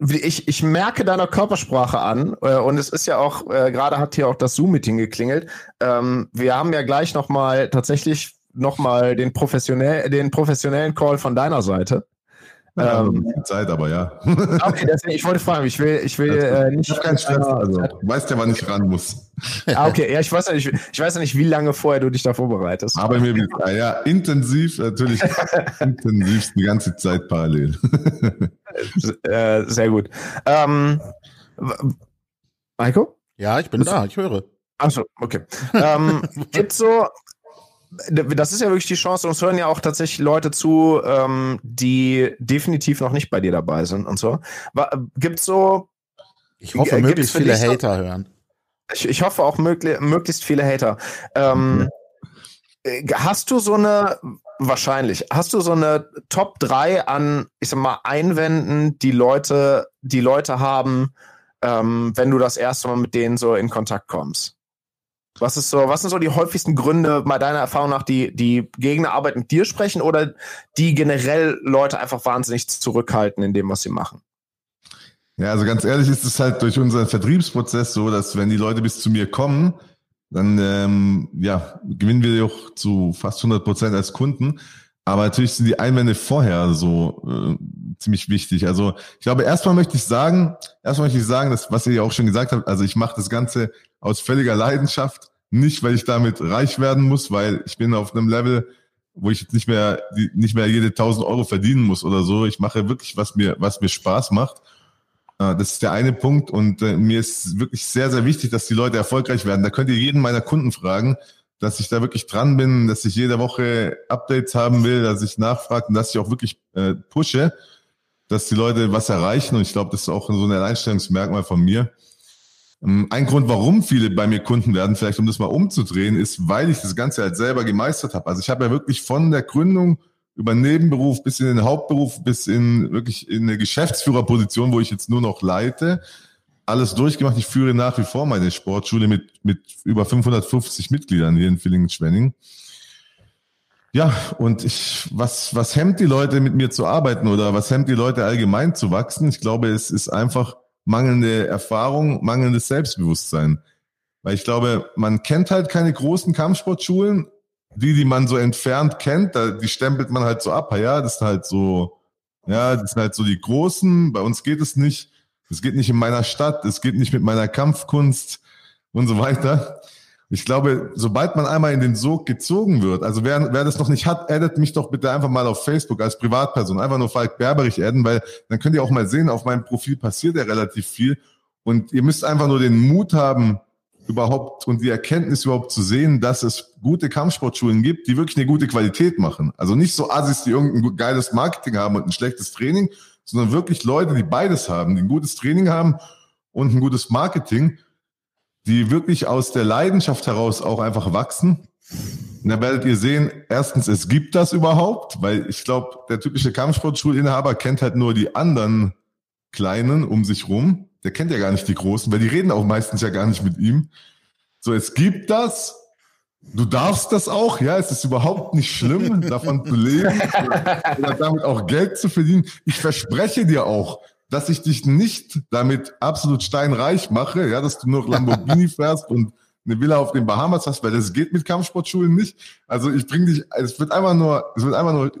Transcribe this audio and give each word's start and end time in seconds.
ich, 0.00 0.48
ich 0.48 0.62
merke 0.62 1.04
deiner 1.04 1.26
Körpersprache 1.26 1.98
an 1.98 2.36
äh, 2.42 2.56
und 2.56 2.78
es 2.78 2.88
ist 2.88 3.06
ja 3.06 3.18
auch, 3.18 3.48
äh, 3.50 3.70
gerade 3.72 3.98
hat 3.98 4.14
hier 4.14 4.28
auch 4.28 4.36
das 4.36 4.54
Zoom-Meeting 4.54 4.96
geklingelt. 4.96 5.48
Ähm, 5.80 6.28
wir 6.32 6.56
haben 6.56 6.72
ja 6.72 6.82
gleich 6.82 7.14
nochmal 7.14 7.68
tatsächlich 7.70 8.34
nochmal 8.52 9.16
den, 9.16 9.32
professionell, 9.32 10.08
den 10.10 10.30
professionellen 10.30 10.94
Call 10.94 11.18
von 11.18 11.34
deiner 11.34 11.62
Seite. 11.62 12.06
Ja, 12.78 13.00
Ähm, 13.00 13.34
Zeit, 13.44 13.68
aber 13.68 13.88
ja. 13.88 14.12
okay, 14.62 14.86
deswegen, 14.86 15.14
ich 15.14 15.24
wollte 15.24 15.40
fragen, 15.40 15.66
ich 15.66 15.78
will, 15.78 16.00
ich 16.04 16.18
will 16.18 16.38
äh, 16.38 16.70
nicht. 16.70 16.88
Ich 16.88 16.94
habe 16.94 17.06
keinen 17.06 17.18
Stress. 17.18 17.46
Also, 17.46 17.80
du 17.80 18.08
weißt 18.08 18.30
ja, 18.30 18.38
wann 18.38 18.50
ich 18.50 18.68
ran 18.68 18.88
muss. 18.88 19.30
Ah, 19.66 19.88
okay, 19.88 20.12
ja, 20.12 20.20
ich 20.20 20.30
weiß 20.30 20.48
ja 20.48 20.54
nicht, 20.54 20.72
ich 20.92 21.00
weiß 21.00 21.14
ja 21.14 21.20
nicht, 21.20 21.36
wie 21.36 21.44
lange 21.44 21.72
vorher 21.72 22.00
du 22.00 22.10
dich 22.10 22.22
da 22.22 22.34
vorbereitest. 22.34 22.98
Aber 22.98 23.18
mir 23.18 23.34
wird, 23.34 23.50
ah, 23.60 23.70
ja, 23.70 23.92
intensiv, 24.00 24.78
natürlich 24.78 25.20
intensiv 25.80 26.52
die 26.54 26.62
ganze 26.62 26.96
Zeit 26.96 27.28
parallel. 27.28 27.76
Äh, 29.22 29.64
sehr 29.66 29.88
gut. 29.88 30.08
Ähm, 30.46 31.00
Maiko? 32.76 33.16
Ja, 33.36 33.58
ich 33.60 33.70
bin 33.70 33.82
da, 33.82 34.04
ich 34.04 34.16
höre. 34.16 34.44
Achso, 34.78 35.04
okay. 35.20 35.40
ähm, 35.74 36.22
gibt 36.52 36.72
so, 36.72 37.06
das 38.10 38.52
ist 38.52 38.60
ja 38.60 38.68
wirklich 38.68 38.86
die 38.86 38.94
Chance, 38.94 39.26
uns 39.28 39.40
hören 39.42 39.56
ja 39.58 39.66
auch 39.66 39.80
tatsächlich 39.80 40.18
Leute 40.18 40.50
zu, 40.50 41.00
ähm, 41.04 41.58
die 41.62 42.34
definitiv 42.38 43.00
noch 43.00 43.12
nicht 43.12 43.30
bei 43.30 43.40
dir 43.40 43.52
dabei 43.52 43.84
sind 43.84 44.06
und 44.06 44.18
so. 44.18 44.38
Gibt 45.16 45.40
so, 45.40 45.88
Ich 46.58 46.74
hoffe, 46.74 46.96
Äh, 46.96 47.00
möglichst 47.00 47.32
gibt's 47.34 47.50
viele 47.50 47.52
dich 47.54 47.62
so- 47.64 47.72
Hater 47.72 47.96
hören. 47.98 48.28
ich, 48.92 49.08
ich 49.08 49.22
hoffe 49.22 49.42
auch 49.44 49.58
mögli 49.58 49.96
möglichst 50.00 50.44
viele 50.44 50.64
Hater. 50.64 50.98
Ähm, 51.34 51.88
äh, 52.82 53.04
Hast 53.14 53.50
du 53.50 53.58
so 53.60 53.74
eine, 53.74 54.18
wahrscheinlich, 54.58 55.24
hast 55.32 55.52
du 55.54 55.60
so 55.60 55.72
eine 55.72 56.08
Top 56.28 56.58
3 56.58 57.06
an, 57.06 57.46
ich 57.60 57.68
sag 57.70 57.78
mal, 57.78 58.00
Einwänden, 58.04 58.98
die 58.98 59.12
Leute, 59.12 59.86
die 60.02 60.20
Leute 60.20 60.58
haben, 60.58 61.14
ähm, 61.62 62.12
wenn 62.16 62.30
du 62.30 62.38
das 62.38 62.56
erste 62.56 62.88
Mal 62.88 62.96
mit 62.96 63.14
denen 63.14 63.36
so 63.36 63.54
in 63.54 63.70
Kontakt 63.70 64.08
kommst? 64.08 64.56
Was 65.40 65.56
ist 65.56 65.70
so, 65.70 65.88
was 65.88 66.02
sind 66.02 66.10
so 66.10 66.18
die 66.18 66.28
häufigsten 66.28 66.74
Gründe, 66.74 67.22
mal 67.24 67.38
deiner 67.38 67.58
Erfahrung 67.58 67.90
nach, 67.90 68.02
die, 68.02 68.34
die 68.34 68.68
gegen 68.78 69.04
eine 69.04 69.14
Arbeit 69.14 69.36
mit 69.36 69.50
dir 69.50 69.64
sprechen 69.64 70.02
oder 70.02 70.34
die 70.76 70.94
generell 70.94 71.58
Leute 71.62 72.00
einfach 72.00 72.24
wahnsinnig 72.24 72.68
zurückhalten 72.68 73.42
in 73.42 73.54
dem, 73.54 73.68
was 73.68 73.82
sie 73.82 73.90
machen? 73.90 74.20
Ja, 75.38 75.52
also 75.52 75.64
ganz 75.64 75.84
ehrlich 75.84 76.08
ist 76.08 76.24
es 76.24 76.40
halt 76.40 76.60
durch 76.62 76.78
unseren 76.78 77.06
Vertriebsprozess 77.06 77.94
so, 77.94 78.10
dass 78.10 78.36
wenn 78.36 78.50
die 78.50 78.56
Leute 78.56 78.82
bis 78.82 79.00
zu 79.00 79.08
mir 79.08 79.30
kommen, 79.30 79.74
dann 80.30 80.58
ähm, 80.58 81.28
ja, 81.38 81.80
gewinnen 81.84 82.22
wir 82.22 82.44
auch 82.44 82.74
zu 82.74 83.12
fast 83.12 83.38
100 83.38 83.64
Prozent 83.64 83.94
als 83.94 84.12
Kunden. 84.12 84.60
Aber 85.04 85.22
natürlich 85.22 85.54
sind 85.54 85.64
die 85.64 85.78
Einwände 85.78 86.14
vorher 86.14 86.74
so 86.74 87.22
äh, 87.26 87.56
ziemlich 87.98 88.28
wichtig. 88.28 88.66
Also 88.66 88.94
ich 89.14 89.24
glaube, 89.24 89.42
erstmal 89.42 89.74
möchte 89.74 89.96
ich 89.96 90.04
sagen, 90.04 90.54
erstmal 90.82 91.06
möchte 91.06 91.20
ich 91.20 91.26
sagen, 91.26 91.50
dass, 91.50 91.70
was 91.70 91.86
ihr 91.86 91.94
ja 91.94 92.02
auch 92.02 92.12
schon 92.12 92.26
gesagt 92.26 92.52
habt, 92.52 92.68
also 92.68 92.84
ich 92.84 92.94
mache 92.94 93.16
das 93.16 93.30
Ganze 93.30 93.72
aus 94.00 94.20
völliger 94.20 94.54
Leidenschaft, 94.54 95.27
nicht 95.50 95.82
weil 95.82 95.94
ich 95.94 96.04
damit 96.04 96.40
reich 96.40 96.78
werden 96.78 97.04
muss, 97.04 97.30
weil 97.30 97.62
ich 97.66 97.76
bin 97.76 97.94
auf 97.94 98.14
einem 98.14 98.28
Level, 98.28 98.68
wo 99.14 99.30
ich 99.30 99.40
jetzt 99.40 99.52
nicht 99.52 99.68
mehr, 99.68 100.00
nicht 100.34 100.54
mehr 100.54 100.66
jede 100.66 100.88
1000 100.88 101.26
Euro 101.26 101.44
verdienen 101.44 101.82
muss 101.82 102.04
oder 102.04 102.22
so. 102.22 102.46
Ich 102.46 102.58
mache 102.58 102.88
wirklich, 102.88 103.16
was 103.16 103.34
mir, 103.34 103.56
was 103.58 103.80
mir 103.80 103.88
Spaß 103.88 104.30
macht. 104.30 104.62
Äh, 105.38 105.56
Das 105.56 105.72
ist 105.72 105.82
der 105.82 105.92
eine 105.92 106.12
Punkt 106.12 106.50
und 106.50 106.82
äh, 106.82 106.96
mir 106.96 107.20
ist 107.20 107.58
wirklich 107.58 107.84
sehr, 107.84 108.10
sehr 108.10 108.24
wichtig, 108.24 108.50
dass 108.50 108.66
die 108.66 108.74
Leute 108.74 108.96
erfolgreich 108.96 109.44
werden. 109.46 109.62
Da 109.62 109.70
könnt 109.70 109.90
ihr 109.90 109.96
jeden 109.96 110.20
meiner 110.20 110.40
Kunden 110.40 110.72
fragen, 110.72 111.16
dass 111.58 111.80
ich 111.80 111.88
da 111.88 112.00
wirklich 112.00 112.26
dran 112.26 112.56
bin, 112.56 112.86
dass 112.86 113.04
ich 113.04 113.16
jede 113.16 113.38
Woche 113.38 113.96
Updates 114.08 114.54
haben 114.54 114.84
will, 114.84 115.02
dass 115.02 115.22
ich 115.22 115.38
nachfrage 115.38 115.86
und 115.88 115.94
dass 115.94 116.10
ich 116.10 116.18
auch 116.18 116.30
wirklich 116.30 116.60
äh, 116.74 116.94
pushe, 116.94 117.52
dass 118.28 118.46
die 118.48 118.54
Leute 118.54 118.92
was 118.92 119.08
erreichen 119.08 119.56
und 119.56 119.62
ich 119.62 119.72
glaube, 119.72 119.90
das 119.90 120.02
ist 120.02 120.08
auch 120.08 120.28
so 120.28 120.44
ein 120.44 120.52
Alleinstellungsmerkmal 120.52 121.42
von 121.42 121.60
mir. 121.60 121.90
Ähm, 122.82 123.06
Ein 123.10 123.26
Grund, 123.26 123.48
warum 123.48 123.82
viele 123.82 124.10
bei 124.10 124.26
mir 124.26 124.40
Kunden 124.40 124.74
werden, 124.74 124.96
vielleicht 124.96 125.18
um 125.18 125.26
das 125.26 125.38
mal 125.38 125.46
umzudrehen, 125.46 126.16
ist, 126.16 126.48
weil 126.48 126.70
ich 126.70 126.78
das 126.78 126.96
Ganze 126.96 127.22
halt 127.22 127.36
selber 127.36 127.64
gemeistert 127.64 128.14
habe. 128.14 128.26
Also 128.26 128.40
ich 128.40 128.50
habe 128.50 128.64
ja 128.64 128.70
wirklich 128.70 129.02
von 129.02 129.30
der 129.30 129.42
Gründung 129.42 129.98
über 130.34 130.54
Nebenberuf 130.54 131.24
bis 131.24 131.40
in 131.40 131.46
den 131.46 131.64
Hauptberuf, 131.64 132.22
bis 132.22 132.46
in 132.46 132.92
wirklich 132.92 133.28
in 133.28 133.42
eine 133.42 133.58
Geschäftsführerposition, 133.58 134.72
wo 134.72 134.78
ich 134.78 134.90
jetzt 134.90 135.10
nur 135.10 135.20
noch 135.20 135.42
leite, 135.42 136.00
alles 136.64 136.94
durchgemacht. 136.94 137.36
Ich 137.38 137.46
führe 137.46 137.74
nach 137.74 137.98
wie 137.98 138.04
vor 138.04 138.24
meine 138.24 138.50
Sportschule 138.52 139.08
mit, 139.08 139.32
mit 139.42 139.58
über 139.84 140.04
550 140.04 140.92
Mitgliedern 140.92 141.36
hier 141.36 141.48
in 141.48 141.58
Villingen-Schwenning. 141.58 142.34
Ja, 143.92 144.14
und 144.38 144.64
ich, 144.64 145.08
was, 145.10 145.54
was 145.54 145.74
hemmt 145.74 145.98
die 145.98 146.04
Leute, 146.04 146.40
mit 146.40 146.54
mir 146.54 146.70
zu 146.70 146.86
arbeiten 146.86 147.26
oder 147.26 147.54
was 147.54 147.70
hemmt 147.70 147.88
die 147.88 147.94
Leute 147.94 148.24
allgemein 148.24 148.74
zu 148.74 148.90
wachsen? 148.90 149.28
Ich 149.28 149.40
glaube, 149.40 149.68
es 149.68 149.90
ist 149.90 150.08
einfach 150.08 150.57
mangelnde 150.88 151.46
Erfahrung, 151.46 152.24
mangelndes 152.24 152.66
Selbstbewusstsein. 152.66 153.62
Weil 154.22 154.34
ich 154.34 154.44
glaube, 154.44 154.90
man 154.96 155.22
kennt 155.22 155.50
halt 155.50 155.68
keine 155.68 155.92
großen 155.92 156.32
Kampfsportschulen. 156.32 157.28
Die, 157.76 157.94
die 157.94 158.06
man 158.06 158.26
so 158.26 158.38
entfernt 158.38 158.98
kennt, 158.98 159.34
die 159.34 159.68
stempelt 159.68 160.10
man 160.10 160.24
halt 160.24 160.40
so 160.40 160.50
ab. 160.50 160.74
Ja, 160.76 161.02
das 161.02 161.16
ist 161.16 161.20
halt 161.20 161.44
so, 161.44 161.98
ja, 162.46 162.74
das 162.74 162.92
sind 162.92 163.02
halt 163.02 163.14
so 163.14 163.22
die 163.22 163.38
Großen. 163.38 164.12
Bei 164.14 164.20
uns 164.20 164.42
geht 164.42 164.62
es 164.62 164.74
nicht. 164.74 165.10
Es 165.50 165.60
geht 165.60 165.76
nicht 165.76 165.90
in 165.90 165.96
meiner 165.96 166.24
Stadt. 166.24 166.64
Es 166.64 166.80
geht 166.80 166.94
nicht 166.94 167.12
mit 167.12 167.22
meiner 167.22 167.46
Kampfkunst 167.46 168.40
und 168.92 169.06
so 169.06 169.18
weiter. 169.18 169.77
Ich 170.30 170.44
glaube, 170.44 170.92
sobald 170.94 171.36
man 171.36 171.46
einmal 171.46 171.72
in 171.72 171.80
den 171.80 171.96
Sog 171.96 172.26
gezogen 172.26 172.82
wird, 172.82 173.02
also 173.02 173.24
wer, 173.24 173.52
wer 173.52 173.64
das 173.64 173.78
noch 173.78 173.88
nicht 173.88 174.04
hat, 174.06 174.30
addet 174.30 174.58
mich 174.58 174.74
doch 174.74 174.90
bitte 174.90 175.10
einfach 175.10 175.30
mal 175.30 175.46
auf 175.46 175.64
Facebook 175.64 176.02
als 176.02 176.18
Privatperson. 176.18 176.80
Einfach 176.80 176.98
nur 176.98 177.08
Falk 177.08 177.38
Berberich 177.38 177.82
adden, 177.82 178.04
weil 178.04 178.22
dann 178.48 178.58
könnt 178.58 178.74
ihr 178.74 178.82
auch 178.82 178.90
mal 178.90 179.08
sehen, 179.08 179.30
auf 179.30 179.46
meinem 179.46 179.64
Profil 179.64 179.96
passiert 179.96 180.36
ja 180.36 180.42
relativ 180.42 180.86
viel. 180.86 181.18
Und 181.62 181.92
ihr 181.92 182.02
müsst 182.02 182.24
einfach 182.24 182.46
nur 182.46 182.58
den 182.58 182.78
Mut 182.78 183.14
haben, 183.14 183.60
überhaupt 184.08 184.66
und 184.66 184.82
die 184.82 184.88
Erkenntnis 184.88 185.44
überhaupt 185.44 185.70
zu 185.70 185.82
sehen, 185.82 186.20
dass 186.20 186.42
es 186.42 186.74
gute 186.82 187.08
Kampfsportschulen 187.08 187.82
gibt, 187.82 188.08
die 188.08 188.16
wirklich 188.16 188.36
eine 188.38 188.46
gute 188.46 188.66
Qualität 188.66 189.18
machen. 189.18 189.52
Also 189.56 189.74
nicht 189.74 189.94
so 189.94 190.10
Assis, 190.10 190.44
die 190.44 190.50
irgendein 190.50 190.96
geiles 190.96 191.32
Marketing 191.32 191.76
haben 191.76 191.96
und 191.96 192.06
ein 192.06 192.12
schlechtes 192.12 192.52
Training, 192.52 192.88
sondern 193.24 193.52
wirklich 193.52 193.84
Leute, 193.84 194.14
die 194.14 194.22
beides 194.22 194.68
haben, 194.68 194.96
die 194.96 195.02
ein 195.02 195.08
gutes 195.08 195.36
Training 195.36 195.68
haben 195.68 195.96
und 196.52 196.74
ein 196.74 196.80
gutes 196.80 197.10
Marketing, 197.10 197.78
die 198.68 198.90
wirklich 198.90 199.26
aus 199.26 199.50
der 199.50 199.64
Leidenschaft 199.64 200.26
heraus 200.26 200.60
auch 200.60 200.78
einfach 200.78 201.14
wachsen. 201.14 201.66
Und 202.44 202.50
da 202.50 202.60
werdet 202.60 202.84
ihr 202.84 202.96
sehen, 202.96 203.32
erstens, 203.48 203.88
es 203.88 204.08
gibt 204.08 204.34
das 204.34 204.52
überhaupt, 204.52 205.22
weil 205.22 205.46
ich 205.48 205.64
glaube, 205.64 206.00
der 206.10 206.20
typische 206.20 206.52
Kampfsportschulinhaber 206.52 207.54
kennt 207.54 207.80
halt 207.80 207.96
nur 207.96 208.12
die 208.12 208.36
anderen 208.36 208.92
Kleinen 209.52 210.04
um 210.04 210.24
sich 210.24 210.48
rum. 210.48 210.90
Der 211.02 211.12
kennt 211.12 211.30
ja 211.30 211.38
gar 211.38 211.50
nicht 211.50 211.66
die 211.66 211.74
Großen, 211.74 212.12
weil 212.12 212.18
die 212.18 212.28
reden 212.28 212.50
auch 212.50 212.64
meistens 212.64 213.00
ja 213.00 213.08
gar 213.08 213.26
nicht 213.26 213.42
mit 213.42 213.56
ihm. 213.56 213.88
So, 214.60 214.74
es 214.74 214.92
gibt 214.92 215.30
das. 215.30 215.74
Du 216.42 216.66
darfst 216.66 217.10
das 217.12 217.28
auch, 217.28 217.60
ja, 217.60 217.78
es 217.78 217.90
ist 217.90 218.04
überhaupt 218.04 218.54
nicht 218.54 218.70
schlimm, 218.70 219.20
davon 219.28 219.64
zu 219.64 219.74
leben 219.74 220.20
oder 220.98 221.14
damit 221.14 221.42
auch 221.42 221.66
Geld 221.66 221.96
zu 221.96 222.10
verdienen. 222.10 222.44
Ich 222.66 222.76
verspreche 222.76 223.46
dir 223.46 223.66
auch, 223.66 224.00
dass 224.30 224.48
ich 224.48 224.62
dich 224.62 224.84
nicht 224.86 225.40
damit 225.50 225.94
absolut 226.00 226.42
steinreich 226.42 227.10
mache, 227.10 227.48
ja, 227.48 227.60
dass 227.60 227.78
du 227.78 227.88
noch 227.88 228.08
Lamborghini 228.08 228.68
fährst 228.68 229.08
und 229.08 229.32
eine 229.64 229.80
Villa 229.80 229.98
auf 229.98 230.12
den 230.12 230.26
Bahamas 230.26 230.66
hast, 230.66 230.82
weil 230.82 230.92
das 230.92 231.12
geht 231.12 231.32
mit 231.32 231.44
Kampfsportschulen 231.44 232.14
nicht. 232.14 232.38
Also 232.66 232.90
ich 232.90 233.06
bringe 233.06 233.26
dich, 233.26 233.44
es 233.56 233.78
wird 233.78 233.92
einfach 233.92 234.14
nur, 234.14 234.44
es 234.56 234.64
wird 234.64 234.74
einfach 234.74 234.92
nur 234.92 235.12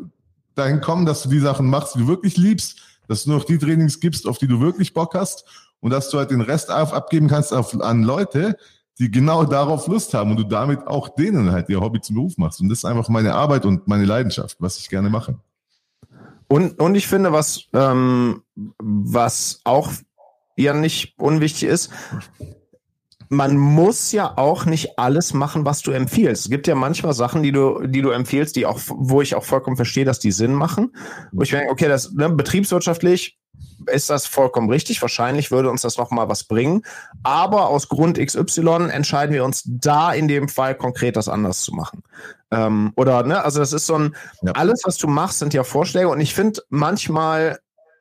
dahin 0.54 0.80
kommen, 0.80 1.06
dass 1.06 1.22
du 1.22 1.28
die 1.28 1.38
Sachen 1.38 1.68
machst, 1.68 1.94
die 1.94 2.00
du 2.00 2.08
wirklich 2.08 2.36
liebst, 2.36 2.80
dass 3.06 3.24
du 3.24 3.30
noch 3.30 3.44
die 3.44 3.58
Trainings 3.58 4.00
gibst, 4.00 4.26
auf 4.26 4.38
die 4.38 4.48
du 4.48 4.60
wirklich 4.60 4.94
Bock 4.94 5.14
hast 5.14 5.44
und 5.80 5.90
dass 5.90 6.10
du 6.10 6.18
halt 6.18 6.30
den 6.30 6.40
Rest 6.40 6.70
abgeben 6.70 7.28
kannst 7.28 7.52
auf, 7.52 7.78
an 7.80 8.02
Leute, 8.02 8.56
die 8.98 9.10
genau 9.10 9.44
darauf 9.44 9.86
Lust 9.86 10.12
haben 10.14 10.32
und 10.32 10.38
du 10.38 10.44
damit 10.44 10.86
auch 10.86 11.08
denen 11.08 11.52
halt 11.52 11.68
ihr 11.68 11.80
Hobby 11.80 12.00
zum 12.00 12.16
Beruf 12.16 12.36
machst. 12.36 12.60
Und 12.60 12.68
das 12.68 12.78
ist 12.78 12.84
einfach 12.84 13.08
meine 13.08 13.34
Arbeit 13.34 13.64
und 13.64 13.86
meine 13.86 14.04
Leidenschaft, 14.04 14.56
was 14.60 14.78
ich 14.78 14.88
gerne 14.88 15.08
mache. 15.08 15.38
Und, 16.48 16.80
und 16.80 16.94
ich 16.94 17.06
finde, 17.06 17.32
was, 17.32 17.64
ähm, 17.74 18.42
was 18.78 19.60
auch 19.64 19.90
ja 20.56 20.72
nicht 20.72 21.14
unwichtig 21.18 21.68
ist, 21.68 21.90
man 23.28 23.58
muss 23.58 24.12
ja 24.12 24.36
auch 24.36 24.64
nicht 24.64 24.98
alles 24.98 25.34
machen, 25.34 25.66
was 25.66 25.82
du 25.82 25.90
empfiehlst. 25.90 26.46
Es 26.46 26.50
gibt 26.50 26.66
ja 26.66 26.74
manchmal 26.74 27.12
Sachen, 27.12 27.42
die 27.42 27.52
du, 27.52 27.86
die 27.86 28.00
du 28.00 28.10
empfiehlst, 28.10 28.56
die 28.56 28.64
auch, 28.64 28.80
wo 28.88 29.20
ich 29.20 29.34
auch 29.34 29.44
vollkommen 29.44 29.76
verstehe, 29.76 30.06
dass 30.06 30.18
die 30.18 30.32
Sinn 30.32 30.54
machen. 30.54 30.96
Wo 31.32 31.42
ich 31.42 31.50
denke, 31.50 31.70
okay, 31.70 31.88
das 31.88 32.12
ne, 32.12 32.30
betriebswirtschaftlich 32.30 33.38
ist 33.86 34.10
das 34.10 34.26
vollkommen 34.26 34.70
richtig. 34.70 35.00
Wahrscheinlich 35.00 35.50
würde 35.50 35.70
uns 35.70 35.82
das 35.82 35.96
noch 35.96 36.10
mal 36.10 36.28
was 36.28 36.44
bringen. 36.44 36.82
Aber 37.22 37.68
aus 37.68 37.88
Grund 37.88 38.18
XY 38.18 38.88
entscheiden 38.90 39.34
wir 39.34 39.44
uns 39.44 39.62
da 39.66 40.12
in 40.12 40.28
dem 40.28 40.48
Fall 40.48 40.74
konkret 40.74 41.16
das 41.16 41.28
anders 41.28 41.62
zu 41.62 41.74
machen. 41.74 42.02
Ähm, 42.50 42.92
oder, 42.96 43.22
ne, 43.22 43.42
also 43.44 43.60
das 43.60 43.72
ist 43.72 43.86
so 43.86 43.94
ein, 43.94 44.16
ja. 44.42 44.52
alles, 44.52 44.82
was 44.84 44.96
du 44.96 45.06
machst, 45.06 45.38
sind 45.38 45.54
ja 45.54 45.64
Vorschläge. 45.64 46.08
Und 46.08 46.20
ich 46.20 46.34
finde 46.34 46.62
manchmal, 46.68 47.58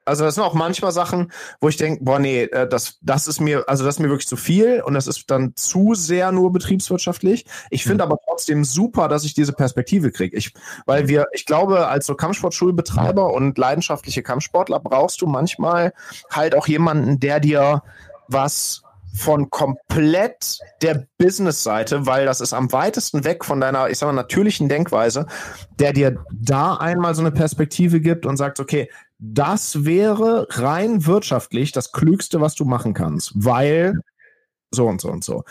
also 0.07 0.23
das 0.23 0.35
sind 0.35 0.43
auch 0.43 0.53
manchmal 0.53 0.91
Sachen, 0.91 1.31
wo 1.59 1.69
ich 1.69 1.77
denke, 1.77 2.03
boah, 2.03 2.19
nee, 2.19 2.43
äh, 2.43 2.67
das, 2.67 2.97
das 3.01 3.27
ist 3.27 3.41
mir, 3.41 3.67
also 3.67 3.83
das 3.83 3.95
ist 3.95 3.99
mir 3.99 4.09
wirklich 4.09 4.27
zu 4.27 4.37
viel 4.37 4.81
und 4.81 4.93
das 4.93 5.07
ist 5.07 5.29
dann 5.29 5.53
zu 5.55 5.93
sehr 5.95 6.31
nur 6.31 6.51
betriebswirtschaftlich. 6.53 7.45
Ich 7.69 7.83
finde 7.83 8.05
mhm. 8.05 8.11
aber 8.11 8.21
trotzdem 8.25 8.63
super, 8.63 9.07
dass 9.09 9.25
ich 9.25 9.33
diese 9.33 9.53
Perspektive 9.53 10.11
kriege. 10.11 10.37
Ich, 10.37 10.53
weil 10.85 11.07
wir, 11.07 11.27
ich 11.33 11.45
glaube, 11.45 11.87
als 11.87 12.05
so 12.05 12.15
Kampfsportschulbetreiber 12.15 13.33
und 13.33 13.57
leidenschaftliche 13.57 14.23
Kampfsportler 14.23 14.79
brauchst 14.79 15.21
du 15.21 15.27
manchmal 15.27 15.93
halt 16.31 16.55
auch 16.55 16.67
jemanden, 16.67 17.19
der 17.19 17.39
dir 17.39 17.83
was 18.27 18.83
von 19.17 19.49
komplett 19.49 20.59
der 20.81 21.07
Business-Seite, 21.17 22.05
weil 22.05 22.25
das 22.25 22.39
ist 22.39 22.53
am 22.53 22.71
weitesten 22.71 23.23
weg 23.23 23.43
von 23.43 23.59
deiner, 23.59 23.89
ich 23.89 23.97
sag 23.97 24.07
mal, 24.07 24.13
natürlichen 24.13 24.69
Denkweise, 24.69 25.25
der 25.79 25.91
dir 25.91 26.23
da 26.31 26.75
einmal 26.75 27.15
so 27.15 27.21
eine 27.21 27.31
Perspektive 27.31 27.99
gibt 27.99 28.25
und 28.25 28.37
sagt, 28.37 28.59
okay, 28.59 28.89
das 29.19 29.85
wäre 29.85 30.47
rein 30.51 31.05
wirtschaftlich 31.05 31.71
das 31.71 31.91
Klügste, 31.91 32.41
was 32.41 32.55
du 32.55 32.65
machen 32.65 32.93
kannst, 32.93 33.31
weil 33.35 33.99
so 34.71 34.87
und 34.87 35.01
so 35.01 35.09
und 35.09 35.23
so. 35.23 35.43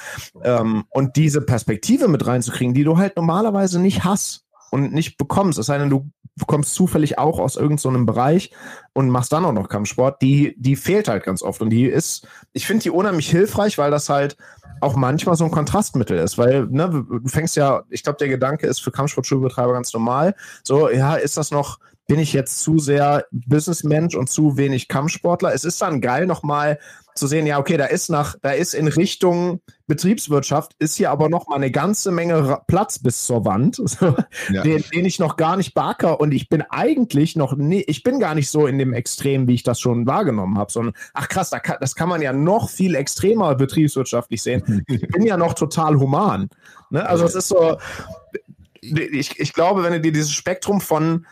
Ähm, 0.43 0.85
und 0.91 1.17
diese 1.17 1.41
Perspektive 1.41 2.09
mit 2.09 2.27
reinzukriegen, 2.27 2.75
die 2.75 2.85
du 2.85 2.99
halt 2.99 3.17
normalerweise 3.17 3.81
nicht 3.81 4.05
hast 4.05 4.45
und 4.71 4.93
nicht 4.93 5.17
bekommst, 5.17 5.59
es 5.59 5.67
sei 5.67 5.79
denn, 5.79 5.91
du 5.91 6.11
kommst 6.47 6.75
zufällig 6.75 7.19
auch 7.19 7.39
aus 7.39 7.57
irgendeinem 7.57 8.01
so 8.01 8.07
Bereich 8.07 8.51
und 8.93 9.09
machst 9.09 9.33
dann 9.33 9.45
auch 9.45 9.53
noch 9.53 9.69
Kampfsport, 9.69 10.21
die, 10.21 10.55
die 10.59 10.77
fehlt 10.77 11.09
halt 11.09 11.25
ganz 11.25 11.43
oft. 11.43 11.63
Und 11.63 11.71
die 11.71 11.87
ist, 11.87 12.29
ich 12.53 12.67
finde 12.67 12.83
die 12.83 12.91
unheimlich 12.91 13.31
hilfreich, 13.31 13.79
weil 13.79 13.91
das 13.91 14.09
halt 14.09 14.37
auch 14.83 14.97
manchmal 14.97 15.37
so 15.37 15.45
ein 15.45 15.51
Kontrastmittel 15.51 16.19
ist, 16.19 16.37
weil 16.37 16.67
ne, 16.67 16.91
du 16.91 17.29
fängst 17.29 17.57
ja, 17.57 17.85
ich 17.89 18.03
glaube, 18.03 18.19
der 18.19 18.29
Gedanke 18.29 18.67
ist 18.67 18.81
für 18.81 18.91
Kampfsportschulbetreiber 18.91 19.73
ganz 19.73 19.93
normal. 19.95 20.35
So, 20.63 20.91
ja, 20.91 21.15
ist 21.15 21.39
das 21.39 21.51
noch, 21.51 21.79
bin 22.07 22.19
ich 22.19 22.33
jetzt 22.33 22.61
zu 22.61 22.79
sehr 22.79 23.27
Businessmensch 23.33 24.15
und 24.15 24.29
zu 24.29 24.57
wenig 24.57 24.89
Kampfsportler? 24.89 25.53
Es 25.53 25.65
ist 25.65 25.83
dann 25.83 26.01
geil, 26.01 26.27
nochmal 26.27 26.79
zu 27.17 27.27
sehen, 27.27 27.47
ja, 27.47 27.59
okay, 27.59 27.77
da 27.77 27.87
ist 27.87 28.11
nach, 28.11 28.37
da 28.43 28.51
ist 28.51 28.75
in 28.75 28.89
Richtung 28.89 29.61
Betriebswirtschaft, 29.87 30.73
ist 30.79 30.97
hier 30.97 31.11
aber 31.11 31.29
noch 31.29 31.49
mal 31.49 31.57
eine 31.57 31.71
ganze 31.71 32.11
Menge 32.11 32.61
Platz 32.67 32.99
bis 32.99 33.25
zur 33.25 33.45
Wand, 33.45 33.81
ja. 34.51 34.63
den, 34.63 34.85
den, 34.93 35.05
ich 35.05 35.19
noch 35.19 35.37
gar 35.37 35.57
nicht 35.57 35.75
backer 35.75 36.21
und 36.21 36.33
ich 36.33 36.49
bin 36.49 36.63
eigentlich 36.63 37.37
noch, 37.37 37.57
nie, 37.57 37.83
ich 37.87 38.03
bin 38.03 38.21
gar 38.21 38.35
nicht 38.35 38.51
so 38.51 38.67
in 38.67 38.79
dem 38.79 38.93
Extrem, 38.93 39.49
wie 39.49 39.55
ich 39.55 39.63
das 39.63 39.81
schon 39.81 40.07
wahrgenommen 40.07 40.59
habe, 40.59 40.71
sondern, 40.71 40.95
ach 41.15 41.29
krass, 41.29 41.51
da 41.51 41.59
kann, 41.59 41.79
das 41.81 41.95
kann 41.95 42.09
man 42.09 42.23
ja 42.23 42.33
noch 42.33 42.69
viel 42.69 42.95
extremer 42.95 43.55
betriebswirtschaftlich 43.55 44.43
sehen. 44.43 44.85
Ich 44.87 45.09
bin 45.09 45.25
ja 45.25 45.37
noch 45.37 45.55
total 45.55 45.99
human. 45.99 46.51
Ne? 46.91 47.09
Also 47.09 47.25
es 47.25 47.35
ist 47.35 47.49
so, 47.49 47.79
ich, 48.81 49.41
ich 49.41 49.53
glaube, 49.53 49.83
wenn 49.83 49.93
du 49.93 50.01
dir 50.01 50.13
dieses 50.13 50.33
Spektrum 50.33 50.81
von 50.81 51.27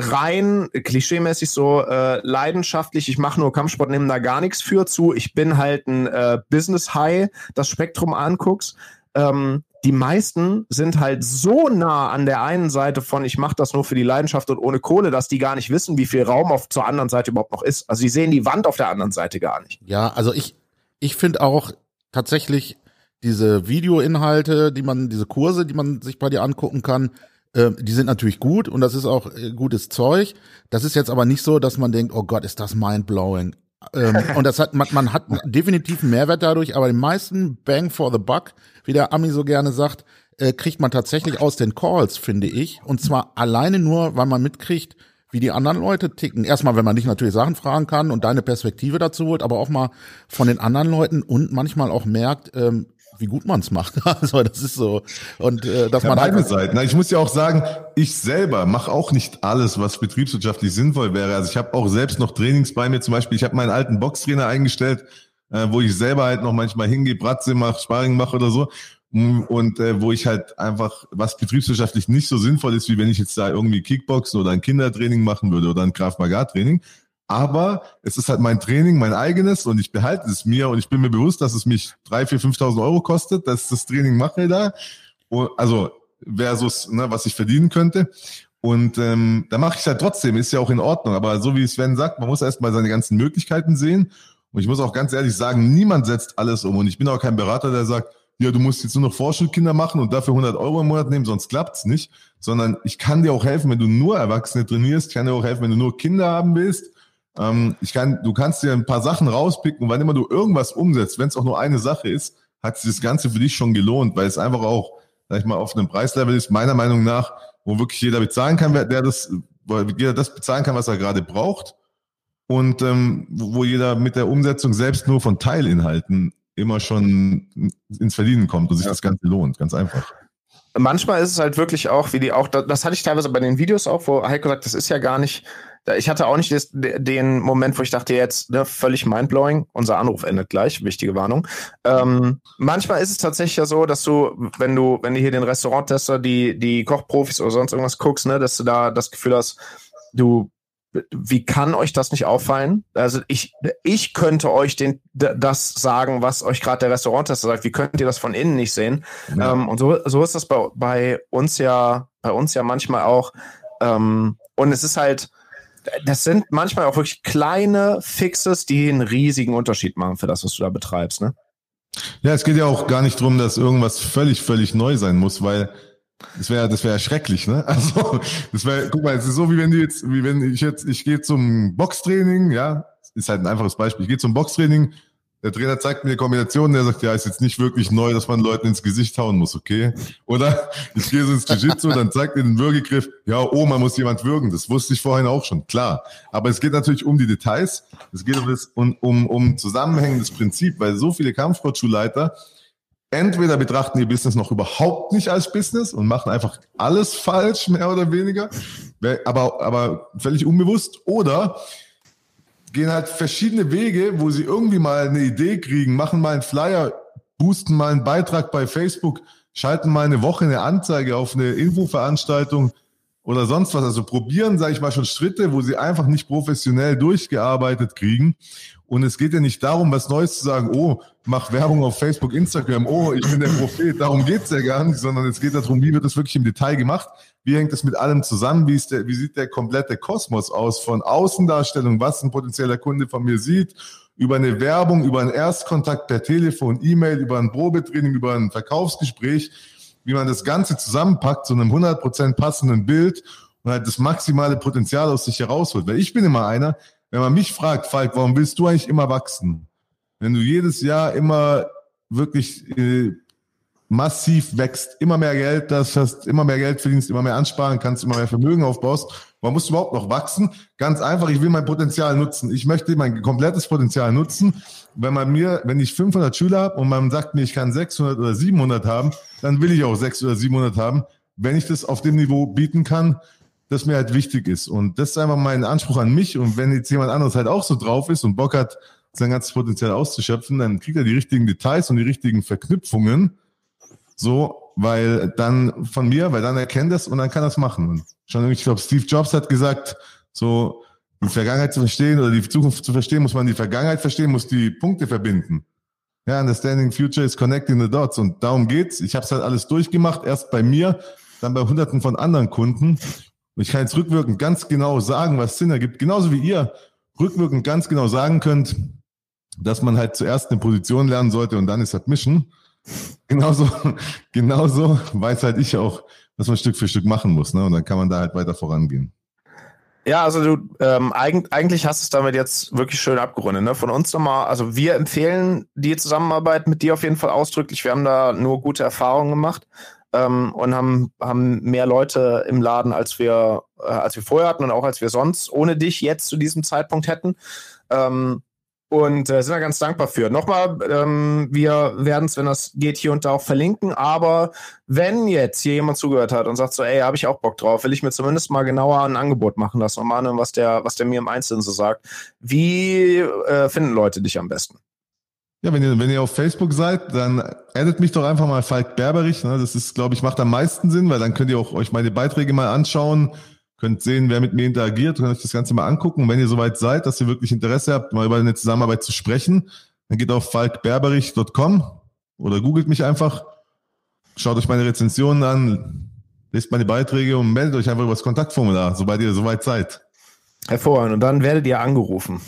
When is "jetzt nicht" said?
187.24-187.58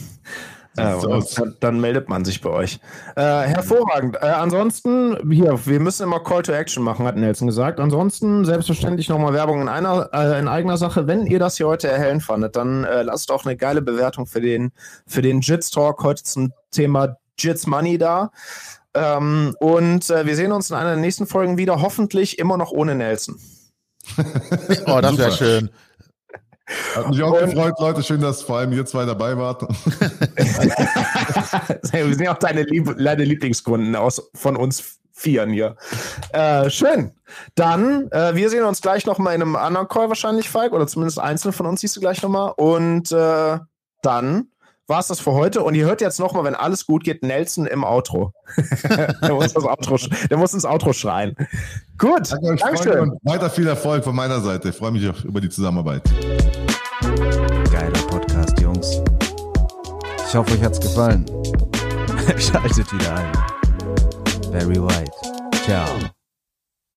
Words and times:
Äh, 0.77 0.95
dann, 1.37 1.57
dann 1.61 1.81
meldet 1.81 2.09
man 2.09 2.25
sich 2.25 2.41
bei 2.41 2.49
euch. 2.49 2.81
Äh, 3.15 3.23
hervorragend. 3.23 4.17
Äh, 4.17 4.27
ansonsten, 4.27 5.19
hier, 5.31 5.67
wir 5.67 5.81
müssen 5.81 6.05
immer 6.05 6.21
Call 6.21 6.43
to 6.43 6.53
Action 6.53 6.83
machen, 6.83 7.07
hat 7.07 7.17
Nelson 7.17 7.47
gesagt. 7.47 7.79
Ansonsten 7.79 8.45
selbstverständlich 8.45 9.09
nochmal 9.09 9.35
Werbung 9.35 9.61
in 9.61 9.69
einer, 9.69 10.09
äh, 10.13 10.39
in 10.39 10.49
eigener 10.49 10.79
Sache. 10.79 11.07
Wenn 11.07 11.27
ihr 11.27 11.39
das 11.39 11.59
hier 11.59 11.67
heute 11.67 11.89
erhellen 11.89 12.21
fandet, 12.21 12.57
dann 12.57 12.85
äh, 12.85 13.03
lasst 13.03 13.31
auch 13.31 13.45
eine 13.45 13.57
geile 13.57 13.83
Bewertung 13.83 14.27
für 14.27 14.41
den, 14.41 14.73
für 15.07 15.21
den 15.21 15.41
Jits 15.41 15.71
Talk 15.71 16.03
heute 16.03 16.23
zum 16.23 16.53
Thema 16.71 17.17
Jits 17.39 17.67
Money 17.67 17.99
da. 17.99 18.31
Ähm, 18.95 19.55
und 19.61 20.09
äh, 20.11 20.27
wir 20.27 20.37
sehen 20.37 20.53
uns 20.53 20.71
in 20.71 20.77
einer 20.77 20.91
der 20.91 20.99
nächsten 20.99 21.27
Folgen 21.27 21.59
wieder, 21.59 21.81
hoffentlich 21.83 22.39
immer 22.39 22.57
noch 22.57 22.73
ohne 22.73 22.95
Nelson. 22.95 23.39
Oh, 24.87 25.01
das 25.01 25.17
wäre 25.17 25.33
schön. 25.33 25.71
Hat 26.95 27.09
mich 27.09 27.23
auch 27.23 27.33
Und- 27.33 27.51
gefreut, 27.51 27.75
Leute. 27.79 28.03
Schön, 28.03 28.21
dass 28.21 28.43
vor 28.43 28.59
allem 28.59 28.73
ihr 28.73 28.87
zwei 28.87 29.05
dabei 29.05 29.37
wart. 29.37 29.63
wir 31.93 32.15
sind 32.15 32.23
ja 32.23 32.35
auch 32.35 32.39
deine, 32.39 32.63
Lieb 32.63 32.95
deine 32.99 33.25
Lieblingskunden 33.25 33.97
aus, 33.97 34.31
von 34.35 34.57
uns 34.57 34.99
Vieren 35.15 35.51
hier. 35.51 35.77
Äh, 36.33 36.71
schön. 36.71 37.13
Dann, 37.55 38.11
äh, 38.11 38.35
wir 38.35 38.49
sehen 38.51 38.65
uns 38.65 38.81
gleich 38.81 39.07
noch 39.07 39.19
mal 39.19 39.35
in 39.35 39.43
einem 39.43 39.57
anderen 39.57 39.87
Call 39.87 40.09
wahrscheinlich, 40.09 40.49
Falk, 40.49 40.73
oder 40.73 40.87
zumindest 40.87 41.19
einzelne 41.21 41.53
von 41.53 41.67
uns 41.67 41.81
siehst 41.81 41.95
du 41.97 42.01
gleich 42.01 42.23
noch 42.23 42.31
mal. 42.31 42.49
Und 42.49 43.13
äh, 43.13 43.59
dann 44.03 44.49
war 44.93 45.01
es 45.01 45.07
das 45.07 45.21
für 45.21 45.33
heute. 45.33 45.63
Und 45.63 45.75
ihr 45.75 45.87
hört 45.87 46.03
jetzt 46.03 46.21
noch 46.21 46.35
mal, 46.35 46.45
wenn 46.45 46.55
alles 46.55 46.87
gut 46.87 47.03
geht, 47.03 47.23
Nelson 47.23 47.67
im 47.67 47.83
Outro. 47.83 48.35
der, 49.23 49.33
muss 49.33 49.55
das 49.55 49.65
Outro 49.65 49.97
der 50.29 50.37
muss 50.37 50.53
ins 50.53 50.67
Outro 50.67 50.93
schreien. 50.93 51.35
Gut, 51.97 52.31
Danke 52.31 52.57
Dankeschön. 52.57 53.01
Und 53.01 53.19
weiter 53.25 53.49
viel 53.49 53.67
Erfolg 53.67 54.05
von 54.05 54.15
meiner 54.15 54.41
Seite. 54.41 54.69
Ich 54.69 54.77
freue 54.77 54.93
mich 54.93 55.09
auch 55.09 55.25
über 55.25 55.41
die 55.41 55.49
Zusammenarbeit. 55.49 56.03
Geiler 57.73 58.07
Podcast, 58.07 58.61
Jungs. 58.61 59.01
Ich 60.29 60.35
hoffe, 60.35 60.53
euch 60.53 60.63
hat's 60.63 60.79
gefallen. 60.81 61.25
Schaltet 62.37 62.93
wieder 62.93 63.15
ein. 63.17 63.33
Barry 64.53 64.81
White. 64.81 65.13
Ciao. 65.65 65.87